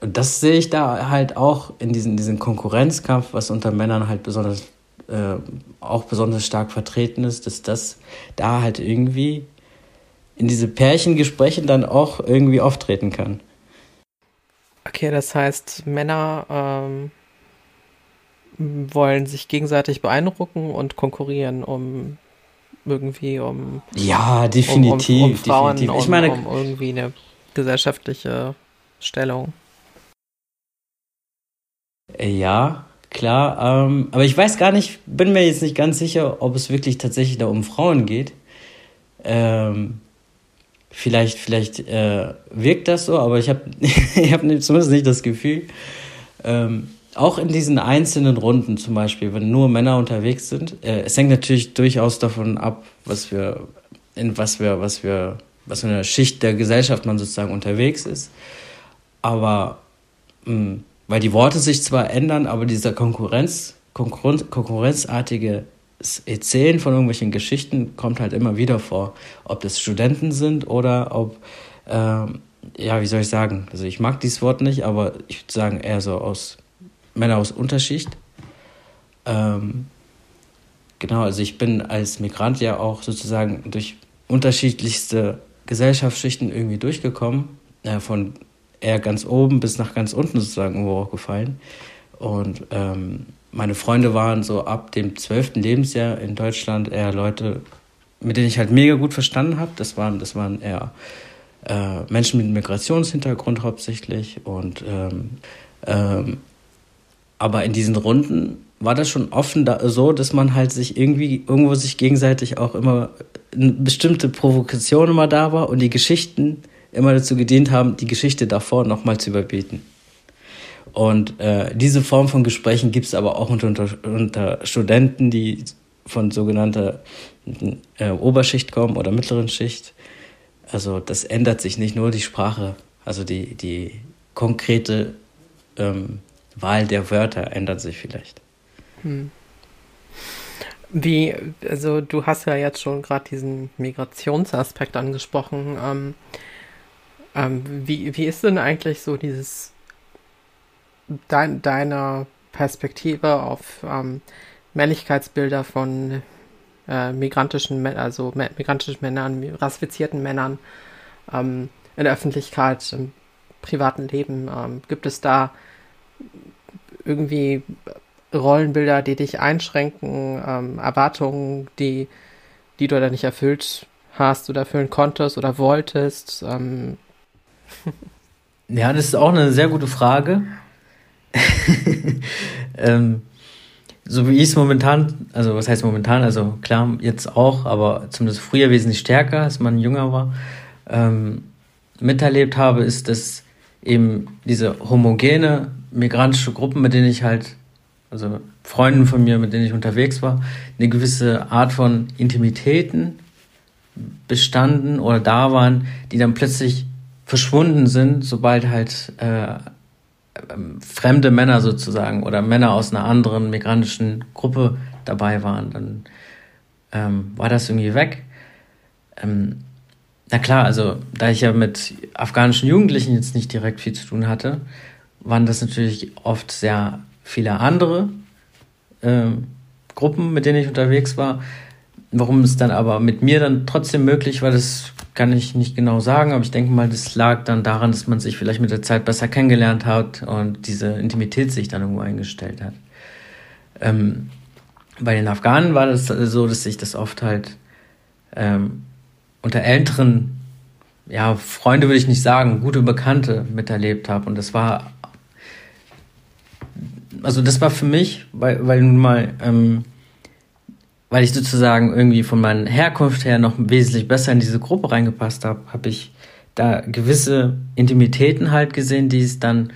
das 0.00 0.40
sehe 0.40 0.54
ich 0.54 0.70
da 0.70 1.08
halt 1.08 1.36
auch 1.36 1.72
in 1.78 1.92
diesem 1.92 2.16
diesen 2.16 2.38
Konkurrenzkampf, 2.38 3.28
was 3.32 3.50
unter 3.50 3.70
Männern 3.70 4.08
halt 4.08 4.22
besonders 4.22 4.62
äh, 5.08 5.36
auch 5.80 6.04
besonders 6.04 6.46
stark 6.46 6.72
vertreten 6.72 7.24
ist, 7.24 7.46
dass 7.46 7.62
das 7.62 7.98
da 8.36 8.60
halt 8.60 8.78
irgendwie 8.78 9.44
in 10.36 10.48
diese 10.48 10.68
Pärchengespräche 10.68 11.62
dann 11.62 11.84
auch 11.84 12.20
irgendwie 12.20 12.60
auftreten 12.60 13.10
kann. 13.10 13.40
Okay, 14.86 15.10
das 15.10 15.34
heißt, 15.34 15.86
Männer 15.86 16.46
ähm, 16.50 17.10
wollen 18.58 19.26
sich 19.26 19.48
gegenseitig 19.48 20.00
beeindrucken 20.00 20.70
und 20.70 20.96
konkurrieren 20.96 21.64
um 21.64 22.18
irgendwie 22.84 23.38
um 23.38 23.82
ja 23.96 24.48
definitiv, 24.48 25.16
um, 25.16 25.22
um, 25.24 25.30
um 25.30 25.36
Frauen 25.36 25.76
definitiv. 25.76 26.02
Ich 26.02 26.08
meine 26.08 26.32
um 26.32 26.46
irgendwie 26.56 26.90
eine 26.90 27.12
gesellschaftliche 27.54 28.54
Stellung. 29.00 29.52
Ja, 32.20 32.84
klar. 33.10 33.86
Ähm, 33.86 34.08
aber 34.12 34.24
ich 34.24 34.36
weiß 34.36 34.58
gar 34.58 34.72
nicht, 34.72 35.00
bin 35.06 35.32
mir 35.32 35.46
jetzt 35.46 35.62
nicht 35.62 35.74
ganz 35.74 35.98
sicher, 35.98 36.42
ob 36.42 36.54
es 36.54 36.70
wirklich 36.70 36.98
tatsächlich 36.98 37.38
da 37.38 37.46
um 37.46 37.64
Frauen 37.64 38.06
geht. 38.06 38.32
Ähm, 39.24 40.00
vielleicht 40.90 41.38
vielleicht 41.38 41.80
äh, 41.80 42.34
wirkt 42.50 42.88
das 42.88 43.06
so, 43.06 43.18
aber 43.18 43.38
ich 43.38 43.48
habe 43.48 43.62
ich 43.80 44.32
hab 44.32 44.40
zumindest 44.40 44.90
nicht 44.90 45.06
das 45.06 45.22
Gefühl. 45.22 45.62
Ähm, 46.44 46.90
auch 47.16 47.38
in 47.38 47.48
diesen 47.48 47.78
einzelnen 47.78 48.36
Runden 48.36 48.76
zum 48.76 48.94
Beispiel, 48.94 49.32
wenn 49.32 49.50
nur 49.50 49.68
Männer 49.68 49.96
unterwegs 49.98 50.48
sind, 50.48 50.76
äh, 50.84 51.02
es 51.02 51.16
hängt 51.16 51.30
natürlich 51.30 51.74
durchaus 51.74 52.18
davon 52.18 52.58
ab, 52.58 52.84
was 53.04 53.30
wir, 53.30 53.60
in 54.14 54.36
was 54.36 54.60
wir, 54.60 54.80
was 54.80 55.02
wir, 55.02 55.38
was 55.66 55.80
für 55.80 55.88
eine 55.88 56.04
Schicht 56.04 56.42
der 56.42 56.54
Gesellschaft 56.54 57.06
man 57.06 57.18
sozusagen 57.18 57.52
unterwegs 57.52 58.06
ist. 58.06 58.30
Aber 59.22 59.78
mh, 60.44 60.54
hm, 60.54 60.84
weil 61.06 61.20
die 61.20 61.32
Worte 61.32 61.58
sich 61.58 61.82
zwar 61.82 62.10
ändern, 62.10 62.46
aber 62.46 62.66
dieser 62.66 62.92
Konkurrenz, 62.92 63.74
Konkurrenz, 63.92 64.44
konkurrenzartige 64.50 65.64
Erzählen 66.26 66.80
von 66.80 66.92
irgendwelchen 66.92 67.30
Geschichten 67.30 67.96
kommt 67.96 68.20
halt 68.20 68.32
immer 68.32 68.56
wieder 68.56 68.78
vor. 68.78 69.14
Ob 69.44 69.60
das 69.60 69.78
Studenten 69.78 70.32
sind 70.32 70.68
oder 70.68 71.14
ob, 71.14 71.36
ähm, 71.88 72.40
ja, 72.76 73.00
wie 73.00 73.06
soll 73.06 73.20
ich 73.20 73.28
sagen? 73.28 73.66
Also 73.70 73.84
ich 73.84 74.00
mag 74.00 74.20
dieses 74.20 74.42
Wort 74.42 74.60
nicht, 74.60 74.84
aber 74.84 75.12
ich 75.28 75.42
würde 75.42 75.52
sagen 75.52 75.80
eher 75.80 76.00
so 76.00 76.18
aus 76.18 76.58
Männer 77.14 77.38
aus 77.38 77.52
Unterschicht. 77.52 78.08
Ähm, 79.26 79.86
genau, 80.98 81.22
also 81.22 81.42
ich 81.42 81.58
bin 81.58 81.82
als 81.82 82.20
Migrant 82.20 82.60
ja 82.60 82.78
auch 82.78 83.02
sozusagen 83.02 83.70
durch 83.70 83.96
unterschiedlichste 84.28 85.38
Gesellschaftsschichten 85.66 86.52
irgendwie 86.52 86.78
durchgekommen. 86.78 87.48
Äh, 87.82 88.00
von 88.00 88.32
eher 88.80 88.98
ganz 88.98 89.24
oben 89.24 89.60
bis 89.60 89.78
nach 89.78 89.94
ganz 89.94 90.12
unten 90.12 90.40
sozusagen 90.40 90.74
irgendwo 90.74 90.98
auch 90.98 91.10
gefallen. 91.10 91.58
Und 92.18 92.64
ähm, 92.70 93.26
meine 93.52 93.74
Freunde 93.74 94.14
waren 94.14 94.42
so 94.42 94.64
ab 94.64 94.92
dem 94.92 95.16
zwölften 95.16 95.62
Lebensjahr 95.62 96.18
in 96.18 96.34
Deutschland 96.34 96.90
eher 96.90 97.12
Leute, 97.12 97.60
mit 98.20 98.36
denen 98.36 98.46
ich 98.46 98.58
halt 98.58 98.70
mega 98.70 98.94
gut 98.94 99.14
verstanden 99.14 99.58
habe. 99.58 99.72
Das 99.76 99.96
waren, 99.96 100.18
das 100.18 100.34
waren 100.34 100.60
eher 100.60 100.92
äh, 101.66 102.00
Menschen 102.08 102.38
mit 102.38 102.48
Migrationshintergrund 102.48 103.62
hauptsächlich. 103.62 104.40
Und 104.44 104.84
ähm, 104.86 105.30
ähm, 105.86 106.38
aber 107.44 107.62
in 107.62 107.74
diesen 107.74 107.94
Runden 107.94 108.64
war 108.80 108.94
das 108.94 109.10
schon 109.10 109.30
offen 109.30 109.66
da, 109.66 109.86
so, 109.86 110.14
dass 110.14 110.32
man 110.32 110.54
halt 110.54 110.72
sich 110.72 110.96
irgendwie 110.96 111.44
irgendwo 111.46 111.74
sich 111.74 111.98
gegenseitig 111.98 112.56
auch 112.56 112.74
immer 112.74 113.10
eine 113.52 113.70
bestimmte 113.70 114.30
Provokation 114.30 115.10
immer 115.10 115.26
da 115.26 115.52
war 115.52 115.68
und 115.68 115.80
die 115.80 115.90
Geschichten 115.90 116.62
immer 116.90 117.12
dazu 117.12 117.36
gedient 117.36 117.70
haben, 117.70 117.98
die 117.98 118.06
Geschichte 118.06 118.46
davor 118.46 118.86
nochmal 118.86 119.18
zu 119.18 119.28
überbieten. 119.28 119.82
Und 120.94 121.38
äh, 121.38 121.76
diese 121.76 122.00
Form 122.00 122.28
von 122.28 122.44
Gesprächen 122.44 122.92
gibt 122.92 123.04
es 123.04 123.14
aber 123.14 123.36
auch 123.36 123.50
unter, 123.50 123.66
unter, 123.66 123.88
unter 124.04 124.60
Studenten, 124.64 125.30
die 125.30 125.64
von 126.06 126.30
sogenannter 126.30 127.02
äh, 127.98 128.08
Oberschicht 128.08 128.72
kommen 128.72 128.96
oder 128.96 129.10
mittleren 129.10 129.48
Schicht. 129.48 129.92
Also 130.72 130.98
das 130.98 131.24
ändert 131.24 131.60
sich 131.60 131.76
nicht 131.76 131.94
nur 131.94 132.10
die 132.10 132.22
Sprache, 132.22 132.74
also 133.04 133.22
die, 133.22 133.54
die 133.54 134.00
konkrete 134.32 135.12
ähm, 135.76 136.20
Wahl 136.56 136.86
der 136.86 137.10
Wörter 137.10 137.52
ändert 137.52 137.80
sich 137.80 137.98
vielleicht. 137.98 138.40
Hm. 139.02 139.30
Wie, 140.90 141.34
also 141.68 142.00
du 142.00 142.26
hast 142.26 142.46
ja 142.46 142.54
jetzt 142.54 142.80
schon 142.80 143.02
gerade 143.02 143.28
diesen 143.28 143.70
Migrationsaspekt 143.78 144.96
angesprochen. 144.96 145.76
Ähm, 145.82 146.14
ähm, 147.34 147.64
wie, 147.86 148.16
wie 148.16 148.26
ist 148.26 148.44
denn 148.44 148.58
eigentlich 148.58 149.02
so 149.02 149.16
dieses 149.16 149.72
dein, 151.28 151.62
deiner 151.62 152.26
Perspektive 152.52 153.42
auf 153.42 153.84
ähm, 153.84 154.20
Männlichkeitsbilder 154.74 155.64
von 155.64 156.22
äh, 156.86 157.12
migrantischen, 157.12 157.84
also 157.86 158.32
migrantischen 158.56 158.98
Männern, 159.00 159.42
rassifizierten 159.60 160.22
Männern 160.22 160.58
ähm, 161.32 161.70
in 161.96 162.04
der 162.04 162.12
Öffentlichkeit, 162.12 162.92
im 162.92 163.12
privaten 163.62 164.08
Leben? 164.08 164.48
Ähm, 164.48 164.82
gibt 164.86 165.06
es 165.06 165.20
da 165.20 165.52
irgendwie 167.04 167.62
Rollenbilder, 168.32 169.02
die 169.02 169.16
dich 169.16 169.40
einschränken, 169.40 170.42
ähm, 170.46 170.78
Erwartungen, 170.78 171.68
die, 171.78 172.08
die 172.78 172.88
du 172.88 172.98
da 172.98 173.10
nicht 173.10 173.24
erfüllt 173.24 173.86
hast 174.14 174.50
oder 174.50 174.60
erfüllen 174.60 174.90
konntest 174.90 175.38
oder 175.38 175.58
wolltest? 175.58 176.44
Ähm, 176.46 176.96
ja, 178.68 178.92
das 178.92 179.06
ist 179.06 179.14
auch 179.14 179.30
eine 179.30 179.52
sehr 179.52 179.68
gute 179.68 179.86
Frage. 179.86 180.42
ähm, 182.78 183.22
so 184.06 184.28
wie 184.28 184.36
ich 184.36 184.50
es 184.50 184.56
momentan, 184.56 185.26
also 185.32 185.54
was 185.54 185.68
heißt 185.68 185.84
momentan, 185.84 186.22
also 186.22 186.58
klar, 186.60 186.96
jetzt 187.00 187.36
auch, 187.36 187.64
aber 187.64 188.08
zumindest 188.10 188.40
früher 188.40 188.70
wesentlich 188.70 188.98
stärker, 188.98 189.42
als 189.42 189.60
man 189.60 189.78
jünger 189.78 190.12
war, 190.12 190.34
ähm, 190.88 191.44
miterlebt 192.00 192.56
habe, 192.56 192.84
ist, 192.84 193.08
dass 193.08 193.44
eben 193.82 194.38
diese 194.44 194.78
homogene 194.78 195.70
migrantische 195.94 196.52
Gruppen, 196.52 196.82
mit 196.82 196.92
denen 196.92 197.06
ich 197.06 197.22
halt, 197.22 197.56
also 198.10 198.40
Freunden 198.62 199.06
von 199.06 199.22
mir, 199.24 199.38
mit 199.38 199.52
denen 199.52 199.64
ich 199.64 199.72
unterwegs 199.72 200.22
war, 200.22 200.42
eine 200.78 200.88
gewisse 200.88 201.50
Art 201.50 201.72
von 201.72 202.08
Intimitäten 202.16 203.18
bestanden 204.26 204.98
oder 204.98 205.20
da 205.20 205.52
waren, 205.52 205.86
die 206.12 206.18
dann 206.18 206.34
plötzlich 206.34 206.86
verschwunden 207.26 207.86
sind, 207.86 208.24
sobald 208.24 208.68
halt 208.68 209.12
äh, 209.18 209.54
ähm, 210.52 210.80
fremde 210.80 211.30
Männer 211.30 211.60
sozusagen 211.60 212.22
oder 212.22 212.42
Männer 212.42 212.72
aus 212.72 212.92
einer 212.92 213.04
anderen 213.04 213.50
migrantischen 213.50 214.24
Gruppe 214.34 214.76
dabei 215.04 215.42
waren, 215.42 215.70
dann 215.70 216.04
ähm, 216.92 217.32
war 217.36 217.48
das 217.48 217.68
irgendwie 217.68 217.94
weg. 217.94 218.24
Ähm, 219.16 219.60
na 220.30 220.38
klar, 220.38 220.64
also 220.64 220.96
da 221.16 221.30
ich 221.30 221.42
ja 221.42 221.52
mit 221.52 221.94
afghanischen 222.14 222.68
Jugendlichen 222.68 223.14
jetzt 223.14 223.34
nicht 223.34 223.52
direkt 223.52 223.80
viel 223.80 223.92
zu 223.92 224.06
tun 224.06 224.26
hatte, 224.26 224.60
waren 225.24 225.46
das 225.46 225.60
natürlich 225.60 226.12
oft 226.22 226.52
sehr 226.52 227.00
viele 227.22 227.60
andere 227.60 228.08
ähm, 229.02 229.48
Gruppen, 229.94 230.32
mit 230.32 230.46
denen 230.46 230.58
ich 230.58 230.68
unterwegs 230.68 231.16
war. 231.16 231.42
Warum 232.12 232.42
es 232.42 232.56
dann 232.56 232.70
aber 232.70 233.00
mit 233.00 233.22
mir 233.22 233.40
dann 233.40 233.66
trotzdem 233.66 234.04
möglich 234.04 234.42
war, 234.42 234.50
das 234.50 234.92
kann 235.14 235.32
ich 235.32 235.54
nicht 235.54 235.76
genau 235.76 236.00
sagen, 236.00 236.32
aber 236.32 236.42
ich 236.42 236.50
denke 236.50 236.70
mal, 236.70 236.88
das 236.88 237.14
lag 237.14 237.44
dann 237.44 237.62
daran, 237.62 237.92
dass 237.92 238.06
man 238.06 238.20
sich 238.20 238.36
vielleicht 238.36 238.60
mit 238.60 238.70
der 238.70 238.82
Zeit 238.82 239.04
besser 239.04 239.28
kennengelernt 239.28 239.86
hat 239.86 240.22
und 240.22 240.66
diese 240.66 240.88
Intimität 240.88 241.52
sich 241.52 241.68
dann 241.68 241.82
irgendwo 241.82 242.00
eingestellt 242.00 242.62
hat. 242.62 242.74
Ähm, 243.80 244.30
bei 245.00 245.14
den 245.14 245.26
Afghanen 245.28 245.74
war 245.74 245.86
das 245.86 246.06
so, 246.06 246.46
dass 246.46 246.66
ich 246.66 246.76
das 246.76 246.94
oft 246.94 247.22
halt 247.22 247.56
ähm, 248.36 248.82
unter 249.42 249.60
älteren, 249.60 250.40
ja, 251.06 251.34
Freunde 251.34 251.88
würde 251.88 251.98
ich 251.98 252.08
nicht 252.08 252.22
sagen, 252.22 252.60
gute 252.60 252.82
Bekannte 252.82 253.44
miterlebt 253.52 254.08
habe. 254.08 254.26
Und 254.26 254.36
das 254.36 254.54
war, 254.54 254.92
also 257.24 257.42
das 257.42 257.60
war 257.60 257.70
für 257.70 257.84
mich, 257.86 258.26
weil, 258.32 258.66
weil 258.66 258.82
nun 258.82 258.98
mal, 258.98 259.34
ähm, 259.42 259.84
weil 261.10 261.24
ich 261.24 261.32
sozusagen 261.32 261.94
irgendwie 261.94 262.22
von 262.22 262.40
meiner 262.40 262.68
Herkunft 262.68 263.24
her 263.24 263.38
noch 263.38 263.54
wesentlich 263.58 264.08
besser 264.08 264.32
in 264.32 264.40
diese 264.40 264.58
Gruppe 264.58 264.90
reingepasst 264.90 265.44
habe, 265.44 265.60
habe 265.72 265.88
ich 265.88 266.12
da 266.54 266.80
gewisse 266.80 267.56
Intimitäten 267.74 268.50
halt 268.50 268.72
gesehen, 268.72 269.08
die 269.08 269.22
es 269.22 269.40
dann 269.40 269.72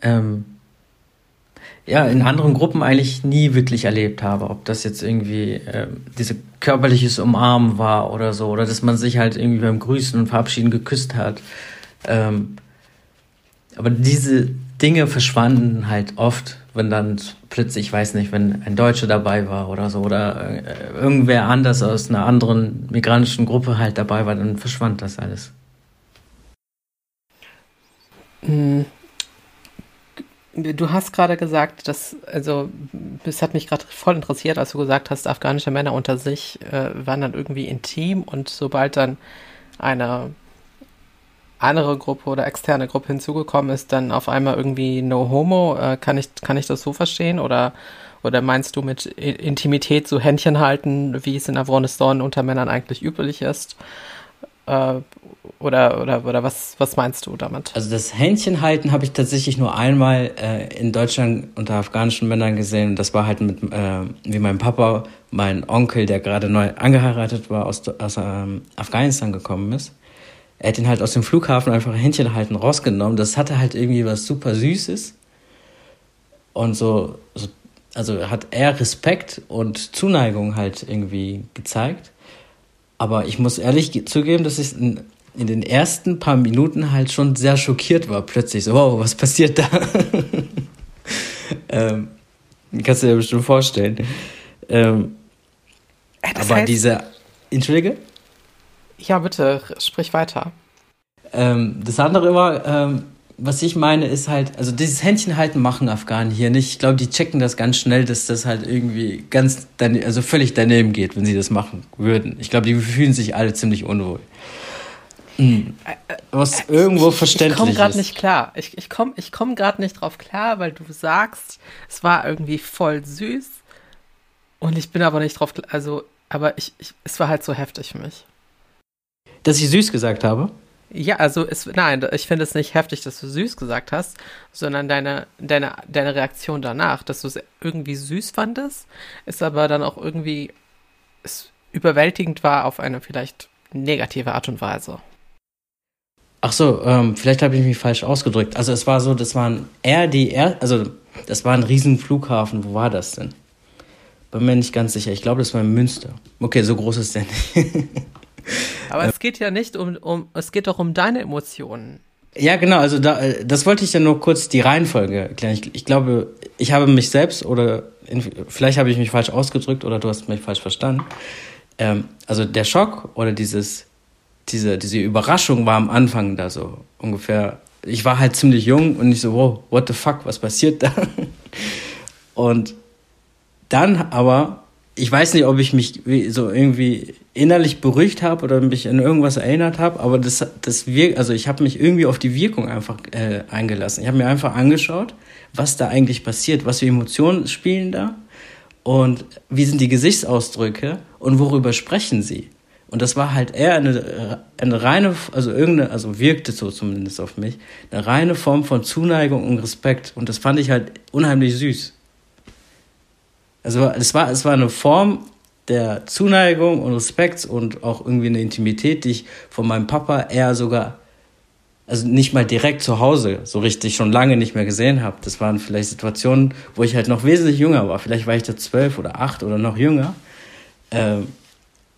ähm, 0.00 0.44
ja 1.86 2.06
in 2.06 2.22
anderen 2.22 2.54
Gruppen 2.54 2.82
eigentlich 2.82 3.24
nie 3.24 3.54
wirklich 3.54 3.84
erlebt 3.84 4.22
habe. 4.22 4.48
Ob 4.50 4.64
das 4.64 4.84
jetzt 4.84 5.02
irgendwie 5.02 5.60
ähm, 5.66 6.02
diese 6.18 6.36
körperliches 6.60 7.18
Umarmen 7.18 7.78
war 7.78 8.12
oder 8.12 8.32
so, 8.32 8.48
oder 8.48 8.64
dass 8.64 8.82
man 8.82 8.96
sich 8.96 9.18
halt 9.18 9.36
irgendwie 9.36 9.60
beim 9.60 9.78
Grüßen 9.78 10.18
und 10.18 10.28
Verabschieden 10.28 10.70
geküsst 10.70 11.14
hat. 11.14 11.40
Ähm, 12.06 12.56
aber 13.76 13.90
diese 13.90 14.50
Dinge 14.82 15.06
verschwanden 15.06 15.88
halt 15.88 16.14
oft, 16.16 16.58
wenn 16.74 16.90
dann 16.90 17.20
plötzlich, 17.50 17.86
ich 17.86 17.92
weiß 17.92 18.14
nicht, 18.14 18.32
wenn 18.32 18.62
ein 18.64 18.74
Deutscher 18.74 19.06
dabei 19.06 19.48
war 19.48 19.68
oder 19.68 19.88
so, 19.90 20.00
oder 20.00 20.50
äh, 20.50 20.92
irgendwer 20.94 21.44
anders 21.44 21.82
aus 21.84 22.10
einer 22.10 22.26
anderen 22.26 22.88
migrantischen 22.90 23.46
Gruppe 23.46 23.78
halt 23.78 23.96
dabei 23.96 24.26
war, 24.26 24.34
dann 24.34 24.58
verschwand 24.58 25.00
das 25.00 25.20
alles. 25.20 25.52
Hm. 28.40 28.84
Du 30.54 30.90
hast 30.90 31.12
gerade 31.12 31.38
gesagt, 31.38 31.88
dass, 31.88 32.14
also, 32.26 32.68
das 33.24 33.40
hat 33.40 33.54
mich 33.54 33.68
gerade 33.68 33.84
voll 33.88 34.16
interessiert, 34.16 34.58
als 34.58 34.72
du 34.72 34.78
gesagt 34.78 35.10
hast, 35.10 35.26
afghanische 35.26 35.70
Männer 35.70 35.94
unter 35.94 36.18
sich 36.18 36.58
äh, 36.70 36.90
waren 37.06 37.22
dann 37.22 37.32
irgendwie 37.32 37.68
intim 37.68 38.22
und 38.22 38.50
sobald 38.50 38.96
dann 38.98 39.16
eine 39.78 40.34
andere 41.62 41.96
Gruppe 41.96 42.28
oder 42.28 42.46
externe 42.46 42.88
Gruppe 42.88 43.08
hinzugekommen 43.08 43.70
ist, 43.72 43.92
dann 43.92 44.12
auf 44.12 44.28
einmal 44.28 44.56
irgendwie 44.56 45.02
no 45.02 45.28
homo. 45.30 45.76
Äh, 45.76 45.96
kann, 45.96 46.18
ich, 46.18 46.34
kann 46.40 46.56
ich 46.56 46.66
das 46.66 46.82
so 46.82 46.92
verstehen? 46.92 47.38
Oder, 47.38 47.72
oder 48.22 48.42
meinst 48.42 48.76
du 48.76 48.82
mit 48.82 49.06
Intimität 49.06 50.08
so 50.08 50.20
Händchen 50.20 50.60
halten, 50.60 51.24
wie 51.24 51.36
es 51.36 51.48
in 51.48 51.56
Afghanistan 51.56 52.20
unter 52.20 52.42
Männern 52.42 52.68
eigentlich 52.68 53.02
üblich 53.02 53.42
ist? 53.42 53.76
Äh, 54.66 55.00
oder, 55.58 56.00
oder, 56.00 56.24
oder 56.24 56.42
was, 56.42 56.76
was 56.78 56.96
meinst 56.96 57.26
du 57.26 57.36
damit? 57.36 57.72
Also 57.74 57.90
das 57.90 58.16
Händchen 58.16 58.60
halten 58.60 58.92
habe 58.92 59.04
ich 59.04 59.12
tatsächlich 59.12 59.58
nur 59.58 59.76
einmal 59.76 60.30
äh, 60.40 60.76
in 60.76 60.92
Deutschland 60.92 61.48
unter 61.56 61.74
afghanischen 61.74 62.28
Männern 62.28 62.56
gesehen. 62.56 62.96
Das 62.96 63.12
war 63.14 63.26
halt 63.26 63.40
mit, 63.40 63.62
äh, 63.72 64.00
wie 64.24 64.38
mein 64.38 64.58
Papa, 64.58 65.04
mein 65.30 65.68
Onkel, 65.68 66.06
der 66.06 66.20
gerade 66.20 66.48
neu 66.48 66.70
angeheiratet 66.76 67.50
war, 67.50 67.66
aus, 67.66 67.88
aus 67.88 68.16
ähm, 68.16 68.62
Afghanistan 68.76 69.32
gekommen 69.32 69.72
ist. 69.72 69.92
Er 70.62 70.68
hat 70.68 70.78
ihn 70.78 70.86
halt 70.86 71.02
aus 71.02 71.12
dem 71.12 71.24
Flughafen 71.24 71.72
einfach 71.72 71.92
Händchen 71.92 72.34
halten 72.34 72.54
rausgenommen. 72.54 73.16
Das 73.16 73.36
hatte 73.36 73.58
halt 73.58 73.74
irgendwie 73.74 74.04
was 74.04 74.26
super 74.26 74.54
Süßes. 74.54 75.14
Und 76.52 76.74
so, 76.74 77.18
so 77.34 77.48
also 77.94 78.30
hat 78.30 78.46
er 78.52 78.78
Respekt 78.78 79.42
und 79.48 79.96
Zuneigung 79.96 80.54
halt 80.54 80.86
irgendwie 80.88 81.42
gezeigt. 81.54 82.12
Aber 82.96 83.26
ich 83.26 83.40
muss 83.40 83.58
ehrlich 83.58 84.06
zugeben, 84.06 84.44
dass 84.44 84.60
ich 84.60 84.72
in, 84.72 85.00
in 85.34 85.48
den 85.48 85.64
ersten 85.64 86.20
paar 86.20 86.36
Minuten 86.36 86.92
halt 86.92 87.10
schon 87.10 87.34
sehr 87.34 87.56
schockiert 87.56 88.08
war. 88.08 88.22
Plötzlich 88.22 88.62
so, 88.62 88.74
wow, 88.74 89.00
was 89.00 89.16
passiert 89.16 89.58
da? 89.58 89.68
ähm, 91.70 92.06
kannst 92.84 93.02
du 93.02 93.08
dir 93.08 93.16
bestimmt 93.16 93.44
vorstellen. 93.44 94.06
Ähm, 94.68 95.16
das 96.22 96.46
aber 96.46 96.60
heißt, 96.60 96.68
diese. 96.68 97.02
Entschuldige? 97.50 97.96
Ja, 99.02 99.18
bitte, 99.18 99.60
sprich 99.78 100.12
weiter. 100.12 100.52
Ähm, 101.32 101.82
das 101.84 101.98
andere 101.98 102.34
war, 102.34 102.66
ähm, 102.66 103.04
was 103.38 103.62
ich 103.62 103.74
meine, 103.74 104.06
ist 104.06 104.28
halt, 104.28 104.56
also 104.58 104.70
dieses 104.70 105.02
Händchenhalten 105.02 105.60
machen 105.60 105.88
Afghanen 105.88 106.30
hier 106.30 106.50
nicht. 106.50 106.68
Ich 106.70 106.78
glaube, 106.78 106.94
die 106.96 107.10
checken 107.10 107.40
das 107.40 107.56
ganz 107.56 107.76
schnell, 107.78 108.04
dass 108.04 108.26
das 108.26 108.46
halt 108.46 108.64
irgendwie 108.64 109.24
ganz, 109.30 109.66
also 109.80 110.22
völlig 110.22 110.54
daneben 110.54 110.92
geht, 110.92 111.16
wenn 111.16 111.24
sie 111.24 111.34
das 111.34 111.50
machen 111.50 111.82
würden. 111.96 112.36
Ich 112.38 112.50
glaube, 112.50 112.66
die 112.66 112.74
fühlen 112.76 113.12
sich 113.12 113.34
alle 113.34 113.52
ziemlich 113.52 113.84
unwohl. 113.84 114.20
Mhm. 115.38 115.74
Was 116.30 116.60
äh, 116.60 116.64
irgendwo 116.68 117.08
ich, 117.08 117.16
verständlich 117.16 117.48
ist. 117.48 117.54
Ich 117.54 117.58
komme 117.58 117.74
gerade 117.74 117.96
nicht 117.96 118.14
klar. 118.14 118.52
Ich, 118.54 118.76
ich 118.78 118.88
komme 118.88 119.14
ich 119.16 119.32
komm 119.32 119.56
gerade 119.56 119.80
nicht 119.80 120.00
drauf 120.00 120.18
klar, 120.18 120.58
weil 120.58 120.72
du 120.72 120.84
sagst, 120.90 121.58
es 121.88 122.04
war 122.04 122.26
irgendwie 122.26 122.58
voll 122.58 123.04
süß. 123.04 123.46
Und 124.60 124.78
ich 124.78 124.90
bin 124.90 125.02
aber 125.02 125.18
nicht 125.18 125.40
drauf, 125.40 125.54
also, 125.70 126.04
aber 126.28 126.56
ich, 126.58 126.72
ich, 126.78 126.94
es 127.02 127.18
war 127.18 127.26
halt 127.26 127.42
so 127.42 127.52
heftig 127.52 127.90
für 127.90 127.98
mich. 127.98 128.24
Dass 129.42 129.58
ich 129.58 129.70
süß 129.70 129.92
gesagt 129.92 130.24
habe? 130.24 130.50
Ja, 130.94 131.16
also 131.16 131.46
es, 131.48 131.66
nein, 131.66 132.06
ich 132.12 132.26
finde 132.26 132.42
es 132.42 132.54
nicht 132.54 132.74
heftig, 132.74 133.00
dass 133.00 133.18
du 133.20 133.26
süß 133.26 133.56
gesagt 133.56 133.92
hast, 133.92 134.18
sondern 134.52 134.88
deine, 134.88 135.26
deine, 135.38 135.74
deine 135.88 136.14
Reaktion 136.14 136.60
danach, 136.60 137.02
dass 137.02 137.22
du 137.22 137.28
es 137.28 137.38
irgendwie 137.62 137.94
süß 137.94 138.32
fandest, 138.32 138.86
ist 139.24 139.42
aber 139.42 139.68
dann 139.68 139.82
auch 139.82 139.96
irgendwie 139.96 140.52
überwältigend 141.72 142.42
war 142.44 142.66
auf 142.66 142.78
eine 142.78 143.00
vielleicht 143.00 143.48
negative 143.72 144.34
Art 144.34 144.48
und 144.48 144.60
Weise. 144.60 144.98
Ach 146.42 146.52
so, 146.52 146.82
ähm, 146.84 147.16
vielleicht 147.16 147.40
habe 147.40 147.56
ich 147.56 147.64
mich 147.64 147.78
falsch 147.78 148.04
ausgedrückt. 148.04 148.56
Also 148.56 148.72
es 148.72 148.86
war 148.86 149.00
so, 149.00 149.14
das 149.14 149.34
waren 149.34 149.68
eher 149.82 150.08
die, 150.08 150.36
also 150.36 150.84
das 151.26 151.44
war 151.44 151.54
ein 151.54 151.62
Riesenflughafen. 151.62 152.64
Wo 152.64 152.74
war 152.74 152.90
das 152.90 153.12
denn? 153.12 153.32
Bin 154.30 154.44
mir 154.44 154.56
nicht 154.56 154.72
ganz 154.72 154.92
sicher. 154.92 155.12
Ich 155.12 155.22
glaube, 155.22 155.38
das 155.40 155.54
war 155.54 155.60
in 155.60 155.72
Münster. 155.72 156.10
Okay, 156.40 156.62
so 156.62 156.74
groß 156.74 156.96
ist 156.98 157.14
der 157.14 157.22
nicht. 157.22 157.54
Aber 158.90 159.04
es 159.04 159.18
geht 159.18 159.38
ja 159.38 159.50
nicht 159.50 159.76
um, 159.76 159.96
um, 159.96 160.28
es 160.34 160.52
geht 160.52 160.66
doch 160.66 160.78
um 160.78 160.94
deine 160.94 161.20
Emotionen. 161.20 162.00
Ja, 162.36 162.56
genau, 162.56 162.78
also 162.78 162.98
da, 162.98 163.20
äh, 163.20 163.44
das 163.44 163.66
wollte 163.66 163.84
ich 163.84 163.92
ja 163.92 164.00
nur 164.00 164.20
kurz 164.20 164.48
die 164.48 164.60
Reihenfolge 164.60 165.18
erklären. 165.18 165.54
Ich, 165.54 165.74
ich 165.74 165.84
glaube, 165.84 166.28
ich 166.56 166.72
habe 166.72 166.86
mich 166.86 167.10
selbst 167.10 167.44
oder 167.44 167.84
in, 168.06 168.22
vielleicht 168.48 168.78
habe 168.78 168.90
ich 168.90 168.96
mich 168.96 169.10
falsch 169.10 169.30
ausgedrückt 169.30 169.84
oder 169.84 169.98
du 169.98 170.08
hast 170.08 170.28
mich 170.28 170.40
falsch 170.40 170.60
verstanden. 170.60 171.04
Ähm, 171.78 172.04
also 172.26 172.44
der 172.44 172.64
Schock 172.64 173.10
oder 173.14 173.32
dieses, 173.32 173.86
diese, 174.48 174.78
diese 174.78 174.98
Überraschung 174.98 175.66
war 175.66 175.76
am 175.76 175.90
Anfang 175.90 176.36
da 176.36 176.48
so 176.48 176.78
ungefähr. 176.98 177.60
Ich 177.84 178.04
war 178.04 178.18
halt 178.18 178.36
ziemlich 178.36 178.64
jung 178.64 178.96
und 178.96 179.12
ich 179.12 179.20
so, 179.20 179.34
wow, 179.34 179.60
what 179.70 179.88
the 179.88 179.94
fuck, 179.94 180.24
was 180.24 180.38
passiert 180.38 180.82
da? 180.82 180.92
Und 182.34 182.74
dann 183.68 184.08
aber 184.10 184.61
ich 184.94 185.10
weiß 185.10 185.34
nicht, 185.34 185.46
ob 185.46 185.58
ich 185.58 185.72
mich 185.72 186.02
so 186.28 186.50
irgendwie 186.50 187.14
innerlich 187.32 187.80
beruhigt 187.80 188.22
habe 188.22 188.44
oder 188.44 188.60
mich 188.60 188.88
an 188.88 188.98
irgendwas 188.98 189.38
erinnert 189.38 189.78
habe, 189.78 190.00
aber 190.00 190.18
das, 190.18 190.46
das 190.60 190.86
wirkt, 190.86 191.16
also 191.16 191.32
ich 191.32 191.48
habe 191.48 191.62
mich 191.62 191.80
irgendwie 191.80 192.04
auf 192.04 192.18
die 192.18 192.34
Wirkung 192.34 192.68
einfach 192.68 192.98
äh, 193.12 193.44
eingelassen. 193.50 194.02
Ich 194.02 194.08
habe 194.08 194.18
mir 194.18 194.26
einfach 194.26 194.54
angeschaut, 194.54 195.14
was 195.54 195.78
da 195.78 195.88
eigentlich 195.88 196.24
passiert, 196.24 196.66
was 196.66 196.80
für 196.80 196.86
Emotionen 196.86 197.46
spielen 197.46 197.92
da 197.92 198.16
und 198.82 199.24
wie 199.48 199.64
sind 199.64 199.80
die 199.80 199.88
Gesichtsausdrücke 199.88 200.98
und 201.18 201.38
worüber 201.38 201.72
sprechen 201.72 202.22
sie. 202.22 202.50
Und 202.88 203.00
das 203.00 203.16
war 203.16 203.32
halt 203.32 203.56
eher 203.56 203.76
eine, 203.76 204.44
eine 204.60 204.82
reine, 204.82 205.16
also 205.32 205.50
irgendeine, 205.50 205.90
also 205.90 206.18
wirkte 206.18 206.52
so 206.52 206.70
zumindest 206.70 207.22
auf 207.22 207.38
mich, 207.38 207.56
eine 207.90 208.06
reine 208.06 208.34
Form 208.34 208.64
von 208.64 208.84
Zuneigung 208.84 209.48
und 209.48 209.58
Respekt. 209.60 210.12
Und 210.14 210.28
das 210.28 210.36
fand 210.36 210.60
ich 210.60 210.70
halt 210.70 210.92
unheimlich 211.10 211.56
süß. 211.56 211.94
Also 213.62 213.90
es 213.90 214.14
war, 214.14 214.30
es 214.30 214.44
war 214.44 214.52
eine 214.52 214.68
Form 214.68 215.26
der 215.68 216.06
Zuneigung 216.06 216.82
und 216.82 216.94
Respekt 216.94 217.44
und 217.44 217.84
auch 217.84 218.04
irgendwie 218.04 218.26
eine 218.26 218.40
Intimität, 218.40 219.04
die 219.04 219.10
ich 219.10 219.24
von 219.50 219.66
meinem 219.66 219.86
Papa 219.86 220.22
eher 220.22 220.54
sogar, 220.54 220.98
also 221.86 222.06
nicht 222.06 222.32
mal 222.32 222.44
direkt 222.44 222.82
zu 222.82 222.98
Hause 222.98 223.40
so 223.44 223.60
richtig 223.60 223.94
schon 223.94 224.10
lange 224.10 224.36
nicht 224.36 224.54
mehr 224.54 224.64
gesehen 224.64 225.02
habe. 225.02 225.16
Das 225.22 225.40
waren 225.40 225.60
vielleicht 225.60 225.90
Situationen, 225.90 226.54
wo 226.74 226.82
ich 226.82 226.96
halt 226.96 227.06
noch 227.08 227.24
wesentlich 227.24 227.58
jünger 227.58 227.88
war. 227.88 227.98
Vielleicht 227.98 228.26
war 228.26 228.34
ich 228.34 228.42
da 228.42 228.56
zwölf 228.56 228.98
oder 228.98 229.20
acht 229.20 229.42
oder 229.42 229.58
noch 229.58 229.76
jünger. 229.76 230.14
Ähm, 230.90 231.28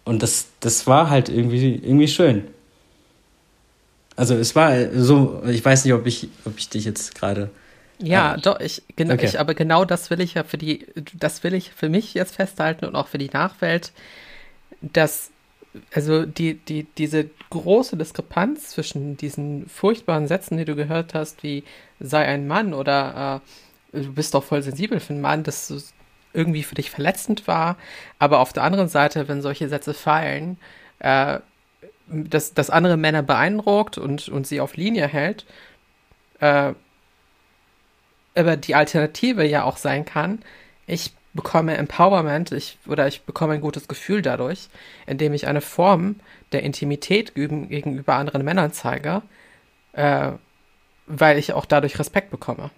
und 0.05 0.23
das, 0.23 0.47
das 0.61 0.87
war 0.87 1.09
halt 1.09 1.31
irgendwie, 1.31 1.81
irgendwie 1.83 2.09
schön. 2.09 2.45
Also 4.17 4.35
es 4.35 4.55
war 4.55 4.73
so, 4.95 5.43
ich 5.47 5.65
weiß 5.65 5.85
nicht, 5.85 5.95
ob 5.95 6.07
ich, 6.07 6.29
ob 6.45 6.59
ich 6.59 6.69
dich 6.69 6.85
jetzt 6.85 7.15
gerade 7.15 7.51
ja, 7.99 8.37
doch, 8.37 8.61
ich, 8.61 8.83
genau, 8.97 9.15
okay. 9.15 9.27
ich, 9.27 9.41
aber 9.41 9.55
genau 9.55 9.85
das 9.85 10.11
will 10.11 10.21
ich 10.21 10.35
ja 10.35 10.45
für 10.45 10.59
die, 10.59 10.87
das 11.15 11.45
will 11.45 11.55
ich 11.55 11.73
für 11.73 11.89
mich 11.89 12.15
jetzt 12.15 12.37
festhalten 12.37 12.85
und 12.85 12.97
auch 12.97 13.09
für 13.09 13.19
die 13.19 13.31
Nachwelt, 13.31 13.93
dass, 14.81 15.31
also 15.93 16.27
die, 16.27 16.55
die, 16.55 16.85
diese 16.99 17.31
große 17.51 17.97
Diskrepanz 17.97 18.71
zwischen 18.71 19.17
diesen 19.17 19.69
furchtbaren 19.69 20.27
Sätzen, 20.27 20.57
die 20.57 20.65
du 20.65 20.75
gehört 20.75 21.15
hast, 21.15 21.43
wie 21.43 21.65
sei 22.01 22.25
ein 22.25 22.47
Mann 22.47 22.75
oder 22.75 23.43
äh, 23.93 24.01
du 24.03 24.13
bist 24.13 24.35
doch 24.35 24.45
voll 24.45 24.63
sensibel 24.63 25.01
für 25.01 25.13
einen 25.13 25.23
Mann, 25.23 25.45
dass 25.45 25.71
es 25.71 25.95
irgendwie 26.33 26.65
für 26.65 26.75
dich 26.75 26.91
verletzend 26.91 27.47
war, 27.47 27.77
aber 28.19 28.41
auf 28.41 28.53
der 28.53 28.65
anderen 28.65 28.89
Seite, 28.89 29.29
wenn 29.29 29.41
solche 29.41 29.69
Sätze 29.69 29.95
fallen, 29.95 30.59
äh, 30.99 31.39
dass, 32.09 32.55
dass 32.55 32.71
andere 32.71 32.97
Männer 32.97 33.23
beeindruckt 33.23 33.99
und, 33.99 34.29
und 34.29 34.47
sie 34.47 34.61
auf 34.61 34.77
Linie 34.77 35.07
hält, 35.07 35.47
äh, 36.41 36.75
aber 38.35 38.57
die 38.57 38.75
Alternative 38.75 39.45
ja 39.45 39.65
auch 39.65 39.77
sein 39.77 40.05
kann, 40.05 40.41
ich 40.87 41.13
bekomme 41.35 41.77
Empowerment 41.77 42.53
ich, 42.53 42.79
oder 42.87 43.09
ich 43.09 43.23
bekomme 43.23 43.55
ein 43.55 43.61
gutes 43.61 43.89
Gefühl 43.89 44.23
dadurch, 44.23 44.69
indem 45.07 45.35
ich 45.35 45.47
eine 45.47 45.61
Form 45.61 46.17
der 46.53 46.63
Intimität 46.63 47.35
gegenüber 47.35 48.15
anderen 48.15 48.45
Männern 48.45 48.73
zeige, 48.73 49.23
äh, 49.93 50.33
weil 51.07 51.39
ich 51.39 51.53
auch 51.53 51.67
dadurch 51.67 51.99
Respekt 51.99 52.31
bekomme. 52.31 52.71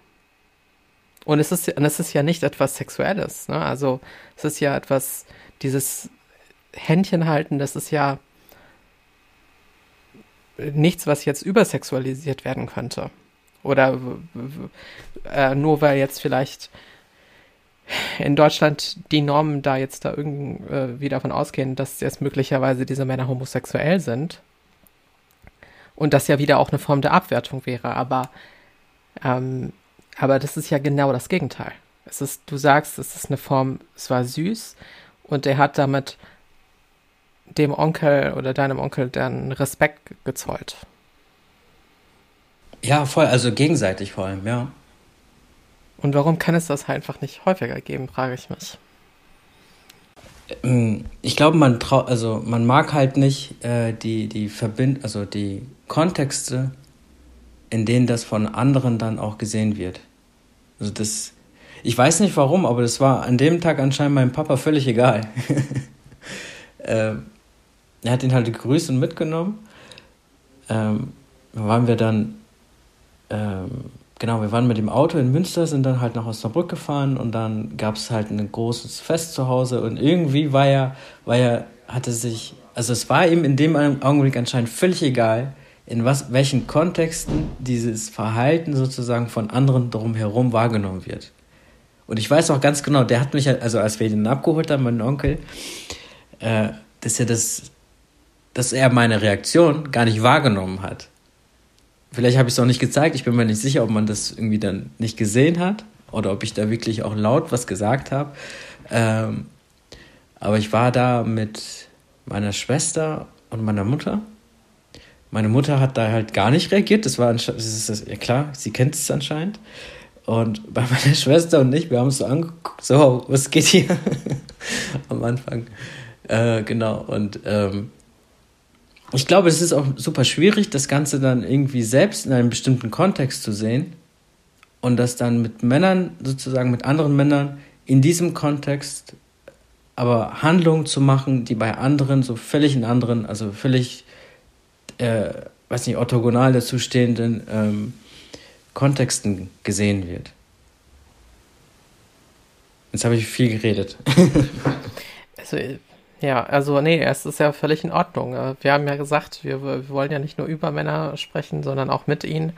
Und 1.23 1.39
es 1.39 1.51
ist, 1.51 1.67
und 1.77 1.85
es 1.85 1.99
ist 1.99 2.13
ja 2.13 2.23
nicht 2.23 2.43
etwas 2.43 2.77
Sexuelles, 2.77 3.47
ne? 3.47 3.59
Also 3.59 3.99
es 4.35 4.45
ist 4.45 4.59
ja 4.59 4.75
etwas, 4.75 5.25
dieses 5.61 6.09
Händchen 6.73 7.27
halten, 7.27 7.59
das 7.59 7.75
ist 7.75 7.91
ja 7.91 8.17
nichts, 10.57 11.05
was 11.05 11.25
jetzt 11.25 11.41
übersexualisiert 11.41 12.45
werden 12.45 12.65
könnte. 12.65 13.11
Oder 13.63 13.99
äh, 15.33 15.55
nur 15.55 15.81
weil 15.81 15.97
jetzt 15.97 16.21
vielleicht 16.21 16.69
in 18.19 18.35
Deutschland 18.35 18.97
die 19.11 19.21
Normen 19.21 19.61
da 19.61 19.77
jetzt 19.77 20.05
da 20.05 20.13
irgendwie 20.13 21.05
äh, 21.05 21.09
davon 21.09 21.31
ausgehen, 21.31 21.75
dass 21.75 21.99
jetzt 22.01 22.21
möglicherweise 22.21 22.85
diese 22.85 23.05
Männer 23.05 23.27
homosexuell 23.27 23.99
sind. 23.99 24.41
Und 25.95 26.13
das 26.13 26.27
ja 26.27 26.37
wieder 26.37 26.59
auch 26.59 26.69
eine 26.69 26.79
Form 26.79 27.01
der 27.01 27.13
Abwertung 27.13 27.65
wäre. 27.65 27.95
Aber, 27.95 28.29
ähm, 29.23 29.73
aber 30.17 30.39
das 30.39 30.57
ist 30.57 30.69
ja 30.69 30.77
genau 30.77 31.11
das 31.11 31.29
Gegenteil. 31.29 31.71
Es 32.05 32.21
ist, 32.21 32.43
du 32.45 32.57
sagst, 32.57 32.99
es 32.99 33.15
ist 33.15 33.27
eine 33.27 33.37
Form, 33.37 33.79
es 33.95 34.09
war 34.09 34.23
süß 34.23 34.75
und 35.23 35.45
er 35.45 35.57
hat 35.57 35.77
damit 35.77 36.17
dem 37.45 37.73
Onkel 37.73 38.33
oder 38.33 38.53
deinem 38.53 38.79
Onkel 38.79 39.09
dann 39.09 39.51
Respekt 39.51 40.11
gezollt. 40.23 40.77
Ja, 42.83 43.05
voll, 43.05 43.25
also 43.25 43.51
gegenseitig 43.51 44.11
vor 44.11 44.25
allem, 44.25 44.45
ja. 44.45 44.71
Und 45.97 46.13
warum 46.13 46.37
kann 46.37 46.55
es 46.55 46.67
das 46.67 46.87
halt 46.87 46.97
einfach 46.97 47.21
nicht 47.21 47.45
häufiger 47.45 47.81
geben, 47.81 48.07
frage 48.07 48.35
ich 48.35 48.49
mich. 48.49 48.77
Ähm, 50.63 51.05
ich 51.21 51.35
glaube, 51.35 51.57
man 51.57 51.79
trau 51.79 52.01
also 52.01 52.41
man 52.45 52.65
mag 52.65 52.93
halt 52.93 53.17
nicht 53.17 53.63
äh, 53.63 53.93
die, 53.93 54.27
die 54.27 54.49
Verbind 54.49 55.03
also 55.03 55.25
die 55.25 55.63
Kontexte, 55.87 56.71
in 57.69 57.85
denen 57.85 58.07
das 58.07 58.23
von 58.23 58.47
anderen 58.47 58.97
dann 58.97 59.19
auch 59.19 59.37
gesehen 59.37 59.77
wird. 59.77 59.99
Also 60.79 60.93
das, 60.93 61.33
ich 61.83 61.97
weiß 61.97 62.19
nicht 62.19 62.37
warum, 62.37 62.65
aber 62.65 62.81
das 62.81 62.99
war 62.99 63.23
an 63.23 63.37
dem 63.37 63.59
Tag 63.61 63.79
anscheinend 63.79 64.15
meinem 64.15 64.31
Papa 64.31 64.57
völlig 64.57 64.87
egal. 64.87 65.21
äh, 66.77 67.15
er 68.03 68.11
hat 68.11 68.23
ihn 68.23 68.33
halt 68.33 68.45
gegrüßt 68.45 68.89
und 68.91 68.99
mitgenommen 68.99 69.59
ähm, 70.69 71.13
waren 71.53 71.87
wir 71.87 71.95
dann, 71.95 72.35
ähm, 73.29 73.69
genau, 74.19 74.41
wir 74.41 74.51
waren 74.51 74.67
mit 74.67 74.77
dem 74.77 74.89
Auto 74.89 75.17
in 75.17 75.31
Münster, 75.31 75.67
sind 75.67 75.83
dann 75.83 76.01
halt 76.01 76.15
nach 76.15 76.25
Osnabrück 76.25 76.69
gefahren 76.69 77.17
und 77.17 77.31
dann 77.33 77.77
gab 77.77 77.95
es 77.95 78.11
halt 78.11 78.31
ein 78.31 78.51
großes 78.51 78.99
Fest 78.99 79.33
zu 79.33 79.47
Hause 79.47 79.81
und 79.81 79.97
irgendwie 79.97 80.53
war 80.53 80.67
er, 80.67 80.95
war 81.25 81.37
er, 81.37 81.65
hatte 81.87 82.11
sich, 82.11 82.53
also 82.73 82.93
es 82.93 83.09
war 83.09 83.27
ihm 83.27 83.43
in 83.43 83.55
dem 83.55 83.75
Augenblick 83.75 84.37
anscheinend 84.37 84.69
völlig 84.69 85.03
egal, 85.03 85.53
in 85.85 86.03
was, 86.03 86.33
welchen 86.33 86.67
Kontexten 86.67 87.47
dieses 87.59 88.09
Verhalten 88.09 88.75
sozusagen 88.75 89.29
von 89.29 89.49
anderen 89.49 89.89
drumherum 89.89 90.51
wahrgenommen 90.51 91.05
wird. 91.05 91.31
Und 92.07 92.19
ich 92.19 92.29
weiß 92.29 92.51
auch 92.51 92.61
ganz 92.61 92.83
genau, 92.83 93.03
der 93.03 93.19
hat 93.19 93.33
mich, 93.33 93.49
also 93.49 93.79
als 93.79 93.99
wir 93.99 94.07
ihn 94.07 94.27
abgeholt 94.27 94.69
haben, 94.71 94.83
mein 94.83 95.01
Onkel, 95.01 95.39
äh, 96.39 96.69
dass 97.01 97.19
er 97.19 97.25
das, 97.25 97.63
dass 98.53 98.73
er 98.73 98.89
meine 98.91 99.21
Reaktion 99.21 99.91
gar 99.91 100.05
nicht 100.05 100.23
wahrgenommen 100.23 100.81
hat. 100.81 101.09
Vielleicht 102.11 102.37
habe 102.37 102.49
ich 102.49 102.55
es 102.55 102.59
auch 102.59 102.65
nicht 102.65 102.79
gezeigt, 102.79 103.15
ich 103.15 103.23
bin 103.23 103.35
mir 103.35 103.45
nicht 103.45 103.61
sicher, 103.61 103.83
ob 103.83 103.89
man 103.89 104.05
das 104.05 104.31
irgendwie 104.31 104.59
dann 104.59 104.91
nicht 104.97 105.17
gesehen 105.17 105.59
hat 105.59 105.83
oder 106.11 106.31
ob 106.31 106.43
ich 106.43 106.53
da 106.53 106.69
wirklich 106.69 107.03
auch 107.03 107.15
laut 107.15 107.51
was 107.51 107.67
gesagt 107.67 108.11
habe. 108.11 108.31
Ähm, 108.89 109.45
aber 110.39 110.57
ich 110.57 110.71
war 110.71 110.91
da 110.91 111.23
mit 111.23 111.87
meiner 112.25 112.53
Schwester 112.53 113.27
und 113.49 113.63
meiner 113.63 113.83
Mutter 113.83 114.21
meine 115.31 115.49
Mutter 115.49 115.79
hat 115.79 115.97
da 115.97 116.09
halt 116.11 116.33
gar 116.33 116.51
nicht 116.51 116.71
reagiert. 116.71 117.05
Das 117.05 117.19
war 117.19 117.33
das 117.33 117.47
ist 117.47 117.89
das, 117.89 118.05
ja 118.07 118.15
klar, 118.15 118.49
sie 118.53 118.71
kennt 118.71 118.95
es 118.95 119.09
anscheinend. 119.11 119.59
Und 120.25 120.61
bei 120.73 120.81
meiner 120.81 121.15
Schwester 121.15 121.59
und 121.59 121.73
ich, 121.73 121.89
wir 121.89 121.99
haben 121.99 122.07
uns 122.07 122.19
so 122.19 122.25
angeguckt, 122.25 122.83
so, 122.83 123.25
was 123.27 123.49
geht 123.49 123.65
hier 123.65 123.97
am 125.09 125.23
Anfang. 125.23 125.67
Äh, 126.27 126.63
genau, 126.63 127.01
und 127.07 127.39
ähm, 127.45 127.91
ich 129.13 129.25
glaube, 129.25 129.49
es 129.49 129.61
ist 129.61 129.73
auch 129.73 129.85
super 129.95 130.23
schwierig, 130.23 130.69
das 130.69 130.87
Ganze 130.87 131.19
dann 131.19 131.43
irgendwie 131.43 131.83
selbst 131.83 132.25
in 132.25 132.33
einem 132.33 132.49
bestimmten 132.49 132.91
Kontext 132.91 133.43
zu 133.43 133.51
sehen 133.51 133.93
und 134.81 134.97
das 134.97 135.15
dann 135.15 135.41
mit 135.41 135.63
Männern, 135.63 136.11
sozusagen 136.23 136.71
mit 136.71 136.85
anderen 136.85 137.15
Männern 137.15 137.57
in 137.85 138.01
diesem 138.01 138.33
Kontext 138.33 139.13
aber 139.95 140.43
Handlungen 140.43 140.85
zu 140.85 141.01
machen, 141.01 141.43
die 141.43 141.55
bei 141.55 141.75
anderen 141.75 142.21
so 142.21 142.35
völlig 142.35 142.75
in 142.75 142.85
anderen, 142.85 143.25
also 143.25 143.51
völlig 143.51 144.03
äh, 144.99 145.29
weiß 145.69 145.87
nicht, 145.87 145.97
orthogonal 145.97 146.53
dazu 146.53 146.79
stehenden 146.79 147.43
ähm, 147.49 147.93
Kontexten 148.73 149.49
gesehen 149.63 150.07
wird. 150.07 150.31
Jetzt 152.93 153.05
habe 153.05 153.15
ich 153.15 153.27
viel 153.27 153.49
geredet. 153.49 153.97
also, 155.37 155.57
ja, 156.21 156.43
also 156.43 156.81
nee, 156.81 157.01
es 157.01 157.25
ist 157.25 157.39
ja 157.39 157.51
völlig 157.51 157.83
in 157.83 157.91
Ordnung. 157.91 158.33
Äh, 158.33 158.55
wir 158.61 158.73
haben 158.73 158.87
ja 158.87 158.95
gesagt, 158.95 159.43
wir, 159.43 159.63
wir 159.63 159.89
wollen 159.89 160.11
ja 160.11 160.19
nicht 160.19 160.37
nur 160.37 160.47
über 160.47 160.71
Männer 160.71 161.15
sprechen, 161.17 161.63
sondern 161.63 161.89
auch 161.89 162.07
mit 162.07 162.23
ihnen. 162.23 162.53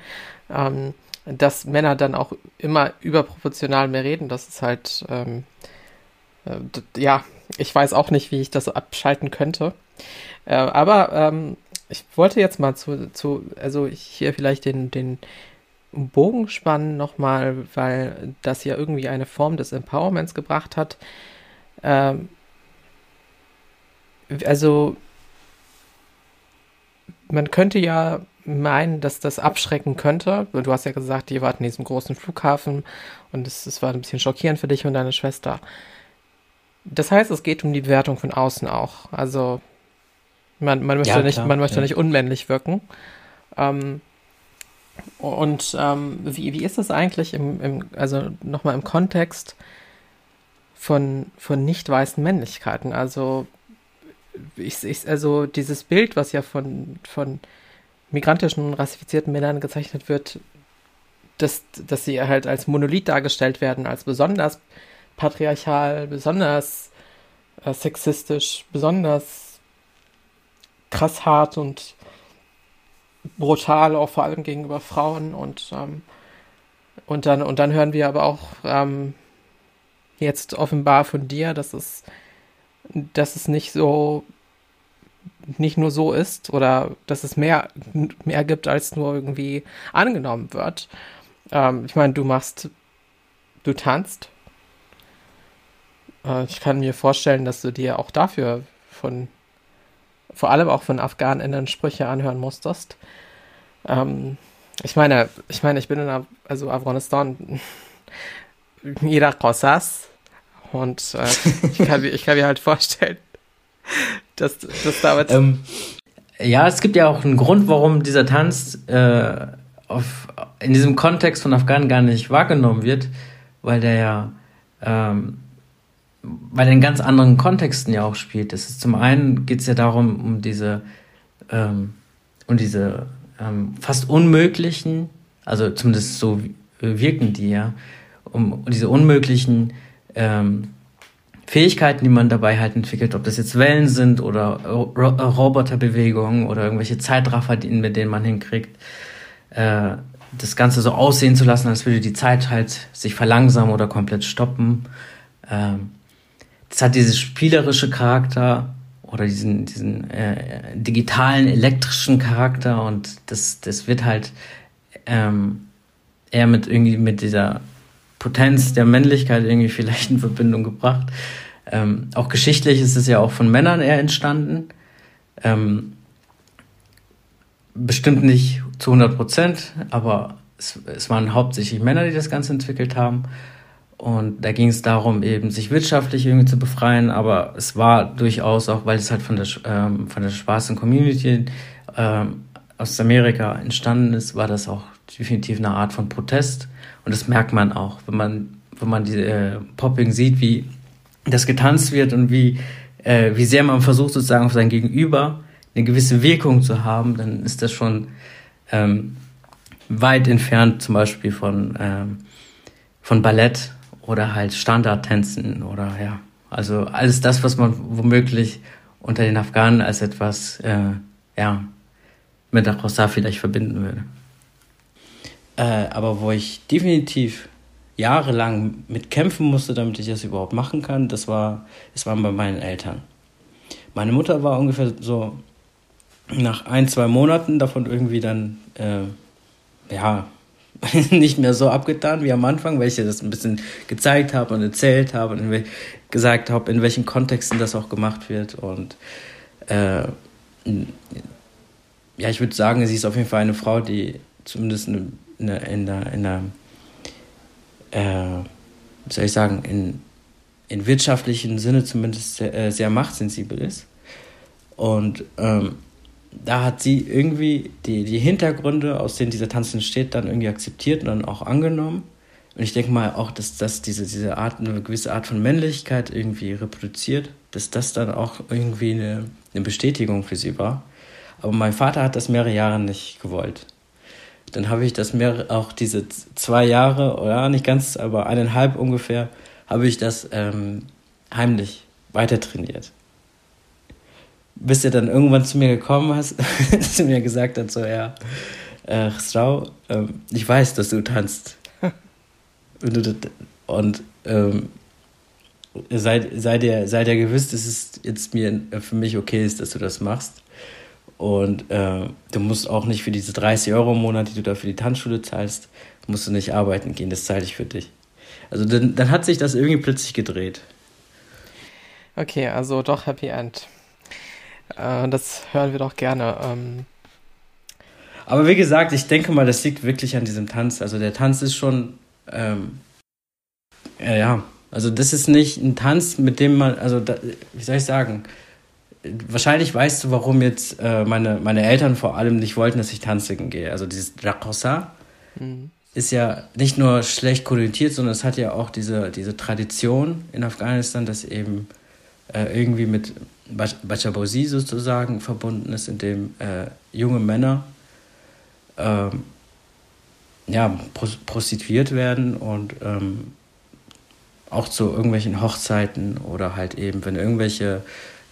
Ähm, 0.49 0.93
dass 1.25 1.65
Männer 1.65 1.95
dann 1.95 2.15
auch 2.15 2.33
immer 2.57 2.93
überproportional 3.01 3.87
mehr 3.87 4.03
reden, 4.03 4.29
das 4.29 4.47
ist 4.47 4.61
halt, 4.61 5.05
ähm, 5.09 5.43
äh, 6.45 6.59
ja, 6.99 7.23
ich 7.57 7.73
weiß 7.73 7.93
auch 7.93 8.09
nicht, 8.11 8.31
wie 8.31 8.41
ich 8.41 8.49
das 8.49 8.67
abschalten 8.69 9.29
könnte. 9.31 9.73
Äh, 10.45 10.55
aber 10.55 11.11
ähm, 11.13 11.57
ich 11.89 12.05
wollte 12.15 12.39
jetzt 12.39 12.59
mal 12.59 12.75
zu, 12.75 13.11
zu 13.11 13.43
also 13.61 13.87
hier 13.87 14.33
vielleicht 14.33 14.65
den, 14.65 14.91
den 14.91 15.19
Bogen 15.91 16.47
spannen 16.47 16.97
nochmal, 16.97 17.67
weil 17.73 18.35
das 18.41 18.63
ja 18.63 18.75
irgendwie 18.75 19.09
eine 19.09 19.25
Form 19.25 19.57
des 19.57 19.71
Empowerments 19.71 20.33
gebracht 20.33 20.77
hat. 20.77 20.97
Ähm, 21.83 22.29
also 24.45 24.95
man 27.29 27.51
könnte 27.51 27.79
ja 27.79 28.21
meinen, 28.45 29.01
dass 29.01 29.19
das 29.19 29.39
abschrecken 29.39 29.95
könnte. 29.95 30.47
Du 30.51 30.71
hast 30.71 30.85
ja 30.85 30.91
gesagt, 30.91 31.31
ihr 31.31 31.41
wart 31.41 31.59
in 31.59 31.65
diesem 31.65 31.85
großen 31.85 32.15
Flughafen 32.15 32.83
und 33.31 33.45
es, 33.47 33.65
es 33.65 33.81
war 33.81 33.93
ein 33.93 34.01
bisschen 34.01 34.19
schockierend 34.19 34.59
für 34.59 34.67
dich 34.67 34.85
und 34.85 34.93
deine 34.93 35.11
Schwester. 35.11 35.59
Das 36.85 37.11
heißt, 37.11 37.29
es 37.29 37.43
geht 37.43 37.63
um 37.63 37.73
die 37.73 37.81
Bewertung 37.81 38.17
von 38.17 38.33
außen 38.33 38.67
auch. 38.67 39.11
Also 39.11 39.61
man, 40.59 40.83
man 40.83 40.97
möchte, 40.97 41.13
ja, 41.13 41.21
nicht, 41.21 41.45
man 41.45 41.59
möchte 41.59 41.77
ja. 41.77 41.81
nicht 41.81 41.95
unmännlich 41.95 42.49
wirken. 42.49 42.81
Ähm, 43.55 44.01
und 45.19 45.75
ähm, 45.79 46.19
wie, 46.23 46.53
wie 46.53 46.63
ist 46.63 46.77
das 46.77 46.91
eigentlich 46.91 47.33
im, 47.33 47.61
im 47.61 47.89
also 47.95 48.29
nochmal 48.41 48.73
im 48.73 48.83
Kontext 48.83 49.55
von, 50.75 51.31
von 51.37 51.63
nicht 51.63 51.87
weißen 51.87 52.21
Männlichkeiten? 52.23 52.91
Also, 52.91 53.47
ich, 54.55 54.83
ich, 54.83 55.07
also 55.07 55.45
dieses 55.45 55.83
Bild, 55.83 56.15
was 56.15 56.31
ja 56.31 56.41
von, 56.41 56.99
von 57.07 57.39
migrantischen, 58.11 58.73
rassifizierten 58.73 59.31
Männern 59.31 59.59
gezeichnet 59.59 60.09
wird, 60.09 60.39
dass, 61.37 61.63
dass 61.87 62.05
sie 62.05 62.21
halt 62.21 62.47
als 62.47 62.67
Monolith 62.67 63.07
dargestellt 63.07 63.61
werden, 63.61 63.87
als 63.87 64.03
besonders 64.03 64.59
patriarchal, 65.15 66.07
besonders 66.07 66.91
äh, 67.63 67.73
sexistisch, 67.73 68.65
besonders 68.71 69.59
krass 70.89 71.25
hart 71.25 71.57
und 71.57 71.95
brutal, 73.37 73.95
auch 73.95 74.09
vor 74.09 74.23
allem 74.23 74.43
gegenüber 74.43 74.79
Frauen. 74.79 75.33
Und, 75.33 75.71
ähm, 75.73 76.01
und, 77.05 77.25
dann, 77.25 77.41
und 77.41 77.59
dann 77.59 77.71
hören 77.71 77.93
wir 77.93 78.07
aber 78.07 78.23
auch 78.23 78.39
ähm, 78.63 79.13
jetzt 80.19 80.53
offenbar 80.53 81.05
von 81.05 81.27
dir, 81.27 81.53
dass 81.53 81.73
es, 81.73 82.03
dass 82.93 83.35
es 83.35 83.47
nicht 83.47 83.71
so 83.71 84.23
nicht 85.57 85.77
nur 85.77 85.91
so 85.91 86.13
ist 86.13 86.51
oder 86.51 86.91
dass 87.07 87.23
es 87.23 87.37
mehr, 87.37 87.69
mehr 88.23 88.43
gibt, 88.43 88.67
als 88.67 88.95
nur 88.95 89.15
irgendwie 89.15 89.63
angenommen 89.93 90.53
wird. 90.53 90.87
Ähm, 91.51 91.85
ich 91.85 91.95
meine, 91.95 92.13
du 92.13 92.23
machst, 92.23 92.69
du 93.63 93.73
tanzt. 93.73 94.29
Äh, 96.25 96.43
ich 96.45 96.59
kann 96.59 96.79
mir 96.79 96.93
vorstellen, 96.93 97.45
dass 97.45 97.61
du 97.61 97.71
dir 97.71 97.99
auch 97.99 98.11
dafür 98.11 98.63
von 98.91 99.27
vor 100.33 100.51
allem 100.51 100.69
auch 100.69 100.83
von 100.83 100.99
AfghanInnen 100.99 101.67
Sprüche 101.67 102.07
anhören 102.07 102.39
musstest. 102.39 102.97
Ähm, 103.87 104.37
ich 104.83 104.95
meine, 104.95 105.29
ich 105.47 105.63
meine, 105.63 105.79
ich 105.79 105.87
bin 105.87 105.99
in 105.99 106.27
also 106.47 106.69
Afghanistan 106.69 107.59
jeder 109.01 109.33
Kosas 109.33 110.08
und 110.71 111.15
äh, 111.15 111.27
ich, 111.71 111.87
kann, 111.87 112.03
ich 112.03 112.25
kann 112.25 112.37
mir 112.37 112.45
halt 112.45 112.59
vorstellen, 112.59 113.17
dass 114.35 114.57
das 114.59 115.01
damit. 115.01 115.31
Ähm, 115.31 115.59
ja, 116.39 116.67
es 116.67 116.81
gibt 116.81 116.95
ja 116.95 117.07
auch 117.07 117.23
einen 117.23 117.37
Grund, 117.37 117.67
warum 117.67 118.03
dieser 118.03 118.25
Tanz 118.25 118.79
äh, 118.87 119.47
auf, 119.87 120.27
in 120.59 120.73
diesem 120.73 120.95
Kontext 120.95 121.43
von 121.43 121.53
Afghanen 121.53 121.89
gar 121.89 122.01
nicht 122.01 122.29
wahrgenommen 122.29 122.83
wird, 122.83 123.09
weil 123.61 123.81
der 123.81 123.95
ja 123.95 124.31
ähm, 124.81 125.39
weil 126.21 126.67
er 126.67 126.73
in 126.73 126.81
ganz 126.81 126.99
anderen 126.99 127.37
Kontexten 127.37 127.93
ja 127.93 128.03
auch 128.03 128.15
spielt. 128.15 128.53
Das 128.53 128.69
ist 128.69 128.81
zum 128.81 128.95
einen 128.95 129.45
geht 129.45 129.61
es 129.61 129.67
ja 129.67 129.73
darum, 129.73 130.19
um 130.23 130.41
diese, 130.41 130.81
ähm, 131.49 131.93
um 132.47 132.57
diese 132.57 133.07
ähm, 133.39 133.75
fast 133.79 134.09
unmöglichen, 134.09 135.09
also 135.45 135.69
zumindest 135.69 136.19
so 136.19 136.41
wirken 136.79 137.33
die 137.33 137.49
ja, 137.49 137.73
um 138.25 138.65
diese 138.67 138.89
unmöglichen 138.89 139.73
ähm, 140.15 140.69
Fähigkeiten, 141.47 142.03
die 142.03 142.09
man 142.09 142.29
dabei 142.29 142.59
halt 142.59 142.75
entwickelt, 142.75 143.15
ob 143.15 143.23
das 143.23 143.37
jetzt 143.37 143.57
Wellen 143.57 143.87
sind 143.87 144.21
oder 144.21 144.59
Ro 144.65 144.83
Roboterbewegungen 144.83 146.45
oder 146.45 146.63
irgendwelche 146.63 146.99
Zeitraffer, 146.99 147.57
mit 147.65 147.95
denen 147.95 148.11
man 148.11 148.23
hinkriegt, 148.23 148.77
äh, 149.49 149.95
das 150.37 150.55
Ganze 150.55 150.81
so 150.81 150.91
aussehen 150.91 151.35
zu 151.35 151.45
lassen, 151.45 151.67
als 151.67 151.87
würde 151.87 152.01
die 152.01 152.13
Zeit 152.13 152.51
halt 152.51 152.87
sich 152.93 153.15
verlangsamen 153.15 153.73
oder 153.73 153.87
komplett 153.87 154.23
stoppen. 154.23 154.85
Ähm, 155.49 155.89
das 156.69 156.83
hat 156.83 156.93
dieses 156.93 157.17
spielerische 157.17 157.89
Charakter 157.89 158.75
oder 159.01 159.25
diesen, 159.25 159.65
diesen 159.65 160.09
äh, 160.11 160.75
digitalen, 160.75 161.47
elektrischen 161.47 162.19
Charakter 162.19 162.83
und 162.83 163.09
das, 163.25 163.59
das 163.59 163.87
wird 163.87 164.05
halt 164.05 164.31
ähm, 165.07 165.67
eher 166.29 166.45
mit 166.45 166.67
irgendwie 166.67 166.97
mit 166.97 167.21
dieser 167.21 167.61
Potenz 168.19 168.73
der 168.73 168.85
Männlichkeit 168.85 169.45
irgendwie 169.45 169.69
vielleicht 169.69 170.11
in 170.11 170.19
Verbindung 170.19 170.63
gebracht. 170.63 171.07
Ähm, 171.71 172.09
auch 172.15 172.29
geschichtlich 172.29 172.81
ist 172.81 172.95
es 172.95 173.07
ja 173.07 173.19
auch 173.19 173.31
von 173.31 173.49
Männern 173.49 173.81
eher 173.81 173.99
entstanden. 173.99 174.69
Ähm, 175.43 175.93
bestimmt 177.73 178.23
nicht 178.23 178.61
zu 178.77 178.91
100 178.91 179.15
Prozent, 179.15 179.73
aber 179.89 180.37
es, 180.57 180.79
es 180.85 181.09
waren 181.09 181.33
hauptsächlich 181.33 181.81
Männer, 181.81 182.05
die 182.05 182.13
das 182.13 182.29
Ganze 182.29 182.53
entwickelt 182.53 182.95
haben. 182.95 183.23
Und 183.97 184.45
da 184.45 184.53
ging 184.53 184.69
es 184.69 184.81
darum, 184.81 185.23
eben 185.23 185.51
sich 185.51 185.71
wirtschaftlich 185.71 186.25
irgendwie 186.25 186.45
zu 186.45 186.57
befreien, 186.57 187.09
aber 187.09 187.53
es 187.57 187.75
war 187.75 188.05
durchaus 188.15 188.69
auch, 188.69 188.85
weil 188.85 188.97
es 188.97 189.11
halt 189.11 189.21
von 189.21 189.35
der, 189.35 189.45
ähm, 189.65 190.07
von 190.07 190.23
der 190.23 190.29
schwarzen 190.29 190.77
Community 190.77 191.45
ähm, 191.97 192.45
aus 192.79 192.99
Amerika 192.99 193.53
entstanden 193.55 194.13
ist, 194.13 194.35
war 194.35 194.47
das 194.47 194.67
auch 194.67 194.83
definitiv 195.19 195.59
eine 195.59 195.69
Art 195.69 195.93
von 195.93 196.09
Protest. 196.09 196.69
Und 197.05 197.13
das 197.13 197.27
merkt 197.27 197.51
man 197.53 197.73
auch, 197.73 197.99
wenn 198.07 198.15
man, 198.15 198.57
wenn 198.79 198.89
man 198.89 199.03
diese 199.03 199.25
äh, 199.25 199.57
Popping 199.75 200.11
sieht, 200.11 200.39
wie 200.39 200.65
das 201.25 201.45
getanzt 201.45 201.91
wird 201.91 202.13
und 202.13 202.31
wie, 202.31 202.59
äh, 203.03 203.35
wie 203.35 203.45
sehr 203.45 203.63
man 203.63 203.81
versucht, 203.81 204.13
sozusagen 204.13 204.45
auf 204.45 204.53
sein 204.53 204.69
Gegenüber 204.69 205.41
eine 205.75 205.83
gewisse 205.83 206.23
Wirkung 206.23 206.61
zu 206.61 206.85
haben, 206.85 207.17
dann 207.17 207.43
ist 207.43 207.61
das 207.61 207.71
schon 207.73 208.07
ähm, 208.71 209.17
weit 209.89 210.27
entfernt 210.29 210.81
zum 210.81 210.93
Beispiel 210.93 211.33
von, 211.33 211.77
ähm, 211.79 212.17
von 213.01 213.21
Ballett 213.21 213.71
oder 214.01 214.35
halt 214.35 214.53
Standardtänzen 214.53 215.63
oder 215.63 215.91
ja, 216.01 216.19
also 216.49 216.85
alles 216.85 217.19
das, 217.19 217.43
was 217.43 217.57
man 217.57 217.73
womöglich 217.77 218.61
unter 219.01 219.23
den 219.23 219.35
Afghanen 219.35 219.81
als 219.81 220.01
etwas, 220.01 220.61
äh, 220.61 220.91
ja, 221.37 221.63
mit 222.51 222.65
der 222.65 222.79
Rosa 222.79 223.07
vielleicht 223.07 223.39
verbinden 223.39 223.81
würde. 223.83 224.03
Äh, 225.55 225.89
aber 225.89 226.21
wo 226.21 226.31
ich 226.31 226.61
definitiv 226.67 227.49
jahrelang 227.97 228.85
mit 228.87 229.11
kämpfen 229.11 229.45
musste, 229.45 229.73
damit 229.73 229.99
ich 229.99 230.07
das 230.07 230.23
überhaupt 230.23 230.53
machen 230.53 230.81
kann, 230.81 231.09
das 231.09 231.27
war, 231.27 231.65
das 231.93 232.05
waren 232.05 232.23
bei 232.23 232.31
meinen 232.31 232.61
Eltern. 232.61 233.01
Meine 233.93 234.13
Mutter 234.13 234.41
war 234.41 234.57
ungefähr 234.57 234.93
so 235.01 235.37
nach 236.31 236.65
ein, 236.65 236.87
zwei 236.87 237.07
Monaten 237.07 237.59
davon 237.59 237.85
irgendwie 237.85 238.21
dann, 238.21 238.59
äh, 238.75 239.01
ja, 239.93 240.27
nicht 241.11 241.39
mehr 241.39 241.53
so 241.53 241.69
abgetan 241.69 242.23
wie 242.23 242.31
am 242.31 242.45
Anfang, 242.45 242.79
weil 242.79 242.87
ich 242.87 242.97
ihr 242.97 243.05
das 243.05 243.21
ein 243.21 243.29
bisschen 243.29 243.59
gezeigt 243.87 244.33
habe 244.33 244.53
und 244.53 244.61
erzählt 244.61 245.13
habe 245.13 245.33
und 245.33 245.65
gesagt 246.09 246.49
habe, 246.49 246.71
in 246.71 246.81
welchen 246.81 247.05
Kontexten 247.05 247.59
das 247.59 247.75
auch 247.75 247.89
gemacht 247.89 248.29
wird. 248.29 248.55
Und 248.55 248.95
äh, 249.67 250.03
ja, 252.19 252.29
ich 252.29 252.39
würde 252.39 252.55
sagen, 252.55 252.85
sie 252.85 252.95
ist 252.95 253.05
auf 253.05 253.15
jeden 253.15 253.27
Fall 253.27 253.41
eine 253.41 253.53
Frau, 253.53 253.79
die 253.79 254.19
zumindest 254.43 254.87
in, 254.87 255.17
in, 255.39 255.47
in 255.47 255.85
der, 255.85 256.13
in 256.13 256.23
der 256.23 256.43
äh, 257.91 258.43
wie 259.05 259.13
soll 259.13 259.25
ich 259.25 259.31
sagen, 259.31 259.63
in, 259.67 260.01
in 260.67 260.85
wirtschaftlichen 260.85 261.59
Sinne 261.59 261.83
zumindest 261.83 262.35
sehr, 262.35 262.53
äh, 262.53 262.71
sehr 262.71 262.89
machtsensibel 262.89 263.59
ist. 263.59 263.87
Und 264.75 265.23
ähm, 265.37 265.75
da 266.31 266.65
hat 266.65 266.81
sie 266.81 266.99
irgendwie 266.99 267.71
die, 267.85 268.03
die 268.03 268.19
Hintergründe, 268.19 268.99
aus 268.99 269.17
denen 269.17 269.31
dieser 269.31 269.49
Tanz 269.49 269.73
entsteht, 269.73 270.13
dann 270.13 270.27
irgendwie 270.27 270.47
akzeptiert 270.47 271.01
und 271.01 271.07
dann 271.07 271.25
auch 271.25 271.41
angenommen. 271.41 272.03
Und 272.55 272.63
ich 272.63 272.73
denke 272.73 272.91
mal 272.91 273.13
auch, 273.13 273.31
dass 273.31 273.57
das 273.57 273.81
diese, 273.81 274.03
diese 274.03 274.37
Art, 274.37 274.59
eine 274.59 274.81
gewisse 274.81 275.13
Art 275.13 275.27
von 275.27 275.41
Männlichkeit 275.41 276.11
irgendwie 276.11 276.53
reproduziert, 276.53 277.29
dass 277.51 277.71
das 277.71 277.93
dann 277.93 278.11
auch 278.11 278.41
irgendwie 278.49 278.91
eine, 278.91 279.25
eine 279.53 279.63
Bestätigung 279.63 280.23
für 280.23 280.35
sie 280.35 280.57
war. 280.59 280.83
Aber 281.41 281.51
mein 281.51 281.73
Vater 281.73 282.03
hat 282.03 282.15
das 282.15 282.29
mehrere 282.29 282.53
Jahre 282.53 282.79
nicht 282.79 283.21
gewollt. 283.21 283.65
Dann 284.51 284.69
habe 284.69 284.85
ich 284.85 284.93
das 284.93 285.13
mehrere, 285.13 285.49
auch 285.51 285.71
diese 285.71 286.05
zwei 286.35 286.65
Jahre, 286.65 287.17
oder 287.21 287.49
nicht 287.49 287.63
ganz, 287.63 287.97
aber 287.97 288.27
eineinhalb 288.27 288.75
ungefähr, 288.75 289.29
habe 289.67 289.87
ich 289.87 289.97
das 289.97 290.29
ähm, 290.31 290.83
heimlich 291.31 291.83
weiter 292.11 292.39
trainiert 292.39 292.91
bis 294.59 294.83
er 294.83 294.91
dann 294.91 295.07
irgendwann 295.07 295.45
zu 295.45 295.57
mir 295.57 295.69
gekommen 295.69 296.17
ist, 296.19 296.35
er 296.99 297.05
mir 297.05 297.21
gesagt 297.21 297.57
hat, 297.57 297.71
so, 297.71 297.83
ja, 297.83 298.13
äh, 298.85 299.09
Strau, 299.11 299.69
ähm, 299.87 300.21
ich 300.31 300.47
weiß, 300.47 300.73
dass 300.73 300.89
du 300.89 301.01
tanzt. 301.01 301.57
und 303.67 304.03
ähm, 304.25 304.69
sei, 305.89 306.27
sei, 306.35 306.57
dir, 306.57 306.87
sei 306.87 307.03
dir 307.03 307.15
gewiss, 307.15 307.49
dass 307.51 307.65
es 307.65 307.91
jetzt 308.03 308.33
mir 308.33 308.61
für 308.81 308.95
mich 308.95 309.17
okay 309.17 309.45
ist, 309.45 309.61
dass 309.61 309.71
du 309.71 309.79
das 309.79 310.01
machst. 310.01 310.41
Und 311.19 311.69
äh, 311.69 312.07
du 312.31 312.39
musst 312.39 312.69
auch 312.69 312.85
nicht 312.85 313.03
für 313.03 313.11
diese 313.11 313.33
30 313.33 313.73
Euro 313.73 313.91
im 313.91 313.97
Monat, 313.97 314.29
die 314.29 314.35
du 314.35 314.41
da 314.41 314.55
für 314.55 314.67
die 314.67 314.75
Tanzschule 314.77 315.21
zahlst, 315.21 315.67
musst 316.07 316.25
du 316.25 316.31
nicht 316.31 316.53
arbeiten 316.53 316.95
gehen, 316.95 317.09
das 317.09 317.25
zahle 317.25 317.43
ich 317.43 317.57
für 317.57 317.65
dich. 317.65 317.91
Also 318.49 318.63
dann, 318.63 318.95
dann 318.95 319.11
hat 319.11 319.25
sich 319.25 319.37
das 319.37 319.53
irgendwie 319.53 319.77
plötzlich 319.77 320.13
gedreht. 320.13 320.61
Okay, 322.15 322.47
also 322.47 322.81
doch 322.83 323.05
Happy 323.05 323.27
End. 323.27 323.67
Äh, 324.77 325.09
das 325.09 325.43
hören 325.51 325.73
wir 325.73 325.79
doch 325.79 325.97
gerne. 325.97 326.37
Ähm. 326.41 326.85
Aber 328.25 328.47
wie 328.47 328.55
gesagt, 328.55 328.93
ich 328.93 329.07
denke 329.07 329.33
mal, 329.33 329.45
das 329.45 329.61
liegt 329.65 329.83
wirklich 329.83 330.15
an 330.15 330.23
diesem 330.23 330.47
Tanz. 330.47 330.81
Also 330.81 330.99
der 330.99 331.13
Tanz 331.13 331.41
ist 331.41 331.53
schon, 331.53 331.99
ähm, 332.31 332.79
ja, 333.99 334.15
ja, 334.15 334.43
also 334.71 334.89
das 334.89 335.11
ist 335.11 335.27
nicht 335.27 335.57
ein 335.57 335.75
Tanz, 335.75 336.17
mit 336.17 336.39
dem 336.39 336.55
man, 336.55 336.79
also 336.79 337.01
da, 337.01 337.17
wie 337.51 337.63
soll 337.63 337.75
ich 337.75 337.83
sagen, 337.83 338.23
wahrscheinlich 339.03 339.73
weißt 339.73 340.03
du, 340.03 340.11
warum 340.11 340.41
jetzt 340.41 340.79
äh, 340.79 341.05
meine, 341.05 341.39
meine 341.41 341.63
Eltern 341.63 341.95
vor 341.95 342.17
allem 342.17 342.37
nicht 342.37 342.57
wollten, 342.57 342.77
dass 342.77 342.91
ich 342.91 342.99
tanzen 342.99 343.49
gehe. 343.49 343.71
Also 343.71 343.85
dieses 343.85 344.13
Rakosa 344.21 344.91
mhm. 345.39 345.71
ist 345.93 346.11
ja 346.11 346.43
nicht 346.55 346.77
nur 346.77 347.03
schlecht 347.03 347.45
konnotiert, 347.45 347.93
sondern 347.93 348.11
es 348.11 348.23
hat 348.23 348.37
ja 348.37 348.51
auch 348.51 348.69
diese, 348.69 349.09
diese 349.11 349.37
Tradition 349.37 350.25
in 350.33 350.43
Afghanistan, 350.43 351.05
dass 351.05 351.23
eben 351.23 351.67
äh, 352.33 352.59
irgendwie 352.59 352.85
mit 352.85 353.13
Bachabosi 353.49 354.45
sozusagen 354.45 355.21
verbunden 355.21 355.73
ist, 355.73 355.87
in 355.87 355.97
dem 355.97 356.35
äh, 356.39 356.67
junge 356.91 357.19
Männer 357.19 357.63
ähm, 358.77 359.23
ja, 360.45 360.79
prostituiert 361.25 361.91
werden 361.93 362.35
und 362.35 362.75
ähm, 362.81 363.33
auch 364.49 364.67
zu 364.67 364.89
irgendwelchen 364.89 365.41
Hochzeiten 365.41 366.17
oder 366.17 366.55
halt 366.55 366.75
eben, 366.75 367.05
wenn 367.05 367.15
irgendwelche 367.15 367.81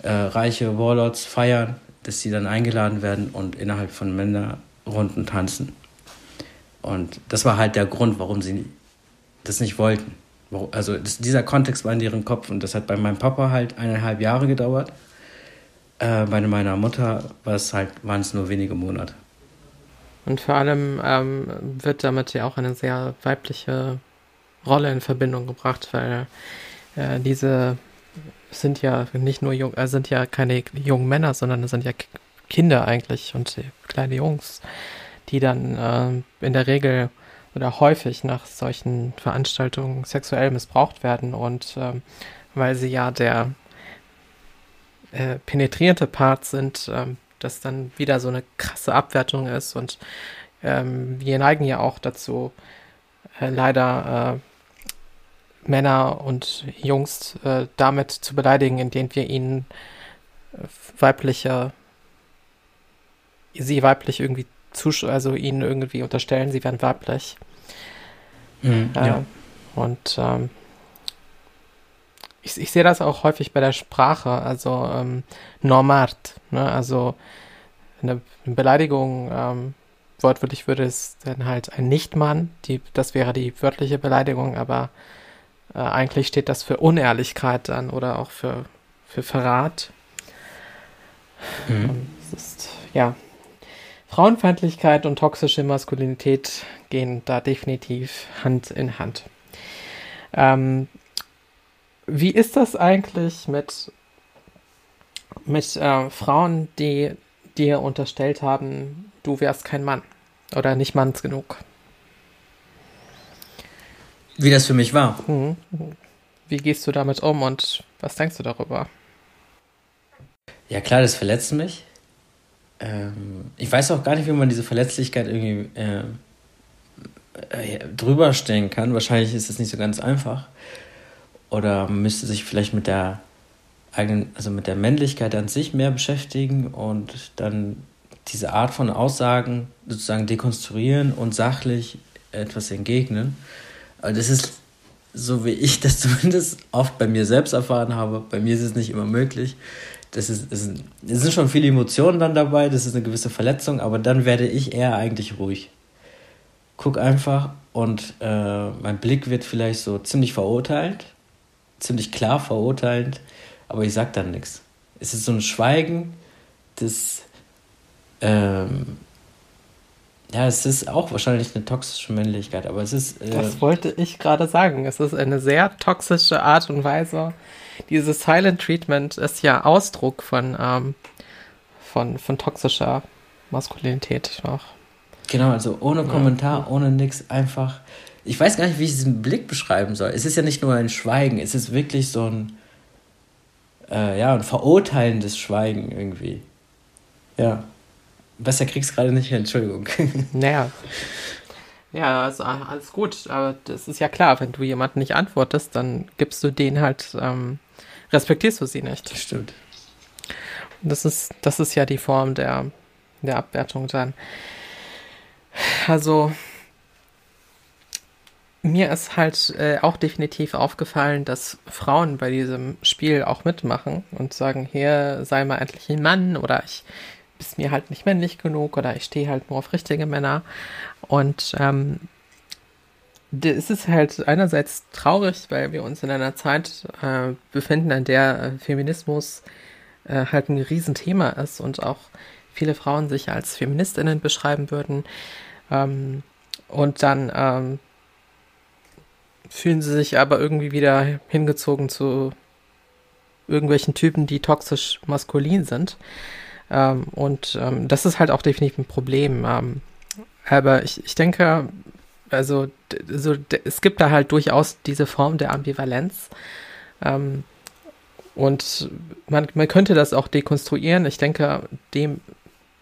äh, 0.03 0.11
reiche 0.11 0.77
Warlords 0.77 1.25
feiern, 1.25 1.75
dass 2.03 2.21
sie 2.21 2.31
dann 2.31 2.47
eingeladen 2.47 3.01
werden 3.01 3.29
und 3.33 3.55
innerhalb 3.55 3.91
von 3.91 4.15
Männerrunden 4.15 5.25
tanzen. 5.25 5.73
Und 6.81 7.19
das 7.29 7.43
war 7.45 7.57
halt 7.57 7.75
der 7.75 7.85
Grund, 7.85 8.19
warum 8.19 8.41
sie 8.41 8.65
das 9.43 9.59
nicht 9.59 9.77
wollten. 9.77 10.13
Also 10.71 10.97
das, 10.97 11.17
dieser 11.17 11.43
Kontext 11.43 11.83
war 11.83 11.91
in 11.93 11.99
ihrem 11.99 12.23
Kopf 12.23 12.49
und 12.49 12.63
das 12.63 12.75
hat 12.75 12.87
bei 12.87 12.95
meinem 12.95 13.17
Papa 13.17 13.49
halt 13.49 13.77
eineinhalb 13.77 14.21
Jahre 14.21 14.47
gedauert. 14.47 14.91
Äh, 15.99 16.25
bei 16.25 16.39
meiner 16.41 16.77
Mutter 16.77 17.23
halt, 17.45 17.89
waren 18.03 18.21
es 18.21 18.33
nur 18.33 18.47
wenige 18.49 18.75
Monate. 18.75 19.13
Und 20.25 20.41
vor 20.41 20.55
allem 20.55 21.01
ähm, 21.03 21.47
wird 21.81 22.03
damit 22.03 22.33
ja 22.33 22.45
auch 22.45 22.57
eine 22.57 22.75
sehr 22.75 23.15
weibliche 23.23 23.97
Rolle 24.65 24.91
in 24.91 25.01
Verbindung 25.01 25.47
gebracht, 25.47 25.89
weil 25.91 26.27
äh, 26.95 27.19
diese 27.19 27.77
sind 28.51 28.81
ja 28.81 29.07
nicht 29.13 29.41
nur 29.41 29.53
jung, 29.53 29.73
äh, 29.75 29.87
sind 29.87 30.09
ja 30.09 30.25
keine 30.25 30.63
jungen 30.73 31.07
Männer, 31.07 31.33
sondern 31.33 31.63
es 31.63 31.71
sind 31.71 31.83
ja 31.83 31.91
Kinder 32.49 32.87
eigentlich 32.87 33.35
und 33.35 33.59
kleine 33.87 34.15
Jungs, 34.15 34.61
die 35.29 35.39
dann 35.39 36.23
äh, 36.41 36.45
in 36.45 36.53
der 36.53 36.67
Regel 36.67 37.09
oder 37.55 37.79
häufig 37.79 38.23
nach 38.23 38.45
solchen 38.45 39.13
Veranstaltungen 39.17 40.03
sexuell 40.03 40.51
missbraucht 40.51 41.03
werden 41.03 41.33
und 41.33 41.75
ähm, 41.77 42.01
weil 42.55 42.75
sie 42.75 42.87
ja 42.87 43.11
der 43.11 43.51
äh, 45.11 45.39
penetrierende 45.45 46.07
Parts 46.07 46.51
sind, 46.51 46.89
ähm, 46.93 47.17
das 47.39 47.59
dann 47.59 47.91
wieder 47.97 48.19
so 48.19 48.29
eine 48.29 48.43
krasse 48.57 48.93
Abwertung 48.93 49.47
ist 49.47 49.75
und 49.75 49.97
ähm, 50.63 51.19
wir 51.19 51.39
neigen 51.39 51.63
ja 51.63 51.79
auch 51.79 51.99
dazu, 51.99 52.51
äh, 53.39 53.49
leider 53.49 54.35
äh, 54.35 54.39
Männer 55.67 56.21
und 56.23 56.65
Jungs 56.77 57.35
äh, 57.43 57.67
damit 57.77 58.11
zu 58.11 58.35
beleidigen, 58.35 58.79
indem 58.79 59.13
wir 59.13 59.29
ihnen 59.29 59.65
äh, 60.53 60.59
weibliche, 60.99 61.71
sie 63.53 63.83
weiblich 63.83 64.19
irgendwie 64.19 64.45
zusch 64.71 65.03
also 65.03 65.33
ihnen 65.33 65.61
irgendwie 65.61 66.03
unterstellen, 66.03 66.51
sie 66.51 66.63
wären 66.63 66.81
weiblich. 66.81 67.37
Mhm, 68.61 68.91
ja. 68.95 69.23
Und 69.75 70.17
ähm, 70.17 70.49
ich, 72.41 72.59
ich 72.59 72.71
sehe 72.71 72.83
das 72.83 73.01
auch 73.01 73.23
häufig 73.23 73.51
bei 73.51 73.59
der 73.59 73.73
Sprache, 73.73 74.29
also 74.29 74.89
ähm, 74.93 75.23
normart, 75.61 76.35
ne? 76.51 76.71
also 76.71 77.15
eine, 78.01 78.21
eine 78.45 78.55
Beleidigung, 78.55 79.29
ähm, 79.31 79.73
wortwörtlich 80.19 80.67
würde 80.67 80.83
es 80.83 81.17
dann 81.23 81.45
halt 81.45 81.73
ein 81.73 81.89
Nichtmann, 81.89 82.49
die, 82.65 82.81
das 82.93 83.13
wäre 83.13 83.33
die 83.33 83.53
wörtliche 83.61 83.99
Beleidigung, 83.99 84.57
aber 84.57 84.89
äh, 85.77 85.81
eigentlich 85.81 86.27
steht 86.27 86.49
das 86.49 86.63
für 86.63 86.77
Unehrlichkeit 86.77 87.69
dann 87.69 87.91
oder 87.91 88.17
auch 88.19 88.31
für, 88.31 88.65
für 89.07 89.21
Verrat. 89.21 89.91
Mhm. 91.67 92.07
Ist, 92.35 92.69
ja, 92.93 93.15
Frauenfeindlichkeit 94.09 95.05
und 95.05 95.19
toxische 95.19 95.63
Maskulinität 95.63 96.65
gehen 96.89 97.21
da 97.25 97.41
definitiv 97.41 98.25
Hand 98.43 98.71
in 98.71 98.97
Hand. 98.97 99.23
Ähm, 100.33 100.87
wie 102.07 102.31
ist 102.31 102.55
das 102.55 102.75
eigentlich 102.75 103.47
mit, 103.47 103.91
mit 105.45 105.75
äh, 105.75 106.09
Frauen, 106.09 106.69
die 106.79 107.11
dir 107.57 107.81
unterstellt 107.81 108.41
haben, 108.41 109.11
du 109.23 109.39
wärst 109.39 109.63
kein 109.63 109.83
Mann 109.83 110.01
oder 110.55 110.75
nicht 110.75 110.95
manns 110.95 111.21
genug? 111.21 111.57
Wie 114.37 114.51
das 114.51 114.65
für 114.65 114.73
mich 114.73 114.93
war. 114.93 115.19
Mhm. 115.27 115.55
Wie 116.47 116.57
gehst 116.57 116.85
du 116.87 116.91
damit 116.91 117.21
um 117.21 117.41
und 117.41 117.83
was 117.99 118.15
denkst 118.15 118.37
du 118.37 118.43
darüber? 118.43 118.87
Ja 120.69 120.81
klar, 120.81 121.01
das 121.01 121.15
verletzt 121.15 121.53
mich. 121.53 121.83
Ähm, 122.79 123.51
ich 123.57 123.71
weiß 123.71 123.91
auch 123.91 124.03
gar 124.03 124.15
nicht, 124.15 124.27
wie 124.27 124.31
man 124.31 124.49
diese 124.49 124.63
Verletzlichkeit 124.63 125.27
irgendwie 125.27 125.69
äh, 125.79 126.03
äh, 127.49 127.79
drüber 127.95 128.33
stehen 128.33 128.69
kann. 128.69 128.93
Wahrscheinlich 128.93 129.33
ist 129.33 129.49
es 129.49 129.59
nicht 129.59 129.69
so 129.69 129.77
ganz 129.77 129.99
einfach. 129.99 130.47
Oder 131.49 131.87
man 131.87 132.01
müsste 132.01 132.27
sich 132.27 132.43
vielleicht 132.43 132.73
mit 132.73 132.87
der 132.87 133.21
eigenen, 133.93 134.31
also 134.35 134.51
mit 134.51 134.67
der 134.67 134.75
Männlichkeit 134.75 135.33
an 135.35 135.47
sich 135.47 135.73
mehr 135.73 135.91
beschäftigen 135.91 136.67
und 136.67 137.31
dann 137.37 137.77
diese 138.27 138.53
Art 138.53 138.73
von 138.73 138.89
Aussagen 138.89 139.67
sozusagen 139.87 140.27
dekonstruieren 140.27 141.13
und 141.13 141.33
sachlich 141.33 141.97
etwas 142.31 142.71
entgegnen. 142.71 143.37
Also 144.01 144.17
das 144.17 144.29
ist 144.29 144.53
so 145.17 145.45
wie 145.45 145.51
ich 145.51 145.79
das 145.81 145.99
zumindest 145.99 146.59
oft 146.71 146.97
bei 146.97 147.07
mir 147.07 147.25
selbst 147.25 147.53
erfahren 147.53 147.95
habe. 147.95 148.23
Bei 148.29 148.39
mir 148.39 148.53
ist 148.53 148.61
es 148.61 148.75
nicht 148.75 148.89
immer 148.89 149.05
möglich. 149.05 149.55
Das 150.11 150.29
ist, 150.29 150.51
es 150.51 150.61
sind 150.61 151.33
schon 151.33 151.49
viele 151.49 151.67
Emotionen 151.67 152.19
dann 152.19 152.33
dabei, 152.33 152.69
das 152.69 152.85
ist 152.85 152.95
eine 152.95 153.03
gewisse 153.03 153.29
Verletzung, 153.29 153.81
aber 153.81 153.99
dann 153.99 154.23
werde 154.23 154.47
ich 154.47 154.73
eher 154.73 154.95
eigentlich 154.95 155.37
ruhig. 155.37 155.69
Guck 156.77 156.97
einfach 156.97 157.49
und 157.73 158.13
äh, 158.21 158.69
mein 158.69 158.99
Blick 158.99 159.29
wird 159.29 159.43
vielleicht 159.43 159.81
so 159.81 159.99
ziemlich 159.99 160.31
verurteilt, 160.31 161.05
ziemlich 161.79 162.11
klar 162.13 162.39
verurteilend, 162.39 163.19
aber 163.67 163.83
ich 163.83 163.93
sag 163.93 164.13
dann 164.13 164.31
nichts. 164.31 164.61
Es 164.99 165.13
ist 165.13 165.25
so 165.25 165.33
ein 165.33 165.41
Schweigen, 165.41 166.13
das 166.77 167.23
ähm, 168.21 168.97
ja, 170.33 170.45
es 170.45 170.65
ist 170.65 170.89
auch 170.89 171.11
wahrscheinlich 171.11 171.55
eine 171.55 171.63
toxische 171.63 172.11
Männlichkeit, 172.11 172.65
aber 172.65 172.81
es 172.81 172.91
ist. 172.91 173.21
Äh 173.21 173.29
das 173.29 173.61
wollte 173.61 173.93
ich 173.95 174.19
gerade 174.19 174.47
sagen. 174.47 174.85
Es 174.85 174.99
ist 174.99 175.13
eine 175.13 175.39
sehr 175.39 175.77
toxische 175.77 176.43
Art 176.43 176.69
und 176.69 176.83
Weise. 176.83 177.33
Dieses 177.89 178.23
Silent 178.23 178.61
Treatment 178.61 179.17
ist 179.17 179.41
ja 179.41 179.63
Ausdruck 179.63 180.21
von, 180.23 180.57
ähm, 180.59 180.95
von, 181.79 182.17
von 182.17 182.37
toxischer 182.37 183.03
Maskulinität 183.51 184.41
auch. 184.43 184.65
Genau, 185.27 185.51
also 185.51 185.77
ohne 185.79 186.03
Kommentar, 186.03 186.61
ja. 186.61 186.67
ohne 186.67 186.91
nix, 186.91 187.25
einfach. 187.29 187.79
Ich 188.25 188.37
weiß 188.37 188.57
gar 188.57 188.67
nicht, 188.67 188.79
wie 188.79 188.85
ich 188.85 188.91
diesen 188.91 189.21
Blick 189.21 189.47
beschreiben 189.47 189.95
soll. 189.95 190.09
Es 190.09 190.25
ist 190.25 190.35
ja 190.35 190.43
nicht 190.43 190.61
nur 190.61 190.73
ein 190.73 190.89
Schweigen, 190.89 191.39
es 191.39 191.55
ist 191.55 191.71
wirklich 191.71 192.11
so 192.11 192.25
ein. 192.25 192.57
Äh, 193.89 194.19
ja, 194.19 194.33
ein 194.33 194.43
verurteilendes 194.43 195.37
Schweigen 195.37 195.89
irgendwie. 195.93 196.41
Ja. 197.37 197.63
Besser 198.39 198.65
kriegst 198.65 198.95
gerade 198.95 199.11
nicht 199.11 199.29
hin, 199.29 199.39
Entschuldigung. 199.39 199.87
Naja. 200.33 200.71
Ja, 201.93 202.23
also 202.23 202.43
alles 202.43 202.91
gut, 202.91 203.27
aber 203.29 203.55
das 203.63 203.87
ist 203.87 203.99
ja 203.99 204.09
klar, 204.09 204.39
wenn 204.39 204.51
du 204.51 204.63
jemanden 204.63 204.99
nicht 204.99 205.15
antwortest, 205.15 205.75
dann 205.75 206.05
gibst 206.17 206.43
du 206.43 206.51
den 206.51 206.81
halt, 206.81 207.15
ähm, 207.19 207.59
respektierst 208.11 208.61
du 208.61 208.65
sie 208.65 208.81
nicht. 208.81 209.17
Stimmt. 209.17 209.53
Und 210.83 210.91
das 210.91 211.05
ist, 211.05 211.33
das 211.41 211.59
ist 211.59 211.75
ja 211.75 211.85
die 211.85 211.97
Form 211.97 212.35
der, 212.35 212.65
der 213.21 213.37
Abwertung 213.37 213.87
dann. 213.87 214.13
Also, 215.87 216.31
mir 218.61 218.91
ist 218.91 219.17
halt 219.17 219.55
äh, 219.57 219.79
auch 219.81 219.97
definitiv 219.97 220.53
aufgefallen, 220.53 221.25
dass 221.25 221.57
Frauen 221.65 222.17
bei 222.17 222.29
diesem 222.29 222.77
Spiel 222.81 223.23
auch 223.23 223.45
mitmachen 223.45 224.03
und 224.11 224.33
sagen, 224.33 224.67
hier 224.71 225.25
sei 225.25 225.45
mal 225.45 225.57
endlich 225.57 225.89
ein 225.89 226.01
Mann 226.01 226.37
oder 226.37 226.63
ich 226.65 226.83
bist 227.37 227.57
mir 227.57 227.71
halt 227.71 227.89
nicht 227.89 228.05
männlich 228.05 228.37
genug 228.37 228.77
oder 228.77 228.95
ich 228.95 229.03
stehe 229.03 229.29
halt 229.29 229.49
nur 229.49 229.59
auf 229.59 229.73
richtige 229.73 230.05
Männer. 230.05 230.43
Und 231.01 231.55
ähm, 231.59 231.99
es 233.43 233.69
ist 233.69 233.87
halt 233.87 234.27
einerseits 234.27 234.83
traurig, 234.91 235.47
weil 235.49 235.71
wir 235.71 235.83
uns 235.83 236.03
in 236.03 236.11
einer 236.11 236.35
Zeit 236.35 236.87
äh, 237.01 237.33
befinden, 237.51 237.91
in 237.91 238.03
der 238.05 238.41
äh, 238.41 238.59
Feminismus 238.59 239.43
äh, 240.05 240.25
halt 240.25 240.49
ein 240.49 240.61
Riesenthema 240.61 241.29
ist 241.29 241.59
und 241.59 241.83
auch 241.83 241.99
viele 242.53 242.73
Frauen 242.73 243.09
sich 243.09 243.29
als 243.29 243.55
Feministinnen 243.55 244.21
beschreiben 244.21 244.71
würden. 244.71 245.03
Ähm, 245.69 246.23
und 246.67 247.03
dann 247.03 247.31
ähm, 247.33 247.79
fühlen 249.49 249.81
sie 249.81 249.93
sich 249.93 250.17
aber 250.17 250.39
irgendwie 250.39 250.71
wieder 250.71 251.19
hingezogen 251.27 251.89
zu 251.89 252.31
irgendwelchen 253.47 253.93
Typen, 253.93 254.27
die 254.27 254.41
toxisch 254.41 254.99
maskulin 255.05 255.63
sind. 255.63 255.97
Ähm, 256.69 257.03
und 257.11 257.57
ähm, 257.61 257.87
das 257.87 258.05
ist 258.05 258.19
halt 258.19 258.31
auch 258.31 258.41
definitiv 258.41 258.77
ein 258.77 258.85
Problem. 258.85 259.45
Ähm, 259.45 259.81
aber 260.47 260.83
ich, 260.83 261.03
ich 261.05 261.15
denke, 261.15 261.67
also 262.29 262.67
so, 263.07 263.35
es 263.63 263.81
gibt 263.81 264.01
da 264.01 264.09
halt 264.09 264.31
durchaus 264.31 264.77
diese 264.85 265.05
Form 265.05 265.37
der 265.37 265.53
Ambivalenz. 265.53 266.29
Ähm, 267.03 267.43
und 268.35 268.89
man, 269.27 269.47
man 269.55 269.67
könnte 269.67 269.93
das 269.93 270.13
auch 270.13 270.27
dekonstruieren. 270.27 271.05
Ich 271.05 271.17
denke, 271.17 271.63
dem 271.93 272.21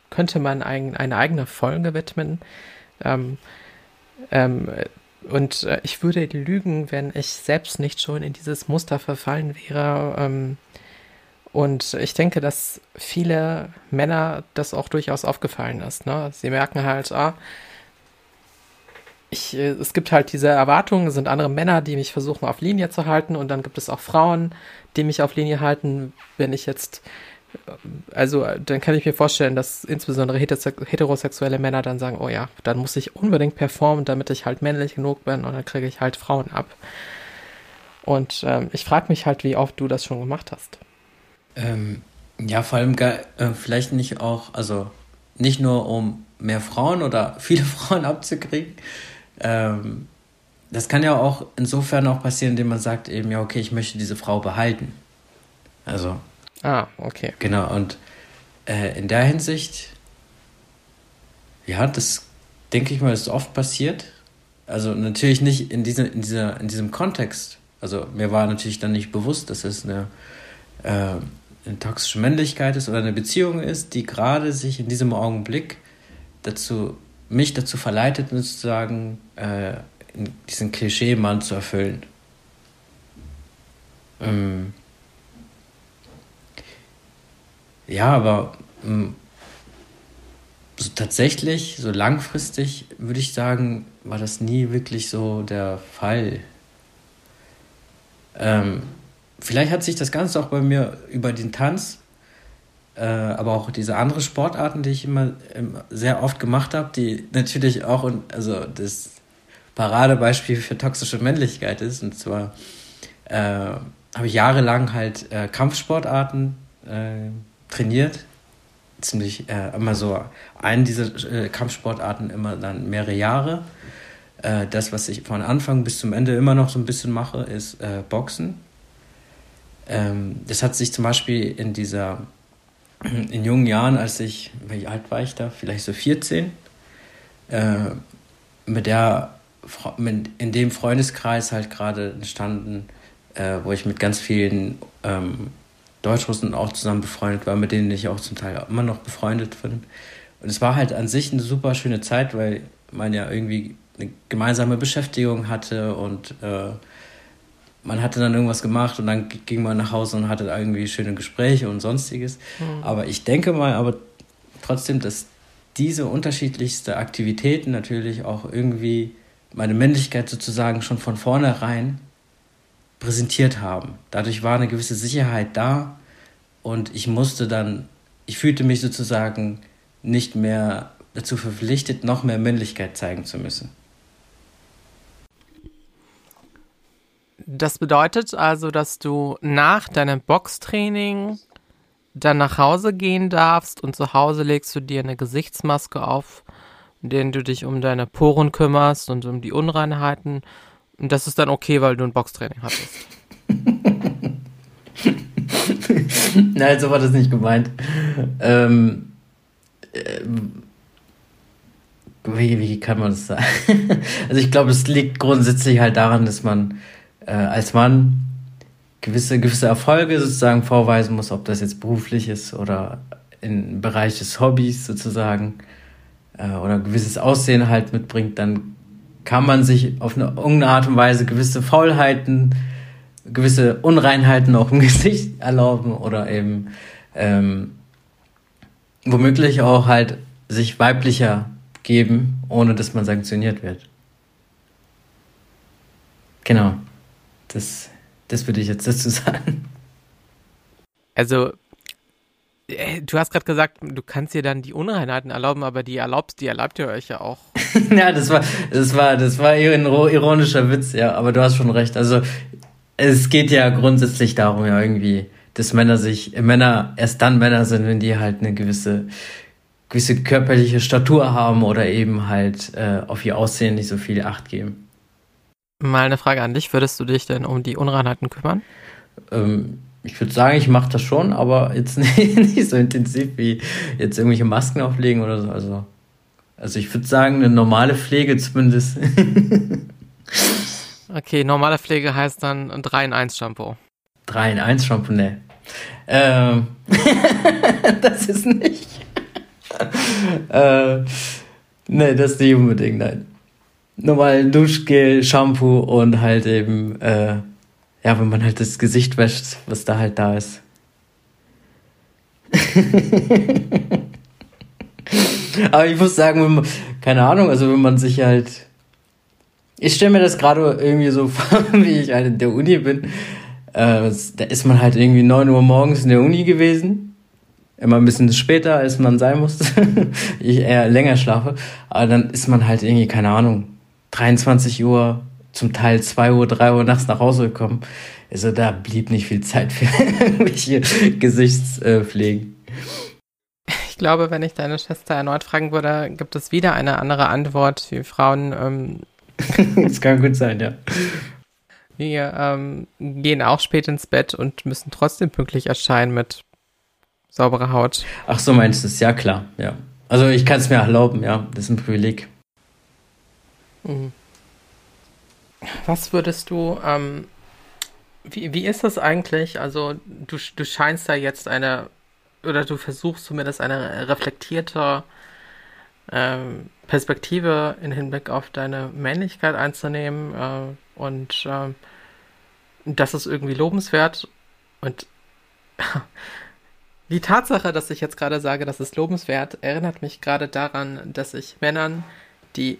könnte 0.09 0.39
man 0.39 0.61
ein, 0.61 0.95
eine 0.97 1.17
eigene 1.17 1.45
Folge 1.45 1.93
widmen. 1.93 2.39
Ähm, 3.03 3.38
ähm, 4.31 4.69
und 5.29 5.63
äh, 5.63 5.79
ich 5.83 6.03
würde 6.03 6.25
lügen, 6.25 6.91
wenn 6.91 7.11
ich 7.15 7.27
selbst 7.27 7.79
nicht 7.79 8.01
schon 8.01 8.21
in 8.21 8.33
dieses 8.33 8.67
Muster 8.67 8.99
verfallen 8.99 9.55
wäre, 9.55 10.15
und 11.56 11.93
ich 11.93 12.14
denke, 12.14 12.41
dass 12.41 12.82
viele 12.95 13.70
Männer 13.89 14.43
das 14.56 14.74
auch 14.74 14.89
durchaus 14.89 15.24
aufgefallen 15.24 15.80
ist. 15.80 16.06
Ne? 16.06 16.30
Sie 16.34 16.49
merken 16.49 16.84
halt, 16.84 17.14
ah, 17.14 17.34
ich, 19.30 19.56
äh, 19.56 19.70
es 19.70 19.93
gibt 19.93 20.12
halt 20.12 20.34
diese 20.34 20.49
Erwartungen, 20.49 21.08
es 21.08 21.14
sind 21.14 21.30
andere 21.30 21.47
Männer, 21.47 21.82
die 21.82 21.95
mich 21.95 22.12
versuchen 22.12 22.45
auf 22.45 22.60
Linie 22.60 22.89
zu 22.89 23.06
halten 23.06 23.38
und 23.38 23.47
dann 23.47 23.64
gibt 23.64 23.78
es 23.78 23.89
auch 23.89 24.01
Frauen, 24.01 24.53
die 24.97 25.06
mich 25.06 25.22
auf 25.22 25.38
Linie 25.38 25.62
halten, 25.62 26.12
wenn 26.36 26.51
ich 26.51 26.66
jetzt, 26.66 27.01
äh, 27.66 27.72
also 28.14 28.45
dann 28.66 28.82
kann 28.82 28.95
ich 28.95 29.06
mir 29.06 29.14
vorstellen, 29.14 29.56
dass 29.56 29.86
insbesondere 29.86 30.38
heterosexuelle 30.38 31.58
Männer 31.58 31.82
dann 31.82 31.99
sagen, 31.99 32.18
oh 32.20 32.28
ja, 32.28 32.49
dann 32.64 32.78
muss 32.80 32.97
ich 32.97 33.16
unbedingt 33.16 33.56
performen, 33.56 34.03
damit 34.03 34.30
ich 34.30 34.45
halt 34.45 34.62
männlich 34.62 34.95
genug 34.95 35.24
bin 35.24 35.45
und 35.45 35.53
dann 35.53 35.64
kriege 35.64 35.88
ich 35.88 36.01
halt 36.01 36.18
Frauen 36.18 36.51
ab. 36.51 36.68
Und 38.03 38.43
ähm, 38.45 38.70
ich 38.74 38.84
frage 38.84 39.06
mich 39.08 39.26
halt, 39.26 39.45
wie 39.45 39.56
oft 39.56 39.80
du 39.80 39.88
das 39.88 40.03
schon 40.03 40.20
gemacht 40.20 40.51
hast. 40.51 40.80
Ähm, 41.56 42.01
ja, 42.39 42.64
vor 42.64 42.80
allem 42.80 42.95
äh, 42.97 43.20
vielleicht 43.53 43.93
nicht 43.93 44.20
auch, 44.20 44.53
also 44.53 44.91
nicht 45.38 45.60
nur 45.60 45.88
um 45.88 46.26
mehr 46.39 46.62
Frauen 46.62 47.01
oder 47.01 47.36
viele 47.39 47.64
Frauen 47.64 48.06
abzukriegen. 48.06 48.74
Ähm, 49.39 50.08
das 50.72 50.89
kann 50.89 51.03
ja 51.03 51.16
auch 51.16 51.45
insofern 51.56 52.08
auch 52.08 52.22
passieren, 52.22 52.51
indem 52.51 52.68
man 52.68 52.80
sagt 52.80 53.08
eben, 53.08 53.32
ja, 53.32 53.41
okay, 53.41 53.60
ich 53.60 53.72
möchte 53.72 53.97
diese 53.97 54.16
Frau 54.16 54.39
behalten. 54.39 54.93
Also. 55.86 56.20
Ah, 56.64 56.88
okay. 56.97 57.34
Genau, 57.39 57.74
und 57.74 57.97
äh, 58.66 58.97
in 58.97 59.08
der 59.08 59.24
Hinsicht, 59.24 59.89
ja, 61.66 61.86
das 61.88 62.24
denke 62.74 62.93
ich 62.93 63.01
mal, 63.01 63.14
ist 63.14 63.30
oft 63.30 63.53
passiert. 63.53 64.06
Also 64.68 64.93
natürlich 64.93 65.41
nicht 65.41 65.72
in, 65.72 65.84
diese, 65.84 66.03
in, 66.03 66.22
dieser, 66.22 66.60
in 66.60 66.68
diesem 66.68 66.91
Kontext. 66.91 67.58
Also 67.82 68.08
mir 68.14 68.32
war 68.32 68.47
natürlich 68.47 68.80
dann 68.80 68.91
nicht 68.91 69.12
bewusst, 69.12 69.49
dass 69.49 69.64
es 69.64 69.86
eine 69.86 70.08
äh, 70.84 71.16
eine 71.66 71.80
toxische 71.80 72.20
Männlichkeit 72.20 72.76
ist 72.76 72.89
oder 72.89 72.99
eine 72.99 73.13
Beziehung 73.13 73.59
ist, 73.59 73.93
die 73.93 74.03
gerade 74.03 74.53
sich 74.53 74.80
in 74.80 74.88
diesem 74.88 75.13
Augenblick 75.13 75.78
dazu, 76.43 76.97
mich 77.30 77.53
dazu 77.53 77.78
verleitet, 77.78 78.30
sozusagen 78.30 79.20
äh, 79.36 79.76
diesen 80.47 80.72
Klischee-Mann 80.72 81.41
zu 81.41 81.55
erfüllen. 81.55 82.03
Ähm 84.22 84.74
ja, 87.88 88.07
aber 88.13 88.57
ähm, 88.84 89.16
so 90.78 90.89
tatsächlich, 90.93 91.78
so 91.78 91.91
langfristig 91.91 92.86
würde 92.97 93.20
ich 93.20 93.34
sagen, 93.34 93.86
war 94.03 94.18
das 94.18 94.41
nie 94.41 94.72
wirklich 94.72 95.09
so 95.09 95.41
der 95.41 95.80
Fall. 95.93 96.39
Ähm, 98.38 98.84
vielleicht 99.39 99.71
hat 99.71 99.83
sich 99.83 99.95
das 99.95 100.11
Ganze 100.11 100.39
auch 100.39 100.47
bei 100.47 100.61
mir 100.61 100.97
über 101.09 101.33
den 101.33 101.51
Tanz, 101.51 101.99
äh, 102.95 103.03
aber 103.03 103.53
auch 103.53 103.71
diese 103.71 103.97
anderen 103.97 104.21
Sportarten, 104.21 104.81
die 104.81 104.89
ich 104.89 105.05
immer, 105.05 105.33
immer 105.53 105.83
sehr 105.89 106.23
oft 106.23 106.39
gemacht 106.39 106.73
habe, 106.73 106.89
die 106.95 107.27
natürlich 107.33 107.83
auch, 107.83 108.09
also 108.31 108.65
das 108.65 109.09
Paradebeispiel 109.75 110.55
für 110.55 110.77
toxische 110.77 111.19
Männlichkeit 111.19 111.81
ist. 111.81 112.01
Und 112.01 112.17
zwar 112.17 112.53
äh, 113.25 113.36
habe 113.36 114.27
ich 114.27 114.33
jahrelang 114.33 114.93
halt 114.93 115.31
äh, 115.31 115.47
Kampfsportarten 115.47 116.55
äh, 116.86 117.29
trainiert. 117.69 118.25
Ziemlich 119.01 119.49
äh, 119.49 119.75
immer 119.75 119.93
so 119.93 120.23
einen 120.61 120.86
dieser 120.86 121.07
äh, 121.29 121.49
Kampfsportarten 121.49 122.29
immer 122.29 122.55
dann 122.55 122.89
mehrere 122.89 123.13
Jahre. 123.13 123.63
Das, 124.69 124.91
was 124.91 125.09
ich 125.09 125.23
von 125.23 125.41
Anfang 125.41 125.83
bis 125.83 125.97
zum 125.97 126.13
Ende 126.13 126.36
immer 126.36 126.53
noch 126.53 126.69
so 126.69 126.77
ein 126.77 126.86
bisschen 126.86 127.09
mache, 127.09 127.39
ist 127.39 127.77
Boxen. 128.09 128.59
Ähm, 129.88 130.41
das 130.47 130.63
hat 130.63 130.75
sich 130.75 130.93
zum 130.93 131.03
Beispiel 131.03 131.51
in 131.51 131.73
dieser, 131.73 132.25
in 133.03 133.43
jungen 133.43 133.67
Jahren, 133.67 133.97
als 133.97 134.19
ich, 134.19 134.51
wie 134.67 134.88
alt 134.88 135.09
war 135.11 135.21
ich 135.21 135.36
da? 135.36 135.49
Vielleicht 135.49 135.86
so 135.86 135.93
14, 135.93 136.51
äh, 137.49 137.75
mit 138.65 138.88
der, 138.88 139.36
mit, 139.97 140.29
in 140.38 140.51
dem 140.51 140.71
Freundeskreis 140.71 141.51
halt 141.51 141.69
gerade 141.69 142.11
entstanden, 142.11 142.88
äh, 143.36 143.59
wo 143.63 143.71
ich 143.71 143.86
mit 143.86 143.99
ganz 143.99 144.19
vielen 144.19 144.79
ähm, 145.03 145.51
Deutschrussen 146.01 146.53
auch 146.53 146.73
zusammen 146.73 147.01
befreundet 147.01 147.45
war, 147.47 147.55
mit 147.55 147.71
denen 147.71 147.91
ich 147.91 148.07
auch 148.07 148.19
zum 148.19 148.38
Teil 148.38 148.63
immer 148.69 148.83
noch 148.83 148.97
befreundet 148.97 149.61
bin. 149.61 149.83
Und 150.41 150.49
es 150.49 150.61
war 150.61 150.75
halt 150.75 150.93
an 150.93 151.07
sich 151.07 151.31
eine 151.31 151.41
super 151.41 151.73
schöne 151.75 152.01
Zeit, 152.01 152.36
weil 152.36 152.61
man 152.91 153.13
ja 153.13 153.29
irgendwie 153.29 153.75
eine 153.99 154.11
gemeinsame 154.29 154.77
Beschäftigung 154.77 155.47
hatte 155.47 155.95
und 155.95 156.36
äh, 156.41 156.69
man 157.86 158.01
hatte 158.01 158.19
dann 158.19 158.33
irgendwas 158.33 158.61
gemacht 158.61 158.99
und 158.99 159.07
dann 159.07 159.29
ging 159.45 159.61
man 159.63 159.77
nach 159.77 159.91
Hause 159.91 160.17
und 160.17 160.27
hatte 160.27 160.45
irgendwie 160.45 160.88
schöne 160.88 161.13
Gespräche 161.13 161.69
und 161.69 161.79
sonstiges. 161.79 162.39
Mhm. 162.59 162.83
Aber 162.83 163.05
ich 163.07 163.23
denke 163.23 163.53
mal, 163.53 163.73
aber 163.73 163.95
trotzdem, 164.61 164.99
dass 164.99 165.27
diese 165.77 166.05
unterschiedlichste 166.07 166.97
Aktivitäten 166.97 167.71
natürlich 167.71 168.25
auch 168.25 168.51
irgendwie 168.51 169.15
meine 169.53 169.73
Männlichkeit 169.73 170.29
sozusagen 170.29 170.81
schon 170.81 170.97
von 170.97 171.15
vornherein 171.15 171.99
präsentiert 172.99 173.61
haben. 173.61 173.95
Dadurch 174.09 174.41
war 174.41 174.55
eine 174.55 174.67
gewisse 174.67 174.95
Sicherheit 174.95 175.49
da 175.53 175.99
und 176.63 176.93
ich 176.95 177.07
musste 177.07 177.47
dann, 177.47 177.88
ich 178.25 178.38
fühlte 178.38 178.63
mich 178.63 178.81
sozusagen 178.81 179.59
nicht 180.01 180.36
mehr 180.36 180.91
dazu 181.13 181.38
verpflichtet, 181.38 182.03
noch 182.03 182.23
mehr 182.23 182.39
Männlichkeit 182.39 182.97
zeigen 182.97 183.25
zu 183.25 183.38
müssen. 183.38 183.69
Das 187.45 187.79
bedeutet 187.79 188.33
also, 188.33 188.71
dass 188.71 188.99
du 188.99 189.38
nach 189.41 189.89
deinem 189.89 190.21
Boxtraining 190.21 191.38
dann 192.13 192.38
nach 192.38 192.57
Hause 192.57 192.93
gehen 192.93 193.29
darfst 193.29 193.83
und 193.83 193.93
zu 193.95 194.13
Hause 194.13 194.43
legst 194.43 194.73
du 194.75 194.79
dir 194.79 195.01
eine 195.01 195.17
Gesichtsmaske 195.17 196.01
auf, 196.01 196.45
in 197.01 197.09
der 197.09 197.25
du 197.25 197.43
dich 197.43 197.65
um 197.65 197.81
deine 197.81 198.07
Poren 198.07 198.53
kümmerst 198.53 199.09
und 199.09 199.25
um 199.25 199.41
die 199.41 199.51
Unreinheiten. 199.51 200.41
Und 200.97 201.11
das 201.11 201.27
ist 201.27 201.38
dann 201.38 201.49
okay, 201.49 201.81
weil 201.81 201.97
du 201.97 202.05
ein 202.05 202.13
Boxtraining 202.13 202.61
hattest. 202.61 202.89
Nein, 206.53 206.79
so 206.79 206.89
war 206.89 206.99
das 206.99 207.11
nicht 207.11 207.29
gemeint. 207.29 207.69
Ähm, 208.39 209.11
ähm, 209.93 210.63
wie, 212.23 212.59
wie 212.59 212.79
kann 212.79 212.99
man 212.99 213.11
das 213.11 213.27
sagen? 213.27 213.43
also 214.29 214.39
ich 214.39 214.51
glaube, 214.51 214.71
es 214.71 214.88
liegt 214.88 215.19
grundsätzlich 215.19 215.79
halt 215.79 215.97
daran, 215.97 216.25
dass 216.25 216.43
man 216.43 216.79
äh, 217.26 217.32
als 217.32 217.73
Mann 217.73 218.21
gewisse, 219.01 219.39
gewisse 219.39 219.67
Erfolge 219.67 220.19
sozusagen 220.19 220.63
vorweisen 220.63 221.15
muss, 221.15 221.32
ob 221.32 221.45
das 221.45 221.61
jetzt 221.61 221.80
beruflich 221.80 222.30
ist 222.30 222.53
oder 222.53 222.99
im 223.41 223.82
Bereich 223.82 224.17
des 224.17 224.39
Hobbys 224.39 224.86
sozusagen 224.86 225.55
äh, 226.38 226.49
oder 226.51 226.80
gewisses 226.80 227.17
Aussehen 227.17 227.69
halt 227.69 227.93
mitbringt, 227.93 228.39
dann 228.39 228.76
kann 229.23 229.45
man 229.45 229.63
sich 229.63 230.01
auf 230.01 230.15
eine 230.15 230.26
irgendeine 230.26 230.67
Art 230.67 230.88
und 230.88 230.95
Weise 230.95 231.26
gewisse 231.26 231.61
Faulheiten, 231.61 232.55
gewisse 233.26 233.76
Unreinheiten 233.78 234.55
auch 234.55 234.71
im 234.71 234.80
Gesicht 234.82 235.39
erlauben 235.39 235.91
oder 235.93 236.30
eben 236.30 236.69
ähm, 237.15 237.71
womöglich 239.05 239.61
auch 239.61 239.88
halt 239.88 240.17
sich 240.49 240.80
weiblicher 240.80 241.49
geben, 241.84 242.41
ohne 242.49 242.76
dass 242.76 242.93
man 242.93 243.05
sanktioniert 243.05 243.61
wird. 243.63 243.88
Genau. 246.43 246.76
Das, 247.48 247.89
das 248.28 248.48
würde 248.48 248.62
ich 248.62 248.68
jetzt 248.68 248.88
dazu 248.88 249.10
sagen. 249.10 249.66
Also, 251.16 251.54
äh, 252.68 253.02
du 253.02 253.18
hast 253.18 253.32
gerade 253.32 253.46
gesagt, 253.46 253.78
du 253.82 254.02
kannst 254.02 254.34
dir 254.34 254.41
dann 254.41 254.62
die 254.62 254.74
Unreinheiten 254.74 255.32
erlauben, 255.32 255.64
aber 255.64 255.84
die 255.84 255.98
erlaubst, 255.98 256.41
die 256.41 256.48
erlaubt 256.48 256.80
ihr 256.80 256.88
euch 256.88 257.08
ja 257.08 257.22
auch. 257.22 257.39
ja, 257.96 258.12
das 258.12 258.30
war, 258.30 258.43
das 258.72 258.96
war, 258.96 259.18
das 259.18 259.38
war 259.38 259.52
ein 259.52 259.86
ironischer 259.86 260.70
Witz, 260.70 260.93
ja, 260.93 261.14
aber 261.14 261.32
du 261.32 261.41
hast 261.41 261.56
schon 261.56 261.70
recht. 261.70 261.96
Also, 261.98 262.22
es 262.98 263.30
geht 263.30 263.52
ja 263.52 263.70
grundsätzlich 263.70 264.36
darum, 264.36 264.66
ja, 264.66 264.80
irgendwie, 264.82 265.26
dass 265.54 265.74
Männer 265.74 265.98
sich, 265.98 266.34
Männer 266.39 266.93
erst 266.98 267.22
dann 267.22 267.39
Männer 267.39 267.66
sind, 267.66 267.86
wenn 267.86 268.00
die 268.00 268.18
halt 268.18 268.39
eine 268.39 268.54
gewisse, 268.54 269.08
gewisse 269.89 270.24
körperliche 270.24 270.80
Statur 270.80 271.34
haben 271.34 271.64
oder 271.64 271.86
eben 271.86 272.28
halt 272.28 272.74
äh, 272.76 273.02
auf 273.08 273.26
ihr 273.26 273.38
Aussehen 273.38 273.76
nicht 273.76 273.88
so 273.88 273.98
viel 273.98 274.22
Acht 274.24 274.50
geben. 274.50 274.84
Mal 275.84 276.05
eine 276.05 276.17
Frage 276.17 276.41
an 276.41 276.53
dich. 276.53 276.71
Würdest 276.71 276.99
du 276.99 277.05
dich 277.05 277.26
denn 277.26 277.45
um 277.45 277.61
die 277.61 277.76
Unreinheiten 277.76 278.30
kümmern? 278.30 278.61
Ähm, 279.32 279.80
ich 280.03 280.19
würde 280.19 280.32
sagen, 280.32 280.57
ich 280.57 280.69
mache 280.69 280.89
das 280.89 281.01
schon, 281.01 281.34
aber 281.34 281.76
jetzt 281.76 281.97
nicht, 282.17 282.69
so 282.69 282.78
intensiv 282.78 283.32
wie 283.36 283.61
jetzt 283.97 284.17
irgendwelche 284.17 284.45
Masken 284.45 284.82
auflegen 284.82 285.21
oder 285.21 285.41
so. 285.41 285.49
Also, 285.49 285.86
also 286.55 286.80
ich 286.80 286.93
würde 286.93 287.05
sagen, 287.05 287.36
eine 287.36 287.49
normale 287.49 287.95
Pflege 287.95 288.38
zumindest. 288.38 288.97
okay, 291.13 291.43
normale 291.43 291.78
Pflege 291.78 292.15
heißt 292.15 292.41
dann 292.41 292.69
3 292.82 293.05
in 293.05 293.13
1 293.13 293.36
Shampoo. 293.36 293.76
3 294.28 294.53
in 294.53 294.59
1 294.59 294.86
Shampoo, 294.86 295.11
ne. 295.11 295.41
Ähm, 296.07 296.67
das 298.01 298.28
ist 298.28 298.45
nicht. 298.45 298.88
äh, 300.47 300.99
ne, 301.89 302.15
das 302.15 302.32
ist 302.32 302.39
nicht 302.39 302.55
unbedingt, 302.55 302.99
nein 302.99 303.26
normalen 303.98 304.52
Duschgel, 304.52 305.24
Shampoo 305.24 305.80
und 305.80 306.22
halt 306.22 306.46
eben, 306.46 307.02
äh, 307.02 307.38
ja, 308.04 308.20
wenn 308.20 308.30
man 308.30 308.43
halt 308.43 308.60
das 308.60 308.78
Gesicht 308.78 309.18
wäscht, 309.18 309.58
was 309.68 309.86
da 309.86 309.98
halt 309.98 310.20
da 310.20 310.36
ist. 310.36 310.62
Aber 315.72 315.88
ich 315.88 316.00
muss 316.00 316.16
sagen, 316.16 316.56
man, 316.56 316.66
keine 317.02 317.24
Ahnung, 317.24 317.50
also 317.50 317.72
wenn 317.72 317.82
man 317.82 317.98
sich 317.98 318.22
halt. 318.22 318.68
Ich 319.78 319.96
stelle 319.96 320.12
mir 320.12 320.20
das 320.20 320.38
gerade 320.38 320.78
irgendwie 320.80 321.10
so 321.10 321.28
vor, 321.28 321.66
wie 321.74 322.00
ich 322.00 322.14
halt 322.14 322.28
in 322.28 322.38
der 322.38 322.50
Uni 322.50 322.78
bin. 322.78 323.04
Äh, 323.74 324.10
da 324.38 324.46
ist 324.46 324.66
man 324.66 324.82
halt 324.82 324.96
irgendwie 324.96 325.24
9 325.24 325.50
Uhr 325.50 325.62
morgens 325.62 326.04
in 326.04 326.10
der 326.10 326.22
Uni 326.22 326.46
gewesen. 326.46 327.16
Immer 327.78 327.98
ein 327.98 328.06
bisschen 328.06 328.32
später, 328.32 328.78
als 328.78 329.00
man 329.00 329.20
sein 329.20 329.39
musste. 329.39 329.66
ich 330.39 330.60
eher 330.60 330.89
länger 330.89 331.18
schlafe. 331.18 331.56
Aber 331.89 332.08
dann 332.08 332.30
ist 332.30 332.48
man 332.48 332.68
halt 332.68 332.84
irgendwie, 332.84 333.08
keine 333.08 333.30
Ahnung, 333.30 333.74
23 334.16 334.84
Uhr, 334.84 335.22
zum 335.51 335.74
Teil 335.74 336.01
2 336.01 336.34
Uhr, 336.34 336.47
3 336.47 336.74
Uhr 336.74 336.84
nachts 336.84 337.07
nach 337.07 337.20
Hause 337.20 337.47
gekommen. 337.47 337.82
Also 338.32 338.51
da 338.51 338.72
blieb 338.72 339.09
nicht 339.09 339.28
viel 339.28 339.41
Zeit 339.41 339.72
für 339.72 339.86
irgendwelche 340.24 340.82
Gesichtspflegen. 341.18 342.55
Ich 343.89 343.97
glaube, 343.97 344.30
wenn 344.30 344.41
ich 344.41 344.53
deine 344.53 344.78
Schwester 344.78 345.16
erneut 345.16 345.43
fragen 345.43 345.72
würde, 345.72 346.11
gibt 346.11 346.36
es 346.36 346.51
wieder 346.51 346.74
eine 346.74 346.99
andere 346.99 347.30
Antwort. 347.30 347.88
wie 347.91 348.03
Frauen. 348.03 348.53
Ähm, 348.53 348.99
das 349.84 350.01
kann 350.01 350.22
gut 350.22 350.36
sein, 350.36 350.59
ja. 350.59 350.74
Wir 351.97 352.34
ähm, 352.38 352.88
gehen 352.99 353.41
auch 353.41 353.61
spät 353.61 353.88
ins 353.88 354.05
Bett 354.05 354.34
und 354.34 354.66
müssen 354.66 354.91
trotzdem 354.91 355.30
pünktlich 355.30 355.68
erscheinen 355.68 356.13
mit 356.13 356.43
sauberer 357.30 357.72
Haut. 357.72 358.05
Ach 358.28 358.39
so 358.39 358.53
meinst 358.53 358.84
du 358.84 358.88
es, 358.88 358.99
ja 358.99 359.13
klar, 359.13 359.45
ja. 359.57 359.76
Also 360.09 360.28
ich 360.28 360.45
kann 360.45 360.59
es 360.59 360.70
mir 360.70 360.76
erlauben, 360.76 361.24
ja, 361.24 361.47
das 361.53 361.66
ist 361.66 361.70
ein 361.70 361.78
Privileg. 361.78 362.28
Mhm. 363.86 364.11
Was 365.86 366.13
würdest 366.13 366.49
du, 366.49 366.79
ähm, 366.83 367.27
wie, 368.23 368.53
wie 368.53 368.65
ist 368.65 368.83
das 368.83 368.97
eigentlich? 368.97 369.59
Also, 369.59 369.95
du, 370.05 370.38
du 370.55 370.65
scheinst 370.65 371.07
da 371.07 371.15
jetzt 371.15 371.47
eine, 371.47 371.89
oder 372.43 372.65
du 372.65 372.77
versuchst 372.77 373.25
zumindest 373.25 373.61
eine 373.61 374.07
reflektierte 374.07 375.03
ähm, 376.11 376.69
Perspektive 376.88 377.77
in 377.81 377.91
Hinblick 377.91 378.29
auf 378.29 378.49
deine 378.49 378.89
Männlichkeit 378.93 379.55
einzunehmen 379.55 380.36
äh, 380.36 380.99
und 380.99 381.45
äh, 381.45 381.73
das 382.86 383.15
ist 383.15 383.25
irgendwie 383.25 383.55
lobenswert 383.55 384.27
und 384.81 385.07
die 387.09 387.21
Tatsache, 387.21 387.73
dass 387.73 387.89
ich 387.89 388.01
jetzt 388.01 388.17
gerade 388.17 388.39
sage, 388.39 388.65
das 388.65 388.79
ist 388.79 388.95
lobenswert, 388.95 389.57
erinnert 389.61 390.03
mich 390.03 390.21
gerade 390.21 390.47
daran, 390.47 391.11
dass 391.11 391.33
ich 391.33 391.57
Männern, 391.59 392.03
die 392.55 392.79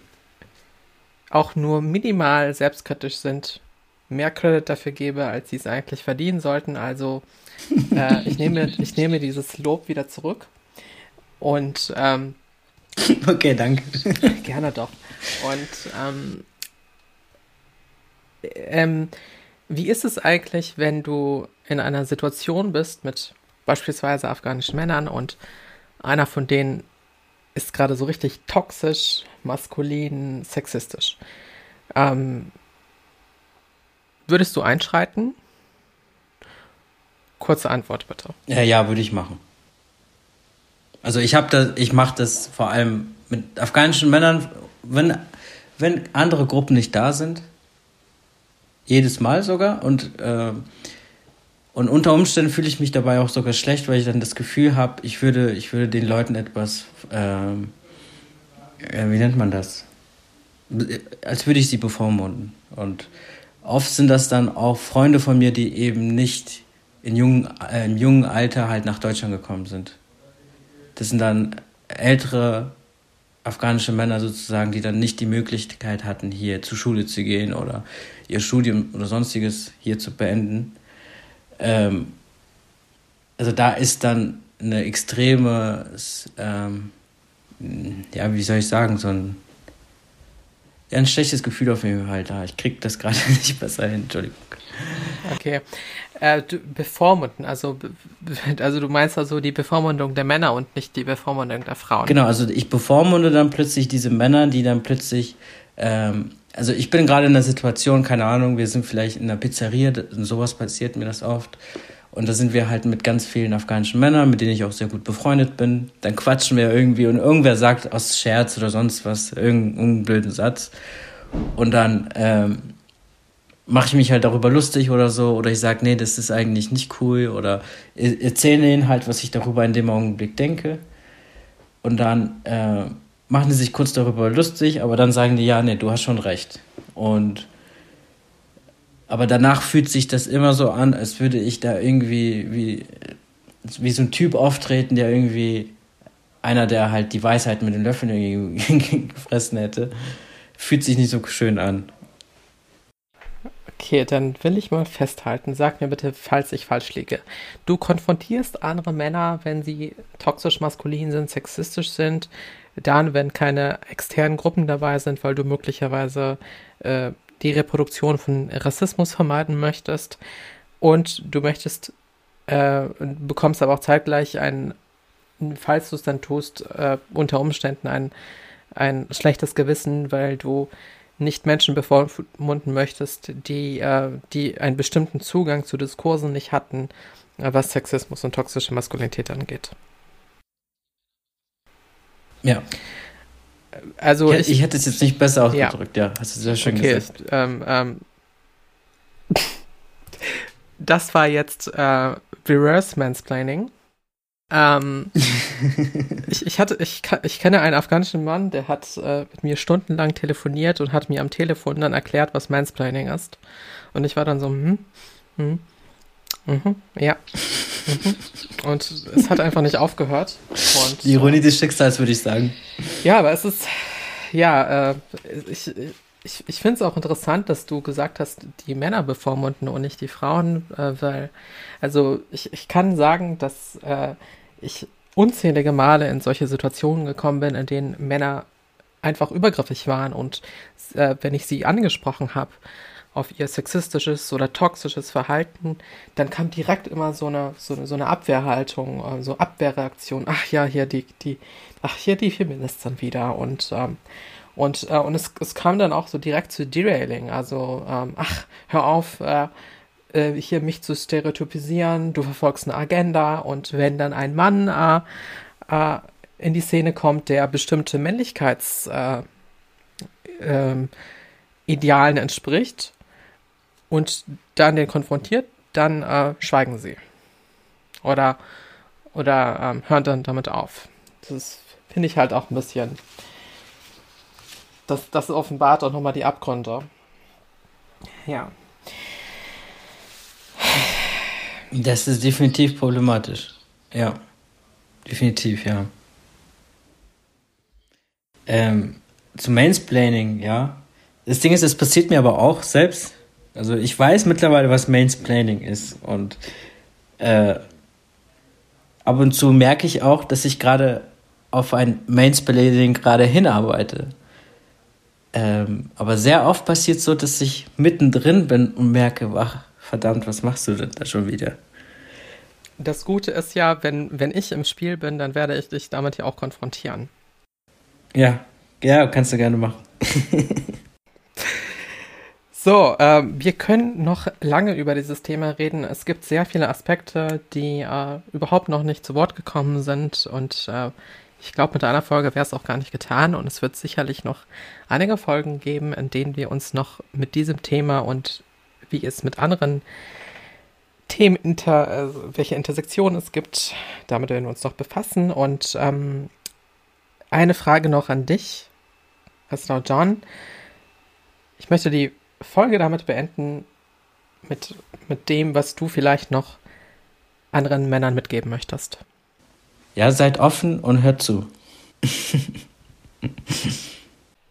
auch 1.30 1.56
nur 1.56 1.82
minimal 1.82 2.54
selbstkritisch 2.54 3.16
sind, 3.16 3.60
mehr 4.08 4.30
Credit 4.30 4.68
dafür 4.68 4.92
gebe, 4.92 5.24
als 5.24 5.50
sie 5.50 5.56
es 5.56 5.66
eigentlich 5.66 6.02
verdienen 6.02 6.40
sollten. 6.40 6.76
Also 6.76 7.22
äh, 7.94 8.28
ich, 8.28 8.38
nehme, 8.38 8.66
ich 8.78 8.96
nehme 8.96 9.18
dieses 9.18 9.58
Lob 9.58 9.88
wieder 9.88 10.08
zurück. 10.08 10.46
Und 11.40 11.92
ähm, 11.96 12.34
okay, 13.26 13.54
danke. 13.54 13.82
gerne 14.42 14.72
doch. 14.72 14.90
Und 15.44 15.92
ähm, 16.00 16.44
ähm, 18.42 19.08
wie 19.68 19.88
ist 19.88 20.04
es 20.04 20.18
eigentlich, 20.18 20.78
wenn 20.78 21.02
du 21.02 21.48
in 21.66 21.80
einer 21.80 22.04
Situation 22.04 22.72
bist 22.72 23.04
mit 23.04 23.34
beispielsweise 23.64 24.28
afghanischen 24.28 24.76
Männern 24.76 25.08
und 25.08 25.36
einer 26.00 26.26
von 26.26 26.46
denen 26.46 26.84
ist 27.56 27.72
gerade 27.72 27.96
so 27.96 28.04
richtig 28.04 28.40
toxisch, 28.46 29.24
maskulin, 29.42 30.44
sexistisch. 30.44 31.16
Ähm, 31.94 32.52
würdest 34.28 34.54
du 34.56 34.62
einschreiten? 34.62 35.34
Kurze 37.38 37.70
Antwort 37.70 38.06
bitte. 38.06 38.30
Ja, 38.46 38.62
ja, 38.62 38.88
würde 38.88 39.00
ich 39.00 39.12
machen. 39.12 39.40
Also 41.02 41.18
ich 41.20 41.34
habe 41.34 41.48
das, 41.50 41.72
ich 41.76 41.92
mache 41.92 42.16
das 42.16 42.46
vor 42.46 42.70
allem 42.70 43.14
mit 43.28 43.58
afghanischen 43.58 44.10
Männern, 44.10 44.48
wenn 44.82 45.18
wenn 45.78 46.08
andere 46.14 46.46
Gruppen 46.46 46.74
nicht 46.74 46.94
da 46.94 47.12
sind, 47.12 47.42
jedes 48.86 49.20
Mal 49.20 49.42
sogar 49.42 49.84
und 49.84 50.18
äh, 50.20 50.52
und 51.76 51.90
unter 51.90 52.14
Umständen 52.14 52.50
fühle 52.50 52.68
ich 52.68 52.80
mich 52.80 52.90
dabei 52.90 53.20
auch 53.20 53.28
sogar 53.28 53.52
schlecht, 53.52 53.86
weil 53.86 53.98
ich 53.98 54.06
dann 54.06 54.18
das 54.18 54.34
Gefühl 54.34 54.76
habe, 54.76 54.94
ich 55.02 55.20
würde, 55.20 55.52
ich 55.52 55.74
würde 55.74 55.88
den 55.88 56.08
Leuten 56.08 56.34
etwas, 56.34 56.86
ähm, 57.12 57.68
äh, 58.78 59.10
wie 59.10 59.18
nennt 59.18 59.36
man 59.36 59.50
das? 59.50 59.84
Als 61.22 61.46
würde 61.46 61.60
ich 61.60 61.68
sie 61.68 61.76
bevormunden. 61.76 62.54
Und 62.74 63.08
oft 63.62 63.90
sind 63.90 64.08
das 64.08 64.30
dann 64.30 64.48
auch 64.48 64.78
Freunde 64.78 65.20
von 65.20 65.36
mir, 65.36 65.52
die 65.52 65.74
eben 65.74 66.14
nicht 66.14 66.62
in 67.02 67.14
jungen, 67.14 67.46
äh, 67.70 67.84
im 67.84 67.98
jungen 67.98 68.24
Alter 68.24 68.70
halt 68.70 68.86
nach 68.86 68.98
Deutschland 68.98 69.34
gekommen 69.34 69.66
sind. 69.66 69.98
Das 70.94 71.10
sind 71.10 71.18
dann 71.18 71.56
ältere 71.88 72.72
afghanische 73.44 73.92
Männer 73.92 74.18
sozusagen, 74.18 74.72
die 74.72 74.80
dann 74.80 74.98
nicht 74.98 75.20
die 75.20 75.26
Möglichkeit 75.26 76.04
hatten, 76.04 76.32
hier 76.32 76.62
zur 76.62 76.78
Schule 76.78 77.04
zu 77.04 77.22
gehen 77.22 77.52
oder 77.52 77.84
ihr 78.28 78.40
Studium 78.40 78.88
oder 78.94 79.04
sonstiges 79.04 79.72
hier 79.78 79.98
zu 79.98 80.10
beenden. 80.10 80.72
Ähm, 81.58 82.12
also 83.38 83.52
da 83.52 83.72
ist 83.72 84.04
dann 84.04 84.42
eine 84.58 84.84
extreme, 84.84 85.90
ähm, 86.38 86.90
ja, 88.14 88.32
wie 88.32 88.42
soll 88.42 88.58
ich 88.58 88.68
sagen, 88.68 88.98
so 88.98 89.08
ein, 89.08 89.36
ein 90.90 91.06
schlechtes 91.06 91.42
Gefühl 91.42 91.70
auf 91.70 91.84
jeden 91.84 92.06
Fall 92.06 92.24
da. 92.24 92.44
Ich 92.44 92.56
krieg 92.56 92.80
das 92.80 92.98
gerade 92.98 93.16
nicht 93.28 93.58
besser 93.60 93.86
hin, 93.88 94.02
Entschuldigung. 94.02 94.36
Okay. 95.34 95.60
Äh, 96.20 96.42
du, 96.42 96.58
bevormunden, 96.58 97.44
also, 97.44 97.78
also 98.60 98.80
du 98.80 98.88
meinst 98.88 99.18
also 99.18 99.40
die 99.40 99.52
Bevormundung 99.52 100.14
der 100.14 100.24
Männer 100.24 100.54
und 100.54 100.74
nicht 100.74 100.96
die 100.96 101.04
Bevormundung 101.04 101.64
der 101.64 101.74
Frauen. 101.74 102.06
Genau, 102.06 102.24
also 102.24 102.48
ich 102.48 102.70
bevormunde 102.70 103.30
dann 103.30 103.50
plötzlich 103.50 103.88
diese 103.88 104.10
Männer, 104.10 104.46
die 104.46 104.62
dann 104.62 104.82
plötzlich, 104.82 105.36
ähm, 105.76 106.30
also 106.56 106.72
ich 106.72 106.90
bin 106.90 107.06
gerade 107.06 107.26
in 107.26 107.34
der 107.34 107.42
Situation, 107.42 108.02
keine 108.02 108.24
Ahnung, 108.24 108.56
wir 108.56 108.66
sind 108.66 108.84
vielleicht 108.84 109.18
in 109.18 109.24
einer 109.24 109.36
Pizzeria, 109.36 109.92
sowas 110.10 110.54
passiert 110.54 110.96
mir 110.96 111.04
das 111.04 111.22
oft. 111.22 111.56
Und 112.10 112.26
da 112.26 112.32
sind 112.32 112.54
wir 112.54 112.70
halt 112.70 112.86
mit 112.86 113.04
ganz 113.04 113.26
vielen 113.26 113.52
afghanischen 113.52 114.00
Männern, 114.00 114.30
mit 114.30 114.40
denen 114.40 114.52
ich 114.52 114.64
auch 114.64 114.72
sehr 114.72 114.88
gut 114.88 115.04
befreundet 115.04 115.58
bin. 115.58 115.90
Dann 116.00 116.16
quatschen 116.16 116.56
wir 116.56 116.72
irgendwie 116.72 117.06
und 117.06 117.18
irgendwer 117.18 117.56
sagt 117.56 117.92
aus 117.92 118.18
Scherz 118.18 118.56
oder 118.56 118.70
sonst 118.70 119.04
was 119.04 119.32
irgendeinen 119.32 120.02
blöden 120.02 120.30
Satz. 120.30 120.70
Und 121.56 121.72
dann 121.72 122.08
ähm, 122.14 122.62
mache 123.66 123.88
ich 123.88 123.94
mich 123.94 124.12
halt 124.12 124.24
darüber 124.24 124.48
lustig 124.48 124.90
oder 124.90 125.10
so. 125.10 125.36
Oder 125.36 125.50
ich 125.50 125.60
sage, 125.60 125.80
nee, 125.82 125.94
das 125.94 126.16
ist 126.16 126.30
eigentlich 126.30 126.70
nicht 126.70 127.02
cool. 127.02 127.28
Oder 127.28 127.60
erzähle 127.94 128.72
ihnen 128.72 128.88
halt, 128.88 129.06
was 129.08 129.22
ich 129.22 129.30
darüber 129.30 129.62
in 129.66 129.74
dem 129.74 129.90
Augenblick 129.90 130.38
denke. 130.38 130.78
Und 131.82 131.98
dann 131.98 132.40
äh, 132.44 132.86
machen 133.28 133.48
die 133.48 133.54
sich 133.54 133.72
kurz 133.72 133.92
darüber 133.92 134.30
lustig, 134.30 134.82
aber 134.82 134.96
dann 134.96 135.12
sagen 135.12 135.36
die, 135.36 135.46
ja, 135.46 135.62
nee, 135.62 135.76
du 135.76 135.90
hast 135.90 136.02
schon 136.02 136.18
recht. 136.18 136.60
Und 136.94 137.46
aber 139.08 139.26
danach 139.26 139.62
fühlt 139.62 139.88
sich 139.88 140.08
das 140.08 140.26
immer 140.26 140.52
so 140.52 140.70
an, 140.70 140.92
als 140.92 141.20
würde 141.20 141.38
ich 141.38 141.60
da 141.60 141.78
irgendwie 141.78 142.52
wie, 142.52 142.86
wie 143.78 143.90
so 143.92 144.02
ein 144.02 144.10
Typ 144.10 144.34
auftreten, 144.34 144.96
der 144.96 145.10
irgendwie 145.10 145.70
einer, 146.42 146.66
der 146.66 146.90
halt 146.90 147.12
die 147.12 147.22
Weisheit 147.22 147.62
mit 147.62 147.74
den 147.74 147.84
Löffeln 147.84 148.56
gefressen 149.14 149.58
hätte. 149.58 149.90
Fühlt 150.56 150.82
sich 150.82 150.96
nicht 150.98 151.10
so 151.10 151.24
schön 151.26 151.58
an. 151.58 151.90
Okay, 153.78 154.04
dann 154.04 154.34
will 154.42 154.56
ich 154.56 154.70
mal 154.70 154.86
festhalten. 154.86 155.54
Sag 155.54 155.80
mir 155.80 155.88
bitte, 155.88 156.12
falls 156.12 156.52
ich 156.52 156.66
falsch 156.66 156.94
liege. 156.94 157.20
Du 157.66 157.76
konfrontierst 157.76 158.62
andere 158.62 158.92
Männer, 158.92 159.40
wenn 159.44 159.62
sie 159.62 159.94
toxisch 160.18 160.60
maskulin 160.60 161.12
sind, 161.12 161.30
sexistisch 161.30 161.90
sind, 161.90 162.28
dann, 162.76 163.14
wenn 163.14 163.32
keine 163.32 163.78
externen 163.90 164.36
Gruppen 164.36 164.66
dabei 164.66 164.98
sind, 164.98 165.24
weil 165.24 165.34
du 165.34 165.44
möglicherweise 165.44 166.38
äh, 166.80 167.12
die 167.42 167.52
Reproduktion 167.52 168.18
von 168.18 168.50
Rassismus 168.50 169.14
vermeiden 169.14 169.58
möchtest 169.58 170.18
und 170.80 171.22
du 171.24 171.40
möchtest, 171.40 171.92
äh, 172.46 172.82
bekommst 172.98 173.62
aber 173.62 173.74
auch 173.74 173.80
zeitgleich 173.80 174.38
ein, 174.38 174.74
falls 175.56 175.90
du 175.90 175.96
es 175.96 176.02
dann 176.02 176.20
tust, 176.20 176.62
äh, 176.70 176.98
unter 177.12 177.40
Umständen 177.40 177.88
ein, 177.88 178.12
ein 178.74 179.06
schlechtes 179.10 179.54
Gewissen, 179.54 180.12
weil 180.12 180.36
du 180.36 180.68
nicht 181.18 181.46
Menschen 181.46 181.74
bevormunden 181.74 182.74
möchtest, 182.74 183.32
die, 183.48 183.80
äh, 183.80 184.10
die 184.32 184.60
einen 184.60 184.76
bestimmten 184.76 185.20
Zugang 185.20 185.64
zu 185.64 185.76
Diskursen 185.78 186.32
nicht 186.32 186.52
hatten, 186.52 186.90
was 187.38 187.72
Sexismus 187.72 188.24
und 188.24 188.34
toxische 188.34 188.74
Maskulinität 188.74 189.30
angeht. 189.30 189.70
Ja. 192.46 192.62
Also 193.98 194.32
ich, 194.32 194.40
ich, 194.40 194.50
ich, 194.50 194.62
hätte 194.62 194.76
es 194.76 194.86
jetzt 194.86 195.02
nicht 195.02 195.18
besser 195.18 195.44
ausgedrückt, 195.44 195.96
ja, 195.96 196.06
ja 196.06 196.14
hast 196.18 196.36
du 196.36 196.40
sehr 196.40 196.56
schön 196.56 196.76
okay, 196.76 196.94
gesagt. 196.94 197.24
Ähm, 197.30 197.64
ähm, 197.66 198.00
das 200.78 201.14
war 201.14 201.26
jetzt 201.26 201.68
äh, 201.68 202.14
Reverse 202.48 202.98
Mansplaining. 202.98 203.70
Ähm, 204.50 205.10
ich, 206.28 206.46
ich, 206.46 206.60
hatte, 206.60 206.76
ich, 206.78 207.02
ich 207.22 207.40
kenne 207.40 207.60
einen 207.60 207.74
afghanischen 207.74 208.24
Mann, 208.24 208.50
der 208.50 208.68
hat 208.68 208.96
äh, 208.96 209.20
mit 209.20 209.42
mir 209.42 209.56
stundenlang 209.56 210.14
telefoniert 210.14 210.80
und 210.80 210.92
hat 210.92 211.08
mir 211.08 211.20
am 211.20 211.30
Telefon 211.30 211.80
dann 211.80 211.92
erklärt, 211.92 212.32
was 212.32 212.48
Mansplaining 212.48 213.08
ist. 213.08 213.38
Und 213.92 214.04
ich 214.04 214.16
war 214.16 214.24
dann 214.24 214.38
so, 214.38 214.46
hm, 214.46 214.78
hm, 215.36 215.58
mhm, 216.46 216.76
ja. 216.98 217.16
Mhm. 217.86 218.70
Und 218.70 218.90
es 219.16 219.30
hat 219.30 219.40
einfach 219.40 219.62
nicht 219.62 219.76
aufgehört. 219.76 220.36
Und, 220.50 221.04
Die 221.04 221.12
Ironie 221.12 221.40
des 221.40 221.58
Schicksals, 221.58 221.98
würde 221.98 222.12
ich 222.12 222.22
sagen. 222.22 222.52
Ja, 223.04 223.18
aber 223.18 223.32
es 223.32 223.44
ist, 223.44 223.66
ja, 224.32 224.90
äh, 224.90 224.94
ich, 225.48 225.72
ich, 226.24 226.44
ich 226.46 226.60
finde 226.60 226.76
es 226.76 226.82
auch 226.82 226.96
interessant, 226.96 227.48
dass 227.48 227.66
du 227.66 227.80
gesagt 227.80 228.20
hast, 228.20 228.46
die 228.66 228.74
Männer 228.74 229.02
bevormunden 229.02 229.68
und 229.68 229.82
nicht 229.82 230.00
die 230.00 230.08
Frauen, 230.08 230.66
äh, 230.76 230.92
weil, 231.00 231.30
also 231.80 232.20
ich, 232.30 232.52
ich 232.52 232.68
kann 232.68 232.96
sagen, 232.96 233.38
dass 233.38 233.76
äh, 233.82 234.14
ich 234.60 234.88
unzählige 235.14 235.72
Male 235.72 236.08
in 236.08 236.20
solche 236.20 236.46
Situationen 236.46 237.06
gekommen 237.06 237.40
bin, 237.40 237.54
in 237.54 237.66
denen 237.66 237.96
Männer 237.98 238.44
einfach 239.02 239.30
übergriffig 239.30 239.86
waren 239.86 240.12
und 240.12 240.42
äh, 240.94 241.14
wenn 241.20 241.32
ich 241.32 241.46
sie 241.46 241.64
angesprochen 241.64 242.34
habe, 242.34 242.50
auf 243.16 243.38
ihr 243.38 243.48
sexistisches 243.48 244.32
oder 244.32 244.52
toxisches 244.52 245.10
Verhalten, 245.10 245.78
dann 246.14 246.30
kam 246.30 246.50
direkt 246.50 246.86
immer 246.86 247.12
so 247.14 247.26
eine, 247.26 247.54
so 247.58 247.74
eine, 247.74 247.86
so 247.86 247.94
eine 247.94 248.06
Abwehrhaltung, 248.06 249.18
äh, 249.18 249.22
so 249.22 249.38
Abwehrreaktion. 249.38 250.24
Ach 250.26 250.46
ja, 250.52 250.64
hier 250.64 250.86
die, 250.86 251.04
die, 251.22 251.38
ach 251.82 251.96
hier 251.96 252.16
die 252.16 252.30
Feministin 252.30 253.00
wieder 253.00 253.36
und 253.36 253.70
ähm, 253.72 253.96
und, 254.56 254.88
äh, 254.90 254.96
und 254.96 255.14
es, 255.14 255.32
es 255.40 255.54
kam 255.54 255.78
dann 255.78 255.92
auch 255.92 256.08
so 256.08 256.16
direkt 256.18 256.50
zu 256.50 256.66
Derailing. 256.66 257.30
Also, 257.30 257.84
ähm, 257.88 258.14
ach, 258.16 258.46
hör 258.68 258.86
auf, 258.86 259.20
äh, 259.20 259.48
äh, 260.12 260.32
hier 260.40 260.60
mich 260.60 260.82
zu 260.82 260.96
stereotypisieren, 260.96 262.12
du 262.12 262.22
verfolgst 262.22 262.66
eine 262.66 262.76
Agenda 262.76 263.38
und 263.38 263.74
wenn 263.74 263.98
dann 263.98 264.12
ein 264.12 264.34
Mann 264.34 264.68
äh, 264.68 265.00
äh, 265.68 265.98
in 266.38 266.54
die 266.54 266.60
Szene 266.60 266.92
kommt, 266.92 267.28
der 267.28 267.46
bestimmte 267.48 267.98
Männlichkeitsidealen 267.98 269.28
äh, 270.40 270.88
ähm, 271.70 272.16
entspricht, 272.16 272.92
und 273.88 274.24
dann 274.54 274.76
den 274.76 274.86
konfrontiert, 274.86 275.46
dann 275.72 276.02
äh, 276.02 276.34
schweigen 276.38 276.78
sie. 276.78 276.96
Oder, 278.02 278.38
oder 279.14 279.58
ähm, 279.60 279.82
hören 279.86 280.04
dann 280.04 280.22
damit 280.22 280.48
auf. 280.48 280.88
Das 281.28 281.58
finde 281.88 282.06
ich 282.06 282.16
halt 282.16 282.32
auch 282.32 282.50
ein 282.50 282.54
bisschen. 282.54 282.98
Das, 284.86 285.10
das 285.10 285.30
offenbart 285.30 285.82
auch 285.82 285.92
nochmal 285.92 286.12
die 286.12 286.24
Abgründe. 286.24 286.82
Ja. 288.26 288.50
Das 291.72 292.06
ist 292.06 292.22
definitiv 292.22 292.78
problematisch. 292.78 293.54
Ja. 293.92 294.14
Definitiv, 295.08 295.64
ja. 295.64 295.86
Ähm, 298.46 299.00
zum 299.36 299.54
Mansplaining, 299.54 300.40
ja. 300.40 300.76
Das 301.26 301.40
Ding 301.40 301.52
ist, 301.52 301.62
es 301.62 301.76
passiert 301.76 302.10
mir 302.10 302.18
aber 302.18 302.38
auch 302.38 302.62
selbst. 302.62 303.14
Also 303.56 303.74
ich 303.74 303.98
weiß 303.98 304.26
mittlerweile, 304.26 304.70
was 304.70 304.88
Mansplaining 304.88 305.60
ist 305.60 305.98
und 306.02 306.38
äh, 307.18 307.54
ab 309.04 309.18
und 309.18 309.32
zu 309.32 309.52
merke 309.52 309.86
ich 309.86 310.02
auch, 310.02 310.24
dass 310.24 310.44
ich 310.44 310.58
gerade 310.58 311.02
auf 311.50 311.72
ein 311.72 312.00
Mansplaining 312.06 312.94
gerade 312.94 313.24
hinarbeite. 313.24 314.08
Ähm, 315.32 315.90
aber 315.96 316.16
sehr 316.16 316.46
oft 316.46 316.64
passiert 316.64 317.00
so, 317.00 317.14
dass 317.14 317.40
ich 317.40 317.66
mittendrin 317.76 318.46
bin 318.46 318.72
und 318.72 318.92
merke, 318.92 319.30
ach, 319.36 319.64
verdammt, 319.78 320.26
was 320.26 320.42
machst 320.42 320.68
du 320.68 320.74
denn 320.74 320.90
da 320.94 321.04
schon 321.04 321.28
wieder? 321.28 321.56
Das 322.78 323.04
Gute 323.04 323.30
ist 323.30 323.54
ja, 323.54 323.82
wenn, 323.82 324.10
wenn 324.18 324.30
ich 324.32 324.52
im 324.52 324.64
Spiel 324.64 324.96
bin, 324.96 325.18
dann 325.18 325.34
werde 325.34 325.56
ich 325.56 325.68
dich 325.68 325.88
damit 325.88 326.18
ja 326.18 326.24
auch 326.24 326.36
konfrontieren. 326.36 327.08
Ja, 328.14 328.40
ja, 328.82 329.06
kannst 329.06 329.32
du 329.32 329.36
gerne 329.36 329.56
machen. 329.56 329.76
So, 332.66 332.96
äh, 332.98 333.22
wir 333.24 333.52
können 333.52 334.02
noch 334.02 334.26
lange 334.40 334.74
über 334.74 334.96
dieses 334.96 335.22
Thema 335.22 335.50
reden. 335.50 335.84
Es 335.84 336.04
gibt 336.04 336.24
sehr 336.24 336.44
viele 336.44 336.68
Aspekte, 336.68 337.38
die 337.52 337.82
äh, 337.82 338.18
überhaupt 338.32 338.68
noch 338.68 338.82
nicht 338.82 339.06
zu 339.06 339.14
Wort 339.14 339.36
gekommen 339.36 339.84
sind 339.84 340.26
und 340.26 340.66
äh, 340.66 340.90
ich 341.40 341.52
glaube, 341.52 341.74
mit 341.74 341.84
einer 341.84 342.02
Folge 342.02 342.34
wäre 342.34 342.42
es 342.42 342.52
auch 342.52 342.64
gar 342.64 342.76
nicht 342.76 342.90
getan 342.90 343.36
und 343.36 343.46
es 343.46 343.62
wird 343.62 343.76
sicherlich 343.76 344.24
noch 344.24 344.40
einige 344.88 345.16
Folgen 345.16 345.60
geben, 345.60 345.92
in 345.92 346.10
denen 346.10 346.36
wir 346.36 346.50
uns 346.50 346.74
noch 346.74 346.98
mit 347.12 347.36
diesem 347.36 347.62
Thema 347.62 348.00
und 348.00 348.42
wie 348.90 349.06
es 349.06 349.22
mit 349.22 349.38
anderen 349.38 349.80
Themen, 351.06 351.36
inter, 351.36 351.86
also 351.86 352.36
welche 352.36 352.56
Intersektionen 352.56 353.16
es 353.16 353.30
gibt, 353.30 353.76
damit 354.08 354.30
werden 354.30 354.42
wir 354.42 354.50
uns 354.50 354.64
noch 354.64 354.72
befassen. 354.72 355.30
Und 355.30 355.78
ähm, 355.78 356.30
eine 357.30 357.54
Frage 357.54 357.88
noch 357.88 358.08
an 358.08 358.26
dich, 358.26 358.66
Pastor 359.48 359.84
John. 359.86 360.20
Ich 361.58 361.70
möchte 361.70 361.90
die 361.90 362.10
Folge 362.40 362.78
damit 362.78 363.06
beenden, 363.06 363.64
mit, 364.48 364.74
mit 365.08 365.28
dem, 365.28 365.54
was 365.54 365.74
du 365.74 365.88
vielleicht 365.88 366.30
noch 366.30 366.58
anderen 367.52 367.88
Männern 367.88 368.14
mitgeben 368.14 368.50
möchtest. 368.50 368.98
Ja, 369.94 370.10
seid 370.10 370.38
offen 370.38 370.80
und 370.80 371.02
hört 371.02 371.22
zu. 371.22 371.46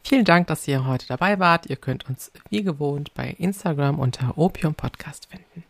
Vielen 0.03 0.25
Dank, 0.25 0.47
dass 0.47 0.67
ihr 0.67 0.86
heute 0.86 1.07
dabei 1.07 1.39
wart. 1.39 1.67
Ihr 1.67 1.77
könnt 1.77 2.07
uns 2.09 2.31
wie 2.49 2.63
gewohnt 2.63 3.13
bei 3.13 3.36
Instagram 3.38 3.99
unter 3.99 4.38
Opium 4.38 4.75
Podcast 4.75 5.27
finden. 5.29 5.63